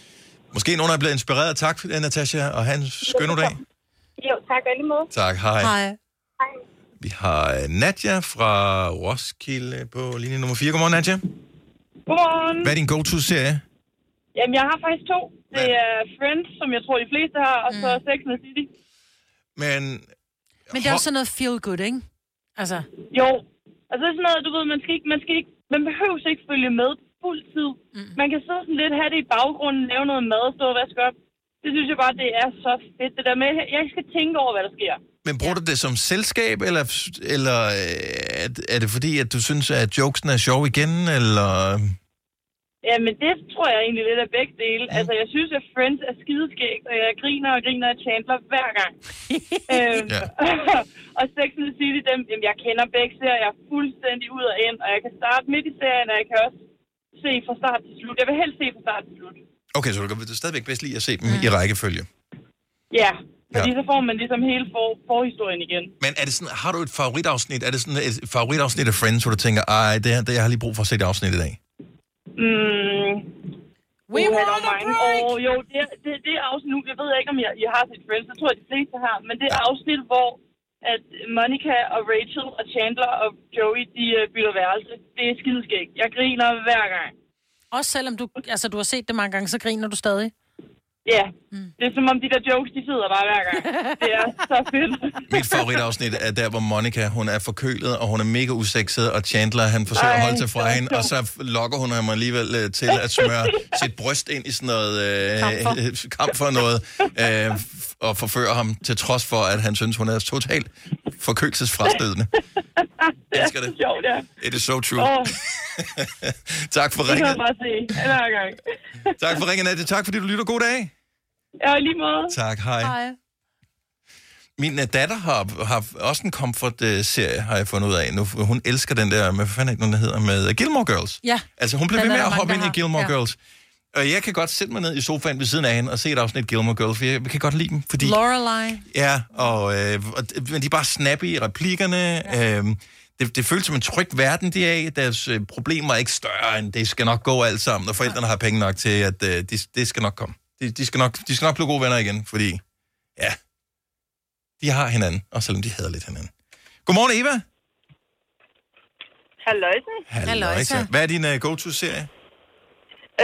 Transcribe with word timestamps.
Måske 0.56 0.76
nogen 0.76 0.92
er 0.92 0.98
blevet 0.98 1.14
inspireret. 1.18 1.56
Tak 1.56 1.78
for 1.78 1.88
det, 1.88 2.02
Natasha, 2.02 2.48
og 2.56 2.64
have 2.64 2.78
en 2.82 2.86
skøn 3.10 3.28
dag. 3.28 3.52
Jo, 4.28 4.34
tak 4.50 4.62
måde. 4.92 5.04
Tak, 5.10 5.36
hej. 5.36 5.60
Hej. 5.62 5.86
Hej. 6.40 6.54
Vi 7.04 7.10
har 7.22 7.42
øh, 7.58 7.64
Nadja 7.82 8.16
fra 8.32 8.52
Roskilde 9.04 9.78
på 9.94 10.02
linje 10.22 10.38
nummer 10.38 10.56
4. 10.56 10.70
Godmorgen, 10.72 10.94
Nadja. 10.98 11.16
Godmorgen. 12.06 12.58
Hvad 12.64 12.72
er 12.72 12.78
din 12.82 12.90
go-to-serie? 12.94 13.54
Jamen, 14.38 14.54
jeg 14.58 14.64
har 14.70 14.76
faktisk 14.84 15.04
to. 15.12 15.20
Det 15.56 15.66
er 15.84 15.92
Friends, 16.18 16.48
som 16.60 16.68
jeg 16.76 16.82
tror, 16.84 16.96
de 17.04 17.08
fleste 17.14 17.36
har, 17.48 17.58
og 17.66 17.72
så 17.80 17.88
Sex 18.06 18.18
and 18.32 18.40
City. 18.44 18.64
Men 19.62 19.80
Men 20.72 20.78
det 20.82 20.88
er 20.88 20.92
også 20.96 21.08
sådan 21.08 21.18
noget 21.18 21.30
feel 21.38 21.56
good, 21.66 21.80
ikke? 21.88 22.00
Altså, 22.62 22.78
Jo. 23.20 23.28
Altså, 23.90 24.00
det 24.02 24.08
er 24.10 24.16
sådan 24.18 24.26
noget, 24.28 24.40
du 24.46 24.50
ved, 24.56 24.64
man 24.72 24.80
skal 24.82 24.92
ikke, 24.96 25.08
man 25.14 25.20
skal 25.24 25.34
ikke, 25.40 25.52
man 25.72 25.82
behøver 25.88 26.18
ikke 26.32 26.44
følge 26.50 26.72
med 26.80 26.90
på 26.98 27.04
fuld 27.24 27.42
tid. 27.54 27.70
Mm. 27.96 28.10
Man 28.20 28.28
kan 28.32 28.40
sidde 28.46 28.62
sådan 28.64 28.80
lidt, 28.82 28.94
have 29.00 29.10
det 29.14 29.20
i 29.24 29.28
baggrunden, 29.36 29.82
lave 29.92 30.04
noget 30.10 30.24
mad 30.32 30.44
stå 30.56 30.64
og 30.72 30.76
vaske 30.80 31.00
op. 31.08 31.16
Det 31.62 31.70
synes 31.74 31.88
jeg 31.92 31.98
bare, 32.04 32.14
det 32.22 32.30
er 32.42 32.48
så 32.64 32.72
fedt. 32.98 33.12
Det 33.16 33.24
der 33.28 33.36
med, 33.42 33.50
jeg 33.76 33.84
skal 33.92 34.04
tænke 34.16 34.34
over, 34.42 34.52
hvad 34.54 34.64
der 34.66 34.72
sker. 34.78 34.94
Men 35.26 35.34
bruger 35.40 35.56
du 35.58 35.64
det 35.70 35.78
som 35.84 35.94
selskab, 36.10 36.58
eller, 36.68 36.84
eller 37.34 37.58
øh, 37.80 38.42
er, 38.42 38.48
er 38.74 38.78
det 38.82 38.90
fordi, 38.96 39.12
at 39.22 39.28
du 39.34 39.40
synes, 39.48 39.66
at 39.82 39.90
jokesen 39.98 40.28
er 40.36 40.40
sjov 40.48 40.60
igen, 40.72 40.92
eller... 41.18 41.50
Ja, 42.88 42.96
men 43.06 43.14
det 43.24 43.32
tror 43.52 43.66
jeg 43.72 43.80
egentlig 43.86 44.04
lidt 44.10 44.20
af 44.26 44.30
begge 44.38 44.54
dele. 44.64 44.84
Mm. 44.88 44.96
Altså, 44.98 45.12
jeg 45.20 45.28
synes, 45.34 45.50
at 45.58 45.64
Friends 45.74 46.00
er 46.10 46.14
skideskægt, 46.22 46.84
og 46.90 46.94
jeg 47.02 47.08
griner 47.22 47.50
og 47.56 47.60
griner 47.66 47.88
af 47.94 47.98
Chandler 48.04 48.38
hver 48.52 48.68
gang. 48.80 48.92
øhm, 49.76 50.06
og 51.18 51.24
Sex 51.36 51.48
and 51.58 51.66
the 51.68 51.74
City, 51.80 52.00
dem, 52.10 52.20
jamen, 52.30 52.44
jeg 52.50 52.56
kender 52.64 52.84
begge 52.98 53.14
serier 53.22 53.52
fuldstændig 53.70 54.28
ud 54.38 54.44
og 54.52 54.56
ind, 54.66 54.78
og 54.84 54.88
jeg 54.94 55.00
kan 55.04 55.12
starte 55.20 55.44
midt 55.54 55.66
i 55.70 55.74
serien, 55.80 56.08
og 56.12 56.16
jeg 56.20 56.26
kan 56.30 56.38
også 56.46 56.60
se 57.24 57.32
fra 57.46 57.54
start 57.60 57.80
til 57.86 57.94
slut. 58.00 58.16
Jeg 58.20 58.26
vil 58.28 58.36
helst 58.42 58.56
se 58.62 58.66
fra 58.74 58.82
start 58.86 59.02
til 59.08 59.14
slut. 59.18 59.36
Okay, 59.78 59.90
så 59.92 59.98
du 60.02 60.08
kan 60.10 60.40
stadigvæk 60.42 60.64
bedst 60.70 60.82
lide 60.84 60.96
at 61.00 61.04
se 61.08 61.12
dem 61.20 61.28
mm. 61.30 61.44
i 61.44 61.48
rækkefølge. 61.56 62.02
Ja, 63.02 63.12
fordi 63.54 63.70
så 63.78 63.82
får 63.90 64.00
man 64.08 64.16
ligesom 64.22 64.40
hele 64.50 64.64
for, 64.74 64.86
forhistorien 65.10 65.60
igen. 65.68 65.84
Men 66.04 66.12
er 66.20 66.24
det 66.28 66.34
sådan, 66.38 66.52
har 66.62 66.70
du 66.74 66.78
et 66.86 66.92
favoritafsnit? 67.00 67.60
Er 67.66 67.70
det 67.74 67.80
sådan 67.84 68.00
et 68.08 68.16
favoritafsnit 68.36 68.86
af 68.92 68.96
Friends, 69.00 69.20
hvor 69.24 69.32
du 69.36 69.40
tænker, 69.46 69.62
ej, 69.78 69.94
det, 70.04 70.10
her, 70.14 70.20
det 70.28 70.32
jeg 70.38 70.42
har 70.44 70.50
lige 70.54 70.64
brug 70.64 70.74
for 70.76 70.82
at 70.86 70.90
se 70.90 70.94
det 71.00 71.06
afsnit 71.12 71.34
i 71.38 71.40
dag? 71.46 71.52
Mm. 72.42 73.12
We 74.14 74.22
want 74.34 74.48
a 74.56 74.58
break! 74.66 74.84
Åh, 75.06 75.36
jo, 75.46 75.54
det, 75.72 75.80
det, 76.04 76.12
det 76.26 76.34
er 76.38 76.44
afsnit 76.50 76.70
nu. 76.74 76.78
Jeg 76.90 76.96
ved 77.00 77.08
ikke, 77.18 77.32
om 77.34 77.40
jeg, 77.44 77.52
jeg 77.64 77.70
har 77.76 77.84
set 77.90 78.02
Friends. 78.08 78.28
Jeg 78.30 78.36
tror, 78.40 78.50
at 78.54 78.58
de 78.62 78.66
fleste 78.72 78.96
har. 79.06 79.16
Men 79.28 79.34
det 79.40 79.48
er 79.54 79.58
afsnit, 79.68 80.02
hvor 80.10 80.28
at 80.92 81.04
Monica 81.38 81.76
og 81.94 82.00
Rachel 82.12 82.48
og 82.58 82.64
Chandler 82.72 83.12
og 83.24 83.28
Joey, 83.58 83.84
de 83.96 84.04
øh, 84.18 84.24
bytter 84.34 84.54
værelse. 84.60 84.94
Det 85.16 85.24
er 85.30 85.34
skideskægt. 85.40 85.92
Jeg 86.02 86.08
griner 86.16 86.48
hver 86.66 86.84
gang. 86.96 87.10
Også 87.76 87.90
selvom 87.96 88.14
du, 88.20 88.24
altså, 88.54 88.66
du 88.72 88.76
har 88.76 88.88
set 88.92 89.08
det 89.08 89.16
mange 89.16 89.32
gange, 89.34 89.48
så 89.48 89.58
griner 89.64 89.88
du 89.88 89.96
stadig. 89.96 90.28
Ja, 91.14 91.24
mm. 91.52 91.66
det 91.78 91.84
er 91.88 91.92
som 91.94 92.04
om 92.12 92.16
de 92.22 92.28
der 92.34 92.40
jokes, 92.50 92.70
de 92.76 92.80
sidder 92.88 93.06
bare 93.14 93.24
hver 93.30 93.42
gang. 93.48 93.58
Det 94.02 94.10
er 94.20 94.26
så 94.50 94.58
fedt. 94.72 94.92
Mit 95.32 95.46
favoritafsnit 95.46 96.14
er 96.20 96.30
der, 96.30 96.48
hvor 96.50 96.60
Monica, 96.60 97.08
hun 97.08 97.28
er 97.28 97.38
forkølet, 97.38 97.96
og 97.98 98.06
hun 98.08 98.20
er 98.20 98.24
mega 98.24 98.52
usekset, 98.52 99.12
og 99.12 99.20
Chandler, 99.20 99.66
han 99.66 99.86
forsøger 99.86 100.12
at 100.12 100.18
Ej, 100.20 100.24
holde 100.24 100.38
sig 100.38 100.50
fra 100.50 100.70
hende, 100.70 100.96
og 100.96 101.04
så 101.04 101.30
lokker 101.40 101.78
hun 101.78 101.90
ham 101.90 102.10
alligevel 102.10 102.48
øh, 102.54 102.70
til 102.70 102.90
at 103.02 103.10
smøre 103.10 103.46
sit 103.82 103.96
bryst 103.96 104.28
ind 104.28 104.46
i 104.46 104.52
sådan 104.52 104.66
noget 104.66 104.92
øh, 105.02 105.40
Kamfer. 105.40 106.08
kamp 106.18 106.36
for 106.36 106.50
noget, 106.50 106.76
øh, 107.00 107.50
og 108.00 108.16
forfører 108.16 108.54
ham, 108.54 108.74
til 108.84 108.96
trods 108.96 109.24
for, 109.26 109.42
at 109.42 109.62
han 109.62 109.74
synes, 109.76 109.96
hun 109.96 110.08
er 110.08 110.18
totalt 110.18 110.66
forkølelsesfrastødende. 111.20 112.26
Jeg 113.34 113.42
elsker 113.42 113.60
det. 113.60 113.74
Sjovt, 113.80 114.04
ja. 114.04 114.46
It 114.48 114.54
is 114.54 114.62
so 114.62 114.80
true. 114.80 115.02
Åh, 115.02 115.26
tak 116.70 116.92
for 116.92 117.02
det 117.02 117.16
kan 117.16 117.26
ringen. 117.26 117.26
jeg 117.26 117.36
bare 117.36 117.54
se 117.62 118.02
hver 118.06 118.30
gang. 118.38 119.18
Tak 119.20 119.38
for 119.38 119.50
ringen, 119.50 119.64
Nadia. 119.66 119.84
Tak 119.84 120.04
fordi 120.04 120.18
du 120.18 120.24
lytter. 120.24 120.44
God 120.44 120.60
dag. 120.60 120.90
Ja, 121.66 121.78
lige 121.78 121.94
måde. 121.98 122.26
Tak, 122.36 122.58
hej. 122.58 122.80
Hej. 122.82 123.08
Min 124.58 124.78
uh, 124.78 124.84
datter 124.84 125.16
har, 125.16 125.64
har 125.64 125.84
også 126.00 126.22
en 126.24 126.30
comfort-serie, 126.30 127.40
har 127.40 127.56
jeg 127.56 127.68
fundet 127.68 127.88
ud 127.88 127.94
af. 127.94 128.14
Nu, 128.14 128.24
hun 128.24 128.60
elsker 128.64 128.94
den 128.94 129.10
der, 129.10 129.32
hvad 129.32 129.46
fanden 129.46 129.76
nu, 129.80 129.86
den 129.86 129.94
hedder, 129.94 130.20
med 130.20 130.54
Gilmore 130.54 130.84
Girls. 130.84 131.20
Ja. 131.24 131.40
Altså, 131.58 131.76
hun 131.76 131.88
blev 131.88 132.00
ved 132.00 132.08
med 132.08 132.16
at 132.16 132.32
hoppe 132.32 132.54
ind 132.54 132.64
i. 132.64 132.68
Gilmore 132.68 133.02
Ja. 133.02 133.08
Girls. 133.08 133.36
Og 133.96 134.10
jeg 134.10 134.22
kan 134.22 134.32
godt 134.32 134.50
sætte 134.50 134.72
mig 134.72 134.82
ned 134.82 134.96
i 134.96 135.00
sofaen 135.00 135.38
ved 135.38 135.46
siden 135.46 135.64
af 135.64 135.74
hende 135.74 135.92
og 135.92 135.98
se 135.98 136.10
et 136.10 136.18
afsnit 136.18 136.46
Gilmore 136.46 136.74
Girls, 136.74 136.98
for 136.98 137.04
jeg 137.04 137.22
kan 137.24 137.40
godt 137.40 137.54
lide 137.54 137.68
dem, 137.68 137.82
fordi... 137.90 138.06
Lorelei. 138.06 138.80
Ja, 138.94 139.20
og, 139.34 139.78
øh, 139.78 140.02
og, 140.16 140.24
men 140.50 140.60
de 140.62 140.66
er 140.66 140.70
bare 140.70 140.84
snappy 140.84 141.24
i 141.24 141.38
replikkerne. 141.38 141.96
Ja. 141.96 142.56
Øhm, 142.58 142.76
det, 143.20 143.36
det 143.36 143.44
føles 143.46 143.66
som 143.66 143.74
en 143.74 143.80
tryg 143.80 144.08
verden, 144.12 144.50
de 144.52 144.66
er 144.66 144.74
i. 144.74 144.90
Deres 144.90 145.28
øh, 145.28 145.40
problemer 145.48 145.94
er 145.94 145.98
ikke 145.98 146.12
større, 146.12 146.58
end 146.58 146.72
det 146.72 146.88
skal 146.88 147.06
nok 147.06 147.22
gå 147.22 147.42
alt 147.42 147.60
sammen, 147.60 147.88
og 147.88 147.96
forældrene 147.96 148.26
har 148.26 148.36
penge 148.36 148.60
nok 148.60 148.76
til, 148.76 148.88
at 148.88 149.22
øh, 149.22 149.42
de, 149.50 149.58
det 149.74 149.88
skal 149.88 150.02
nok 150.02 150.14
komme. 150.16 150.34
De, 150.60 150.66
de, 150.78 150.84
skal 150.86 150.98
nok, 151.04 151.12
de 151.28 151.32
skal 151.36 151.46
nok 151.48 151.56
blive 151.58 151.70
gode 151.72 151.82
venner 151.84 151.98
igen, 152.04 152.18
fordi, 152.32 152.48
ja, 153.24 153.32
de 154.60 154.68
har 154.76 154.86
hinanden, 154.96 155.20
og 155.34 155.40
selvom 155.44 155.62
de 155.62 155.70
hader 155.76 155.90
lidt 155.96 156.04
hinanden. 156.08 156.30
Godmorgen, 156.84 157.12
Eva. 157.20 157.34
Halløjsen. 159.46 159.96
Halløjsa. 160.06 160.78
Hvad 160.92 161.02
er 161.04 161.08
din 161.14 161.24
uh, 161.30 161.34
go-to-serie? 161.44 162.04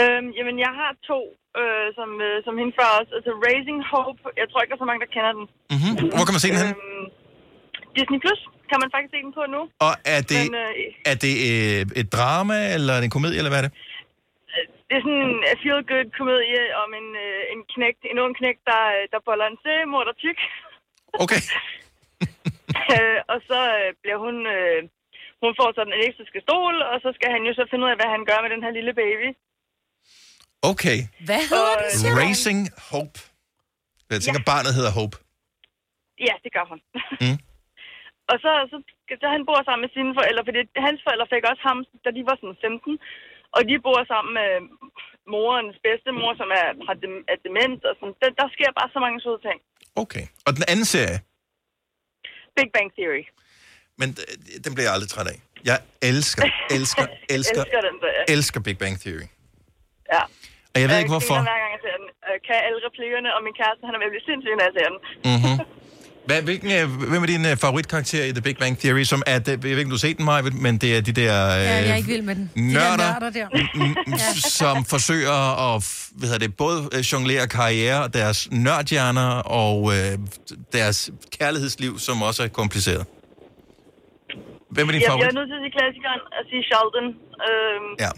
Øhm, 0.00 0.28
jamen, 0.38 0.56
jeg 0.66 0.72
har 0.80 0.90
to, 1.10 1.20
øh, 1.60 1.86
som, 1.98 2.08
øh, 2.26 2.36
som 2.46 2.54
hende 2.60 2.72
før 2.78 2.88
også. 2.98 3.12
Altså, 3.18 3.32
Raising 3.46 3.80
Hope. 3.90 4.20
Jeg 4.40 4.46
tror 4.48 4.58
ikke, 4.60 4.70
der 4.72 4.78
er 4.78 4.84
så 4.84 4.90
mange, 4.90 5.02
der 5.04 5.10
kender 5.16 5.32
den. 5.38 5.46
Mm-hmm. 5.72 5.94
Hvor 6.16 6.24
kan 6.26 6.34
man 6.36 6.42
se 6.44 6.48
den 6.52 6.60
hen? 6.64 6.70
Øhm, 6.74 7.06
Disney 7.96 8.18
Plus 8.24 8.40
kan 8.70 8.78
man 8.82 8.88
faktisk 8.94 9.12
se 9.14 9.20
den 9.26 9.32
på 9.38 9.42
nu. 9.56 9.60
Og 9.86 9.92
er 10.14 10.20
det, 10.32 10.42
Men, 10.44 10.54
øh, 10.64 11.10
er 11.10 11.16
det 11.24 11.34
øh, 11.50 12.00
et 12.00 12.08
drama, 12.16 12.56
eller 12.76 12.92
er 12.98 13.02
en 13.08 13.14
komedie, 13.16 13.38
eller 13.40 13.52
hvad 13.52 13.60
er 13.62 13.66
det? 13.68 13.74
Det 14.94 15.00
er 15.00 15.08
sådan 15.08 15.28
en 15.30 15.40
feel-good 15.62 16.08
komedie 16.18 16.62
om 16.82 16.90
en, 17.00 17.08
øh, 17.24 17.40
en 17.52 17.60
knægt, 17.72 18.02
en 18.12 18.18
ung 18.24 18.32
knægt, 18.40 18.62
der, 18.70 18.82
øh, 18.96 19.04
der 19.12 19.26
boller 19.26 19.46
en 19.48 19.58
seriemorder 19.64 20.14
tyk. 20.24 20.38
Okay. 21.24 21.42
øh, 22.94 23.18
og 23.32 23.38
så 23.48 23.60
øh, 23.78 23.88
bliver 24.02 24.18
hun... 24.24 24.36
Øh, 24.56 24.80
hun 25.44 25.52
får 25.60 25.68
sådan 25.76 25.92
en 25.92 25.98
elektriske 26.00 26.40
stol, 26.46 26.76
og 26.90 26.96
så 27.04 27.08
skal 27.16 27.28
han 27.34 27.42
jo 27.48 27.52
så 27.58 27.64
finde 27.70 27.84
ud 27.84 27.90
af, 27.92 27.98
hvad 28.00 28.10
han 28.16 28.24
gør 28.30 28.38
med 28.42 28.50
den 28.54 28.62
her 28.64 28.72
lille 28.78 28.94
baby. 29.02 29.28
Okay. 30.72 30.98
Hvad 31.28 31.42
hedder 31.52 31.76
det, 31.82 31.90
siger 31.98 32.14
du? 32.14 32.20
Racing 32.20 32.60
Hope. 32.90 33.18
Jeg 34.10 34.20
tænker, 34.24 34.42
ja. 34.44 34.50
barnet 34.52 34.72
hedder 34.78 34.92
Hope. 34.98 35.16
Ja, 36.28 36.34
det 36.44 36.50
gør 36.56 36.66
hun. 36.72 36.78
Mm. 37.22 37.38
Og 38.30 38.36
så, 38.44 38.50
så, 38.70 38.76
så 39.22 39.26
han 39.34 39.42
bor 39.48 39.60
sammen 39.62 39.84
med 39.84 39.92
sine 39.96 40.12
forældre, 40.18 40.46
fordi 40.48 40.60
hans 40.88 41.00
forældre 41.06 41.26
fik 41.32 41.44
også 41.50 41.62
ham, 41.68 41.78
da 42.04 42.10
de 42.16 42.22
var 42.28 42.36
sådan 42.36 42.58
15. 42.66 42.98
Og 43.56 43.60
de 43.68 43.74
bor 43.86 43.98
sammen 44.12 44.32
med 44.40 44.50
morens 45.34 45.76
bedstemor, 45.84 46.30
som 46.40 46.48
er, 46.60 46.66
har 46.88 46.96
dem, 47.04 47.14
er 47.32 47.38
dement. 47.46 47.80
Og 47.88 47.94
sådan. 47.98 48.14
Der, 48.22 48.28
der 48.40 48.46
sker 48.56 48.68
bare 48.78 48.88
så 48.94 48.98
mange 49.04 49.18
søde 49.24 49.40
ting. 49.48 49.58
Okay. 50.02 50.24
Og 50.46 50.50
den 50.58 50.64
anden 50.72 50.88
serie, 50.94 51.18
Big 52.56 52.68
Bang 52.74 52.88
Theory. 52.98 53.24
men 54.00 54.08
øh, 54.22 54.34
den 54.64 54.70
bliver 54.74 54.86
jeg 54.88 54.94
aldrig 54.96 55.10
træt 55.14 55.28
af. 55.34 55.38
Jeg 55.70 55.78
elsker, 56.10 56.44
elsker, 56.76 57.04
elsker, 57.36 57.62
Elsker 57.64 57.80
den 57.88 57.96
elsker 58.34 58.60
Big 58.66 58.78
Bang 58.82 58.96
Theory. 59.04 59.28
Ja. 60.14 60.22
Og 60.72 60.76
jeg 60.82 60.88
ved 60.90 60.96
ikke, 61.02 61.14
hvorfor. 61.16 61.36
griner 61.36 61.50
Hver 61.50 61.60
gang 61.62 61.72
jeg 61.76 61.82
ser 61.86 61.96
den. 62.02 62.08
Jeg 62.32 62.40
kan 62.48 62.56
alle 62.66 62.78
replikkerne, 62.88 63.28
og 63.36 63.40
min 63.46 63.54
kæreste, 63.60 63.82
han 63.88 63.92
er 63.96 64.00
ved 64.02 64.08
at 64.10 64.14
blive 64.14 64.26
sindssyg, 64.28 64.54
når 64.58 64.64
jeg 64.68 64.74
ser 64.78 64.88
den. 64.92 65.00
Mm-hmm. 65.30 65.56
Hvad, 66.26 66.42
hvilken, 66.42 66.70
øh, 66.72 67.08
hvem 67.10 67.22
er 67.22 67.26
din 67.26 67.46
øh, 67.46 67.56
favoritkarakter 67.56 68.24
i 68.24 68.32
The 68.32 68.42
Big 68.42 68.56
Bang 68.56 68.78
Theory, 68.78 69.02
som 69.04 69.22
er, 69.26 69.38
det, 69.38 69.48
jeg 69.52 69.62
ved 69.62 69.70
ikke, 69.70 69.82
om 69.82 69.90
du 69.90 69.94
har 69.94 70.06
set 70.08 70.16
den, 70.18 70.24
Maja, 70.24 70.42
men 70.66 70.78
det 70.78 70.96
er 70.96 71.00
de 71.00 71.12
der 71.12 71.32
øh, 71.46 71.50
Ja, 71.50 71.60
jeg 71.62 71.88
er 71.90 71.94
ikke 71.94 72.08
vild 72.08 72.22
med 72.22 72.34
den. 72.34 72.50
De 72.54 72.72
nørder, 72.72 72.96
der 72.96 73.20
nørder 73.20 73.30
der. 73.30 73.48
ja. 74.10 74.32
som 74.60 74.84
forsøger 74.84 75.38
at 75.74 75.84
hvad 76.18 76.28
hedder 76.28 76.46
det, 76.46 76.56
både 76.56 76.78
øh, 76.94 77.00
jonglere 77.12 77.46
karriere, 77.48 78.08
deres 78.08 78.48
nørdhjerner 78.50 79.30
og 79.62 79.92
øh, 79.96 80.18
deres 80.72 81.10
kærlighedsliv, 81.38 81.98
som 81.98 82.22
også 82.22 82.42
er 82.42 82.48
kompliceret. 82.48 83.06
Hvem 84.70 84.88
er 84.88 84.92
din 84.92 85.00
jeg, 85.00 85.06
jeg 85.06 85.10
favorit? 85.10 85.28
er 85.28 85.32
nødt 85.40 85.48
til 85.50 85.56
at 85.60 85.62
sige 85.64 85.74
klassikeren 85.78 86.20
og 86.38 86.42
sige 86.50 86.62
Sheldon. 86.70 87.06
Øhm, 87.48 87.90
Ja. 88.04 88.10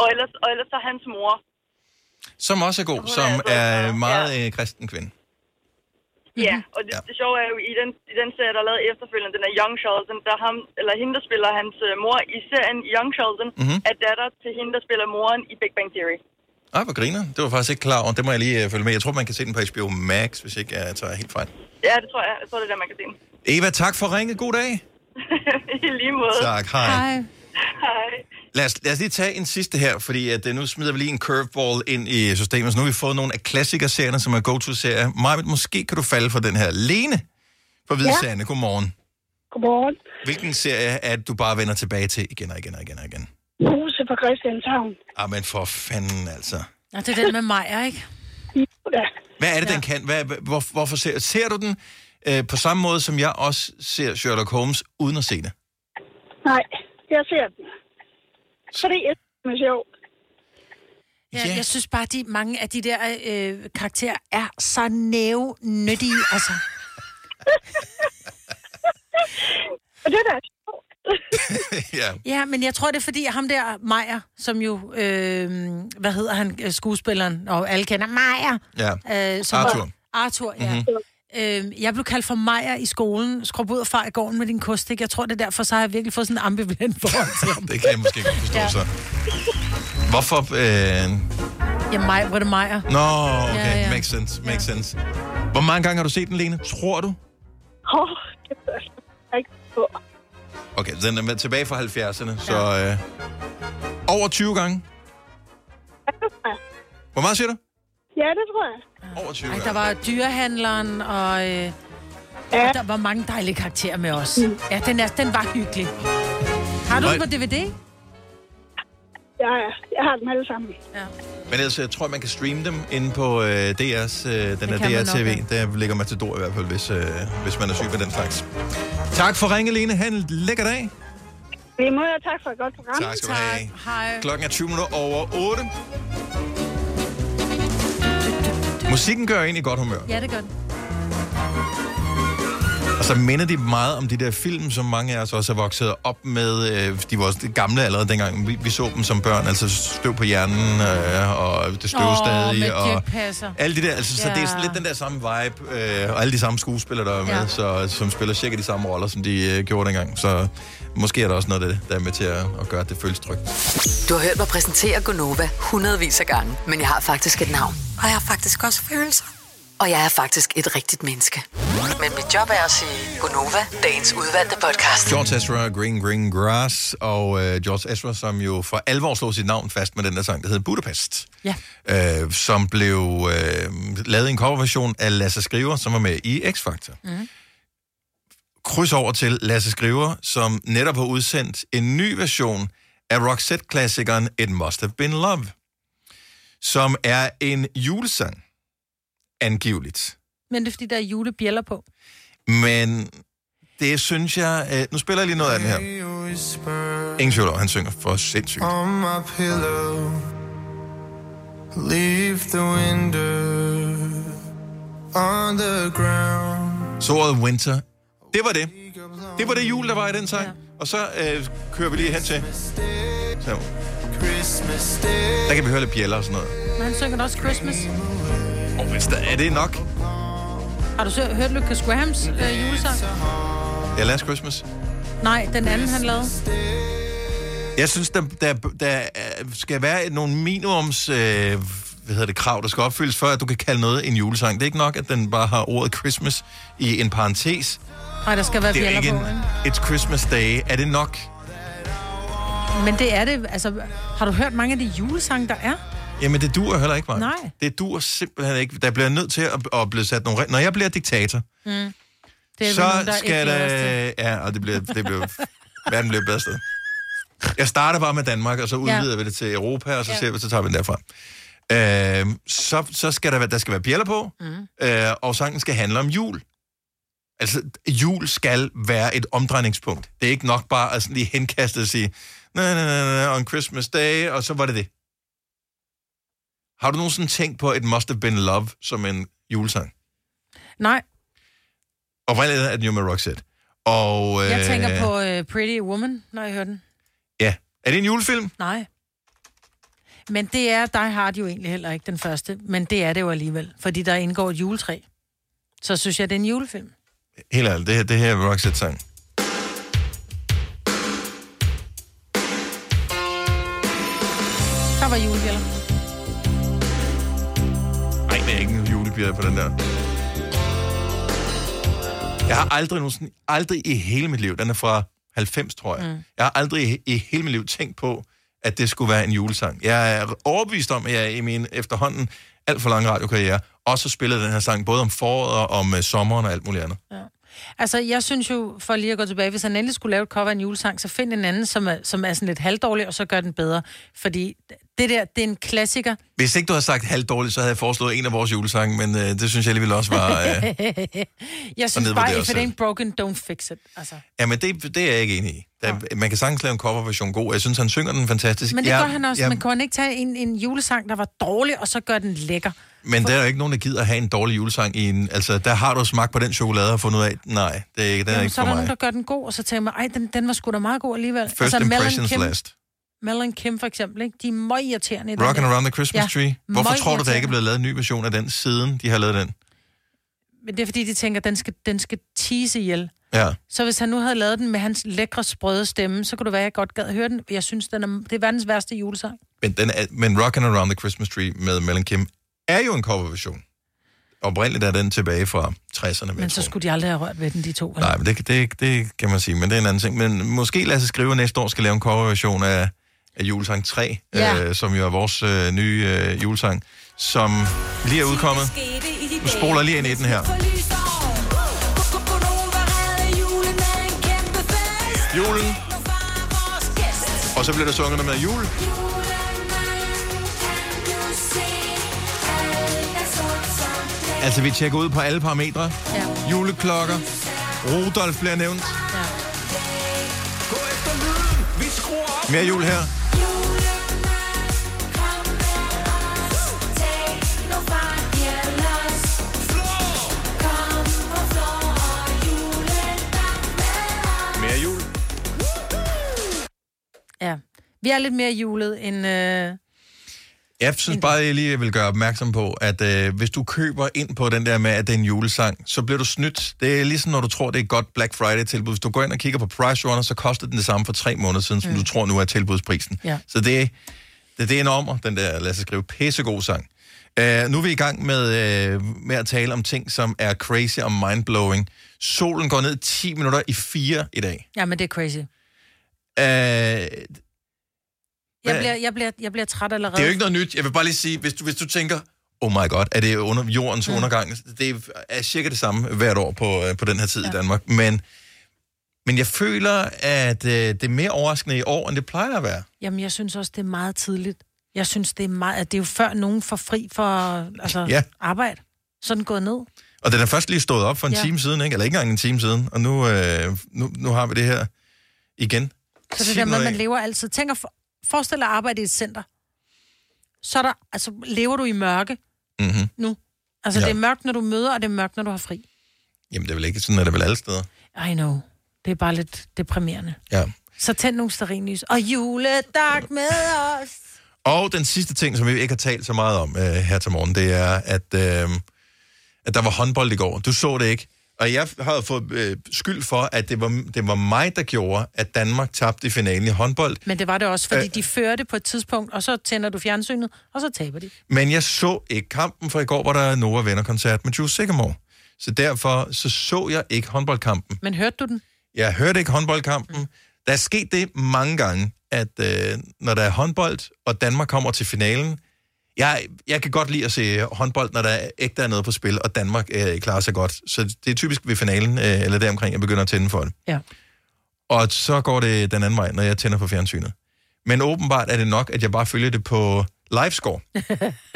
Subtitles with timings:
[0.00, 1.32] og, ellers, og ellers så hans mor.
[2.38, 5.10] Som også er god, er som altså- er meget øh, kristen kvinde.
[6.48, 7.00] Ja, og det, ja.
[7.08, 9.52] det sjove er jo, i den, i den serie, der er lavet efterfølgende, den er
[9.60, 13.10] Young Sheldon, der er ham, eller hende, der spiller hans øh, mor i serien Young
[13.16, 13.58] Sheldon, Mhm.
[13.62, 13.88] mm-hmm.
[13.90, 16.18] er datter til hende, der spiller moren i Big Bang Theory.
[16.76, 17.22] Ej, hvor griner.
[17.34, 18.12] Det var faktisk ikke klar over.
[18.18, 18.92] Det må jeg lige øh, følge med.
[18.96, 21.48] Jeg tror, man kan se den på HBO Max, hvis ikke jeg tager helt fejl.
[21.88, 22.34] Ja, det tror jeg.
[22.42, 23.16] Jeg tror, det er der, man kan se den.
[23.54, 24.34] Eva, tak for ringet.
[24.44, 24.70] God dag.
[25.86, 26.38] I lige måde.
[26.52, 26.88] Tak, hej.
[27.00, 27.14] Hej.
[27.86, 28.12] Hej.
[28.58, 30.98] Lad os, lad os lige tage en sidste her, fordi at, øh, nu smider vi
[30.98, 32.72] lige en curveball ind i systemet.
[32.72, 35.08] Så nu har vi fået nogle af klassikerserierne, som er go-to-serier.
[35.22, 36.68] Maja, måske kan du falde for den her.
[36.90, 37.18] Lene
[37.88, 38.42] på Hvidsande.
[38.44, 38.48] Ja.
[38.50, 38.86] Godmorgen.
[39.52, 39.96] Godmorgen.
[40.24, 43.04] Hvilken serie er det, du bare vender tilbage til igen og igen og igen og
[43.04, 43.28] igen?
[43.60, 44.92] Huset på Christianshavn.
[45.16, 46.58] Ah, men for fanden altså.
[46.92, 48.04] Ja, det er den med Maja, ikke?
[48.96, 49.04] Ja.
[49.38, 49.74] Hvad er det, ja.
[49.74, 50.04] den kan?
[50.04, 51.76] Hvad, hvor, hvorfor ser, ser du den
[52.28, 55.52] øh, på samme måde, som jeg også ser Sherlock Holmes, uden at se det?
[56.44, 56.62] Nej,
[57.10, 57.64] jeg ser den.
[58.80, 59.88] Fordi jeg synes, det er sjovt.
[61.32, 66.20] Ja, jeg synes bare, at mange af de der øh, karakterer er så nævnyttige.
[66.32, 66.52] Altså,
[70.04, 70.38] Og det er da
[72.00, 72.12] ja.
[72.24, 75.50] ja, men jeg tror, det er fordi, ham der, Majer, som jo, øh,
[75.98, 78.58] hvad hedder han, øh, skuespilleren, og alle kender Majer.
[78.78, 79.38] Ja.
[79.38, 79.88] Øh, som Arthur.
[80.12, 80.74] Arthur, ja.
[80.74, 80.84] Mhm.
[80.88, 81.15] Mm-hmm.
[81.38, 83.44] Øh, jeg blev kaldt for Majer i skolen.
[83.44, 85.00] Skrub ud og far i gården med din kostik.
[85.00, 87.54] Jeg tror, det er derfor, så har jeg virkelig fået sådan en ambivalent forhold til
[87.54, 87.62] ham.
[87.66, 88.68] Det kan jeg måske godt forstå Ja.
[88.68, 88.86] så.
[90.10, 90.36] Hvorfor?
[90.54, 91.10] Øh...
[91.92, 92.80] Ja, Majer, hvor er det Majer?
[92.82, 92.98] Nå,
[93.50, 93.66] okay.
[93.66, 93.90] Ja, ja.
[93.90, 94.98] Makes sense, makes sense.
[95.52, 96.58] Hvor mange gange har du set den, Lene?
[96.58, 97.06] Tror du?
[97.94, 98.08] Åh, oh,
[98.48, 98.56] det
[99.32, 99.86] er ikke på.
[100.76, 102.54] Okay, den er med tilbage fra 70'erne, så...
[102.54, 102.98] Øh...
[104.08, 104.82] Over 20 gange?
[107.12, 107.56] Hvor meget siger du?
[108.16, 108.78] Ja, det tror jeg.
[109.16, 111.72] Over 20 Ej, der var dyrehandleren, og, øh,
[112.52, 112.68] ja.
[112.68, 114.38] og der var mange dejlige karakterer med os.
[114.70, 115.86] Ja, den, er, den var hyggelig.
[116.88, 117.72] Har du den på DVD?
[119.40, 120.70] Jeg, jeg har dem alle sammen.
[120.94, 121.00] Ja.
[121.44, 124.80] Men ellers, jeg tror, man kan streame dem inde på øh, DR's, øh, den nok,
[124.80, 125.44] DR-TV.
[125.50, 127.04] Der ligger Matador i hvert fald, hvis, øh,
[127.42, 128.44] hvis man er syg med den slags.
[129.12, 129.96] Tak for ringe, Lene.
[129.96, 130.90] Ha' en lækker dag.
[131.78, 133.02] Vi må tak for et godt program.
[133.02, 133.70] Tak skal du have.
[133.84, 134.20] Hej.
[134.20, 135.62] Klokken er 20 minutter over 8.
[138.96, 139.98] Musikken gør en i godt humør.
[140.08, 140.48] Ja, det gør den.
[142.98, 145.56] Og så minder de meget om de der film, som mange af os også er
[145.56, 146.68] vokset op med.
[146.72, 149.46] Øh, De var også gamle allerede dengang, vi, vi så dem som børn.
[149.46, 152.74] Altså støv på hjernen, øh, og det støv Åh, stadig.
[152.74, 153.02] og
[153.58, 154.34] alle de der, altså, så Ja.
[154.34, 157.14] det er sådan lidt den der samme vibe, øh, og alle de samme skuespillere, der
[157.14, 157.46] er med, Ja.
[157.46, 160.18] så, som spiller cirka de samme roller, som de øh, gjorde dengang.
[160.18, 160.48] Så
[160.96, 162.88] måske er der også noget af det, der er med til at, at gøre, at
[162.88, 163.40] det føles trygt.
[164.08, 167.74] Du har hørt mig præsentere Gonova hundredvis af gange, men jeg har faktisk et navn.
[167.98, 169.24] Og jeg har faktisk også følelser.
[169.78, 171.42] Og jeg er faktisk et rigtigt menneske.
[172.00, 175.08] Men mit job er at sige Gonova, dagens udvalgte podcast.
[175.08, 179.46] George Ezra, Green Green Grass, og øh, George Ezra, som jo for alvor slog sit
[179.46, 181.26] navn fast med den der sang, der hedder Budapest.
[181.44, 181.54] Ja.
[181.88, 183.68] Øh, som blev øh,
[184.06, 186.94] lavet i en coverversion af Lasse Skriver, som var med i X-Factor.
[187.04, 187.28] Mm.
[188.66, 192.68] Kryds over til Lasse Skriver, som netop har udsendt en ny version
[193.10, 195.46] af Roxette-klassikeren It Must Have Been Love,
[196.62, 198.42] som er en julesang,
[199.40, 200.18] angiveligt.
[200.50, 201.84] Men det er fordi, der er julebjæller på.
[202.48, 203.10] Men
[203.80, 204.68] det synes jeg...
[204.72, 205.78] Øh, nu spiller jeg lige noget af den her.
[207.18, 208.64] Ingen tvivl han synger for sindssygt.
[208.64, 210.10] On my pillow,
[211.76, 213.96] leave the window
[215.14, 217.02] on the ground.
[217.02, 217.80] Så ordet winter,
[218.36, 218.68] det var det.
[219.38, 220.44] Det var det jul, der var i den sang.
[220.44, 220.50] Ja.
[220.80, 222.42] Og så øh, kører vi lige hen til...
[223.40, 223.56] Så.
[225.48, 226.48] Der kan vi høre lidt bjæller og sådan noget.
[226.78, 227.76] Men han synger også Christmas.
[228.78, 229.76] Og hvis der er det nok.
[230.98, 232.96] Har du så hørt Lucas Grahams øh, julesang?
[233.98, 234.64] Ja, Last Christmas.
[235.22, 236.24] Nej, den anden, han lavede.
[237.78, 241.08] Jeg synes, der, der, der øh, skal være nogle minimums...
[241.08, 241.16] Øh,
[242.04, 244.54] hvad hedder det, krav, der skal opfyldes, før at du kan kalde noget en julesang.
[244.54, 246.44] Det er ikke nok, at den bare har ordet Christmas
[246.78, 247.80] i en parentes.
[248.26, 249.40] Nej, der skal være Det er ikke på, en, ikke?
[249.76, 250.60] It's Christmas Day.
[250.68, 251.18] Er det nok?
[252.84, 253.82] Men det er det, altså...
[254.18, 255.72] Har du hørt mange af de julesange, der er?
[256.22, 257.18] Jamen, det duer heller ikke, mig.
[257.20, 257.50] Nej.
[257.60, 258.78] Det duer simpelthen ikke.
[258.78, 260.44] Der bliver nødt til at, at blive sat nogle...
[260.48, 261.92] Når jeg bliver diktator, Mm.
[262.58, 264.12] Det er så nogen, der skal der...
[264.18, 264.80] Ja, og det bliver...
[264.80, 265.26] Det bliver
[265.90, 266.58] verden bliver bedre sted.
[267.58, 269.16] Jeg starter bare med Danmark, og så udvider Ja.
[269.16, 270.18] vi det til Europa, og så Ja.
[270.18, 270.96] ser vi, så tager vi den derfra.
[271.72, 274.46] Øh, så, så skal der, være- der skal være bjæller på, Mm.
[274.82, 276.40] øh, og sangen skal handle om jul.
[277.38, 280.10] Altså, jul skal være et omdrejningspunkt.
[280.20, 282.12] Det er ikke nok bare at sådan lige henkaste og sige,
[282.54, 284.88] na, na, na, on Christmas Day, og så var det det.
[286.80, 289.92] Har du nogensinde tænkt på It Must Have Been Love som en julesang?
[290.78, 291.02] Nej,
[292.26, 293.42] Oprindeligt er den jo med Roxette.
[293.84, 296.82] Og, øh, jeg tænker på uh, Pretty Woman, når jeg hører den.
[297.40, 297.54] Ja.
[297.84, 298.50] Er det en julefilm?
[298.58, 298.86] Nej.
[300.30, 303.20] Men det er Die Hard jo egentlig heller ikke den første, men det er det
[303.20, 305.00] jo alligevel, fordi der indgår et juletræ.
[305.82, 306.92] Så synes jeg, det er en julefilm.
[307.52, 308.98] Helt ærligt, det her, det her er Roxette-sang.
[315.00, 315.60] Der var julebjæller.
[318.26, 319.68] Nej, det er ikke en julebjerg på den der.
[322.48, 325.02] Jeg har aldrig nogensinde, aldrig i hele mit liv, den er fra
[325.36, 326.06] 90, tror jeg.
[326.06, 326.12] Mm.
[326.36, 328.24] Jeg har aldrig i, i hele mit liv tænkt på,
[328.62, 329.84] at det skulle være en julesang.
[329.84, 332.28] Jeg er overbevist om, at jeg i min efterhånden
[332.66, 336.02] alt for lang radiokarriere også spillede den her sang, både om foråret og om øh,
[336.02, 336.98] sommeren og alt muligt andet.
[337.78, 340.28] Altså, jeg synes jo, for lige at gå tilbage, hvis han endelig skulle lave et
[340.28, 343.06] cover af en julesang, så find en anden, som er, som er sådan lidt halvdårlig,
[343.06, 343.82] og så gør den bedre.
[344.14, 344.56] Fordi
[344.98, 346.14] det der, det er en klassiker.
[346.36, 349.14] Hvis ikke du havde sagt halvdårligt, så havde jeg foreslået en af vores julesange, men
[349.14, 350.30] uh, det synes jeg alligevel også var...
[350.30, 350.64] Uh,
[351.76, 353.78] jeg synes bare, if it ain't broken, don't fix it.
[353.96, 354.14] Altså.
[354.40, 355.62] Jamen, det, det er jeg ikke enig i.
[355.82, 357.52] Der, man kan sagtens lave en coverversion god.
[357.54, 358.74] Jeg synes, han synger den fantastisk.
[358.74, 359.42] Men det jeg, gør han også.
[359.42, 362.18] jeg- Man kan han ikke tage en, en julesang, der var dårlig, og så gør
[362.18, 362.70] den lækker.
[363.04, 365.28] Men der er jo ikke nogen, der gider at have en dårlig julesang i en...
[365.32, 368.10] Altså, der har du smagt på den chokolade og fundet ud af, nej, det er
[368.10, 368.84] ikke, den er Jamen, ikke så er for der mig.
[368.84, 370.78] nogen, der gør den god, og så tænker man, ej, den, den var sgu da
[370.78, 371.52] meget god alligevel.
[371.58, 372.74] First impressions Kim, last.
[373.22, 374.38] Mel and Kim for eksempel, ikke?
[374.42, 375.32] de er meget irriterende.
[375.32, 375.42] i der.
[375.44, 376.56] Around the Christmas Ja, Tree.
[376.68, 379.08] Hvorfor tror du, der ikke er blevet lavet en ny version af den, siden de
[379.08, 379.50] har lavet den?
[380.66, 383.10] Men det er fordi, de tænker, den skal, den skal tease ihjel.
[383.34, 383.52] Ja.
[383.68, 386.52] Så hvis han nu havde lavet den med hans lækre, sprøde stemme, så kunne det
[386.52, 387.40] være, at jeg godt gad at høre den.
[387.50, 389.38] Jeg synes, den er, det er verdens værste julesang.
[389.62, 392.26] Men, den er, men Rockin' Around the Christmas Tree med Mel and Kim
[392.68, 393.62] er jo en coverversion.
[394.42, 396.32] Oprindeligt er den tilbage fra 60'erne.
[396.32, 397.92] Men så skulle de aldrig have rørt ved den, de to.
[397.92, 398.08] eller?
[398.08, 400.16] Nej, men det, det, det kan man sige, men det er en anden ting.
[400.16, 402.88] Men måske os skrive næste år skal lave en coverversion af,
[403.36, 404.54] af julesang 3, Ja.
[404.62, 406.82] øh, som jo er vores øh, nye øh, julesang,
[407.18, 407.66] som
[408.06, 408.72] lige er udkommet.
[409.42, 410.42] Nu spoler lige ind i den her.
[415.36, 415.76] Julen.
[417.56, 418.66] Og så bliver der sunget noget med jul.
[424.42, 425.90] Altså, vi tjekker ud på alle parametre.
[426.14, 426.50] Ja.
[426.50, 427.14] Juleklokker.
[427.92, 428.80] Rudolf bliver nævnt.
[429.14, 429.35] Ja.
[432.50, 433.02] Mere jul her.
[444.60, 445.00] Mere jul.
[447.40, 447.58] Ja.
[448.02, 449.26] Vi er lidt mere julet end...
[449.26, 449.85] Øh...
[450.80, 454.36] Jeg synes bare, jeg lige vil gøre opmærksom på, at øh, hvis du køber ind
[454.36, 456.74] på den der med, at det er en julesang, så bliver du snydt.
[456.80, 458.92] Det er ligesom, når du tror, det er et godt Black Friday-tilbud.
[458.92, 461.12] Hvis du går ind og kigger på Price Runner, så koster den det samme for
[461.12, 461.96] tre måneder siden, som Mm.
[461.98, 463.20] du tror nu er tilbudsprisen.
[463.24, 463.38] Ja.
[463.48, 463.90] Så det,
[464.58, 466.86] det, det er en ommer, den der, lad os skrive, pissegod sang.
[467.40, 470.54] Uh, nu er vi i gang med, uh, med at tale om ting, som er
[470.54, 471.88] crazy og mindblowing.
[472.20, 474.68] Solen går ned 10 minutter i 4 i dag.
[474.76, 475.38] Ja, men det er crazy.
[476.40, 477.36] Uh,
[478.66, 480.16] Jeg bliver, jeg, bliver, jeg bliver træt allerede.
[480.16, 480.74] Det er jo ikke noget nyt.
[480.74, 482.20] Jeg vil bare lige sige, hvis du, hvis du tænker,
[482.60, 484.14] oh my god, er det under jordens mm.
[484.14, 484.56] undergang?
[484.78, 487.48] Det er cirka det samme hvert år på, øh, på den her tid ja.
[487.48, 487.88] i Danmark.
[487.88, 488.20] Men,
[489.26, 492.62] men jeg føler, at øh, det er mere overraskende i år, end det plejer at
[492.62, 492.82] være.
[493.02, 494.64] Jamen, jeg synes også, det er meget tidligt.
[494.94, 495.80] Jeg synes, det er meget...
[495.80, 497.22] At det er jo før nogen får fri for
[497.82, 498.22] altså, Ja.
[498.40, 498.80] arbejde.
[499.22, 499.80] Så er den gået ned.
[500.22, 501.42] Og den er først lige stået op for en Ja.
[501.42, 501.94] time siden, ikke?
[501.94, 502.88] eller ikke engang en time siden.
[502.92, 504.86] Og nu, øh, nu, nu har vi det her
[505.58, 505.92] igen.
[506.36, 507.48] Så det der med, at man lever altid...
[507.48, 507.78] Tænk at
[508.30, 509.42] forestil dig at arbejde i et center.
[510.62, 512.36] Så er der, altså, lever du i mørke
[512.80, 513.08] Mm-hmm.
[513.16, 513.36] nu.
[513.84, 514.06] Altså, Ja.
[514.06, 515.88] det er mørkt, når du møder, og det er mørkt, når du har fri.
[516.52, 517.82] Jamen, det er vel ikke sådan, at det vel alle steder.
[518.30, 518.60] I know.
[519.04, 520.34] Det er bare lidt deprimerende.
[520.52, 520.64] Ja.
[520.98, 522.02] Så tænd nogle stearinlys.
[522.02, 523.48] Og juledag med
[524.02, 524.08] os.
[524.64, 527.30] Og den sidste ting, som vi ikke har talt så meget om øh, her til
[527.32, 528.68] morgen, det er, at, øh,
[529.66, 530.58] at der var håndbold i går.
[530.58, 531.26] Du så det ikke.
[531.60, 535.26] Og jeg har fået øh, skyld for, at det var, det var mig, der gjorde,
[535.34, 537.16] at Danmark tabte i finalen i håndbold.
[537.26, 538.14] Men det var det også, fordi Øh.
[538.14, 541.30] de førte på et tidspunkt, og så tænder du fjernsynet, og så taber de.
[541.50, 545.14] Men jeg så ikke kampen, for i går var der Nova Venner-koncert med Jules Sigamore.
[545.58, 547.98] Så derfor så, så jeg ikke håndboldkampen.
[548.02, 548.60] Men hørte du den?
[548.94, 550.26] Jeg hørte ikke håndboldkampen.
[550.66, 554.90] Der er sket det mange gange, at øh, når der er håndbold, og Danmark kommer
[554.90, 555.58] til finalen,
[556.16, 559.12] jeg, jeg kan godt lide at se håndbold, når der er ægte er noget på
[559.12, 560.80] spil, og Danmark øh, klarer sig godt.
[560.86, 563.72] Så det er typisk ved finalen, øh, eller deromkring, jeg begynder at tænde for det.
[563.88, 563.98] Ja.
[564.88, 567.32] Og så går det den anden vej, når jeg tænder på fjernsynet.
[567.86, 570.80] Men åbenbart er det nok, at jeg bare følger det på livescore.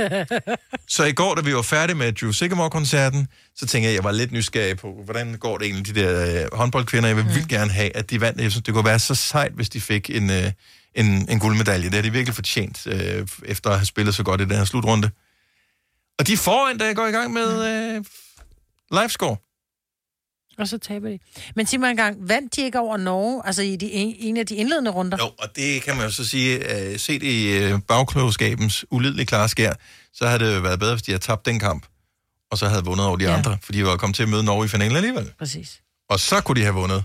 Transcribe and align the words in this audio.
Så 0.94 1.04
i 1.04 1.12
går, 1.12 1.34
da 1.34 1.40
vi 1.40 1.54
var 1.54 1.62
færdige 1.62 1.96
med 1.96 2.12
Drew 2.12 2.32
Sigamore-koncerten, 2.32 3.28
så 3.56 3.66
tænkte 3.66 3.84
jeg, 3.84 3.88
at 3.88 3.94
jeg 3.94 4.04
var 4.04 4.12
lidt 4.12 4.32
nysgerrig 4.32 4.76
på, 4.76 4.92
hvordan 5.04 5.34
går 5.38 5.58
det 5.58 5.64
egentlig, 5.66 5.94
de 5.94 6.00
der 6.00 6.42
øh, 6.42 6.48
håndboldkvinder. 6.52 7.08
Jeg 7.08 7.16
vil 7.16 7.24
mm. 7.24 7.34
vildt 7.34 7.48
gerne 7.48 7.70
have, 7.70 7.96
at 7.96 8.10
de 8.10 8.20
vandt. 8.20 8.40
Jeg 8.40 8.50
synes, 8.50 8.64
det 8.64 8.74
kunne 8.74 8.84
være 8.84 8.98
så 8.98 9.14
sejt, 9.14 9.52
hvis 9.52 9.68
de 9.68 9.80
fik 9.80 10.10
en, 10.10 10.30
øh, 10.30 10.52
en, 10.94 11.06
en 11.30 11.38
guldmedalje. 11.38 11.86
Det 11.86 11.94
har 11.94 12.02
de 12.02 12.12
virkelig 12.12 12.34
fortjent, 12.34 12.86
øh, 12.86 13.26
efter 13.44 13.70
at 13.70 13.76
have 13.76 13.86
spillet 13.86 14.14
så 14.14 14.22
godt 14.22 14.40
i 14.40 14.44
den 14.44 14.56
her 14.56 14.64
slutrunde. 14.64 15.10
Og 16.18 16.26
de 16.26 16.32
er 16.32 16.36
foran, 16.36 16.78
da 16.78 16.84
jeg 16.84 16.96
går 16.96 17.06
i 17.06 17.10
gang 17.10 17.32
med 17.32 17.64
øh, 17.68 18.04
livescore. 19.00 19.36
Og 20.60 20.68
så 20.68 20.78
taber 20.78 21.08
de. 21.08 21.18
Men 21.56 21.66
sig 21.66 21.80
mig 21.80 21.90
engang, 21.90 22.28
vandt 22.28 22.56
de 22.56 22.62
ikke 22.62 22.78
over 22.80 22.96
Norge, 22.96 23.42
altså 23.46 23.62
i 23.62 23.76
de, 23.76 23.92
en, 23.92 24.36
af 24.36 24.46
de 24.46 24.54
indledende 24.54 24.90
runder? 24.90 25.18
Jo, 25.20 25.30
og 25.38 25.48
det 25.56 25.82
kan 25.82 25.96
man 25.96 26.04
jo 26.04 26.12
så 26.12 26.24
sige, 26.24 26.76
øh, 26.92 26.98
set 26.98 27.22
i 27.22 27.56
øh, 27.56 27.78
bagklogskabens 27.88 28.84
ulidelige 28.90 29.26
klare 29.26 29.48
skær, 29.48 29.72
så 30.14 30.26
havde 30.26 30.44
det 30.44 30.62
været 30.62 30.78
bedre, 30.78 30.94
hvis 30.94 31.02
de 31.02 31.12
havde 31.12 31.22
tabt 31.22 31.46
den 31.46 31.58
kamp, 31.58 31.86
og 32.50 32.58
så 32.58 32.68
havde 32.68 32.84
vundet 32.84 33.06
over 33.06 33.16
de 33.16 33.24
Ja. 33.24 33.36
andre, 33.36 33.58
for 33.62 33.72
de 33.72 33.84
var 33.84 33.96
kommet 33.96 34.16
til 34.16 34.22
at 34.22 34.28
møde 34.28 34.44
Norge 34.44 34.64
i 34.64 34.68
finalen 34.68 34.96
alligevel. 34.96 35.32
Præcis. 35.38 35.80
Og 36.10 36.20
så 36.20 36.40
kunne 36.40 36.56
de 36.60 36.62
have 36.64 36.74
vundet. 36.74 37.04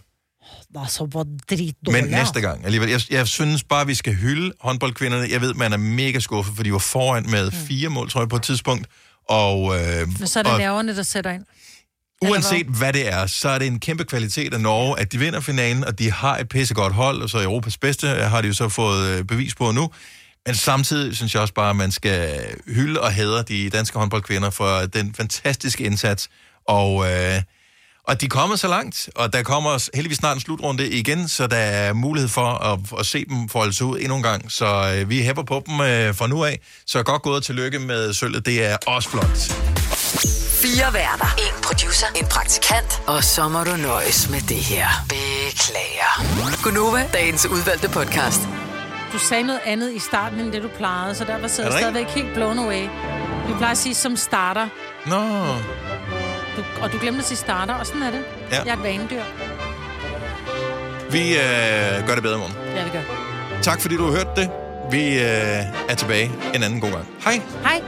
Hvor 1.10 1.26
drit 1.49 1.76
Men 1.91 2.06
næste 2.06 2.41
gang 2.41 2.66
alligevel. 2.66 2.89
Jeg, 2.89 3.01
jeg 3.10 3.28
synes 3.28 3.64
bare, 3.64 3.88
vi 3.88 3.95
skal 3.95 4.14
hylde 4.14 4.53
håndboldkvinderne. 4.60 5.28
Jeg 5.32 5.41
ved, 5.41 5.53
man 5.53 5.74
er 5.74 5.78
mega 5.78 6.20
skuffet, 6.20 6.56
for 6.56 6.64
de 6.64 6.72
var 6.72 6.78
foran 6.80 7.30
med 7.30 7.51
fire 7.51 7.89
mål, 7.89 8.10
tror 8.10 8.22
jeg, 8.22 8.30
på 8.30 8.36
et 8.36 8.43
tidspunkt. 8.43 8.88
Og, 9.30 9.76
øh, 9.80 10.08
Men 10.08 10.28
så 10.28 10.39
er 10.39 10.43
det 10.43 10.51
og 10.51 10.58
nerverne, 10.60 10.95
der 10.95 11.03
sætter 11.03 11.32
ind. 11.32 11.45
Uanset 12.22 12.66
hvad 12.66 12.93
det 12.93 13.07
er, 13.13 13.26
så 13.26 13.49
er 13.49 13.59
det 13.59 13.68
en 13.68 13.80
kæmpe 13.80 14.03
kvalitet 14.03 14.53
af 14.53 14.61
Norge, 14.61 14.99
at 14.99 15.11
de 15.11 15.18
vinder 15.18 15.39
finalen, 15.39 15.84
og 15.84 15.99
de 15.99 16.11
har 16.11 16.38
et 16.38 16.49
pissegodt 16.49 16.93
hold, 16.93 17.22
og 17.22 17.30
så 17.30 17.43
Europas 17.43 17.78
bedste 17.78 18.07
har 18.07 18.41
de 18.41 18.47
jo 18.47 18.53
så 18.53 18.70
fået 18.70 19.07
øh, 19.07 19.24
bevis 19.24 19.55
på 19.55 19.72
nu. 19.72 19.89
Men 20.45 20.55
samtidig 20.55 21.16
synes 21.16 21.34
jeg 21.34 21.41
også 21.41 21.53
bare, 21.53 21.70
at 21.70 21.76
man 21.76 21.91
skal 21.91 22.45
hylde 22.68 23.01
og 23.01 23.11
hædre 23.11 23.41
de 23.43 23.70
danske 23.70 23.99
håndboldkvinder 23.99 24.49
for 24.49 24.80
den 24.80 25.16
fantastiske 25.18 25.84
indsats. 25.84 26.30
Og, 26.68 27.11
øh, 27.11 27.41
og 28.07 28.22
de 28.22 28.26
er 28.26 28.30
kommet 28.30 28.59
så 28.59 28.68
langt, 28.68 29.09
og 29.16 29.34
der 29.34 29.43
kommer 29.43 29.89
heldigvis 29.93 30.18
snart 30.18 30.36
en 30.38 30.41
slutrunde 30.41 30.89
igen, 30.89 31.28
så 31.28 31.47
der 31.47 31.57
er 31.57 31.93
mulighed 31.93 32.30
for 32.30 32.45
at, 32.45 32.80
at 32.99 33.05
se 33.05 33.26
dem 33.26 33.49
folde 33.49 33.74
sig 33.74 33.86
ud 33.86 33.99
endnu 33.99 34.16
en 34.16 34.24
gang. 34.24 34.51
Så 34.51 34.95
øh, 34.95 35.09
vi 35.09 35.22
hæpper 35.22 35.43
på 35.43 35.63
dem 35.68 35.82
øh, 35.82 36.16
fra 36.16 36.28
nu 36.28 36.43
af. 36.43 36.59
Så 36.86 37.03
godt 37.03 37.22
gået 37.22 37.36
og 37.36 37.43
tillykke 37.43 37.80
med 37.80 38.13
sølvet. 38.13 38.45
Det 38.45 38.66
er 38.66 38.78
også 38.88 39.09
flot. 39.09 39.95
Fire 40.62 40.93
værter. 40.93 41.26
En 41.38 41.62
producer. 41.64 42.08
En 42.16 42.26
praktikant. 42.26 43.01
Og 43.08 43.24
så 43.24 43.47
må 43.49 43.64
du 43.64 43.76
nøjes 43.76 44.30
med 44.30 44.39
det 44.41 44.58
her. 44.58 44.88
Beklager. 45.10 46.12
Gunova, 46.64 47.10
dagens 47.14 47.45
udvalgte 47.45 47.89
podcast. 47.89 48.41
Du 49.14 49.20
sagde 49.20 49.43
noget 49.43 49.60
andet 49.66 49.93
i 49.93 49.99
starten, 49.99 50.39
end 50.39 50.51
det 50.51 50.64
du 50.64 50.68
plejede, 50.78 51.16
så 51.16 51.24
derfor 51.24 51.47
sidder 51.47 51.70
Er 51.70 51.74
jeg 51.74 51.82
stadigvæk 51.82 52.08
helt 52.08 52.34
blown 52.34 52.60
away. 52.60 52.84
Du 53.49 53.58
plejer 53.58 53.72
at 53.72 53.78
sige, 53.78 53.95
som 53.95 54.16
starter. 54.16 54.68
Nå. 55.06 55.45
Du, 56.58 56.64
og 56.82 56.91
du 56.93 56.97
glemte 56.99 57.20
at 57.20 57.26
sige 57.28 57.38
starter, 57.38 57.74
og 57.74 57.86
sådan 57.86 58.03
er 58.03 58.12
det. 58.12 58.22
Ja. 58.51 58.62
Jeg 58.62 58.68
er 58.72 58.78
et 58.78 58.84
vanedyr. 58.84 59.22
Vi 61.12 61.36
øh, 61.36 62.08
gør 62.08 62.14
det 62.14 62.24
bedre 62.24 62.36
i 62.36 62.39
morgen. 62.39 62.56
Ja, 62.76 62.84
vi 62.84 62.89
gør. 62.89 63.01
Tak 63.62 63.82
fordi 63.82 63.97
du 63.97 64.06
har 64.06 64.12
hørt 64.12 64.36
det. 64.36 64.49
Vi 64.91 65.08
øh, 65.08 65.89
er 65.89 65.95
tilbage 65.97 66.32
en 66.53 66.64
anden 66.64 66.80
god 66.82 66.91
gang. 66.91 67.08
Hej. 67.24 67.41
Hej. 67.64 67.82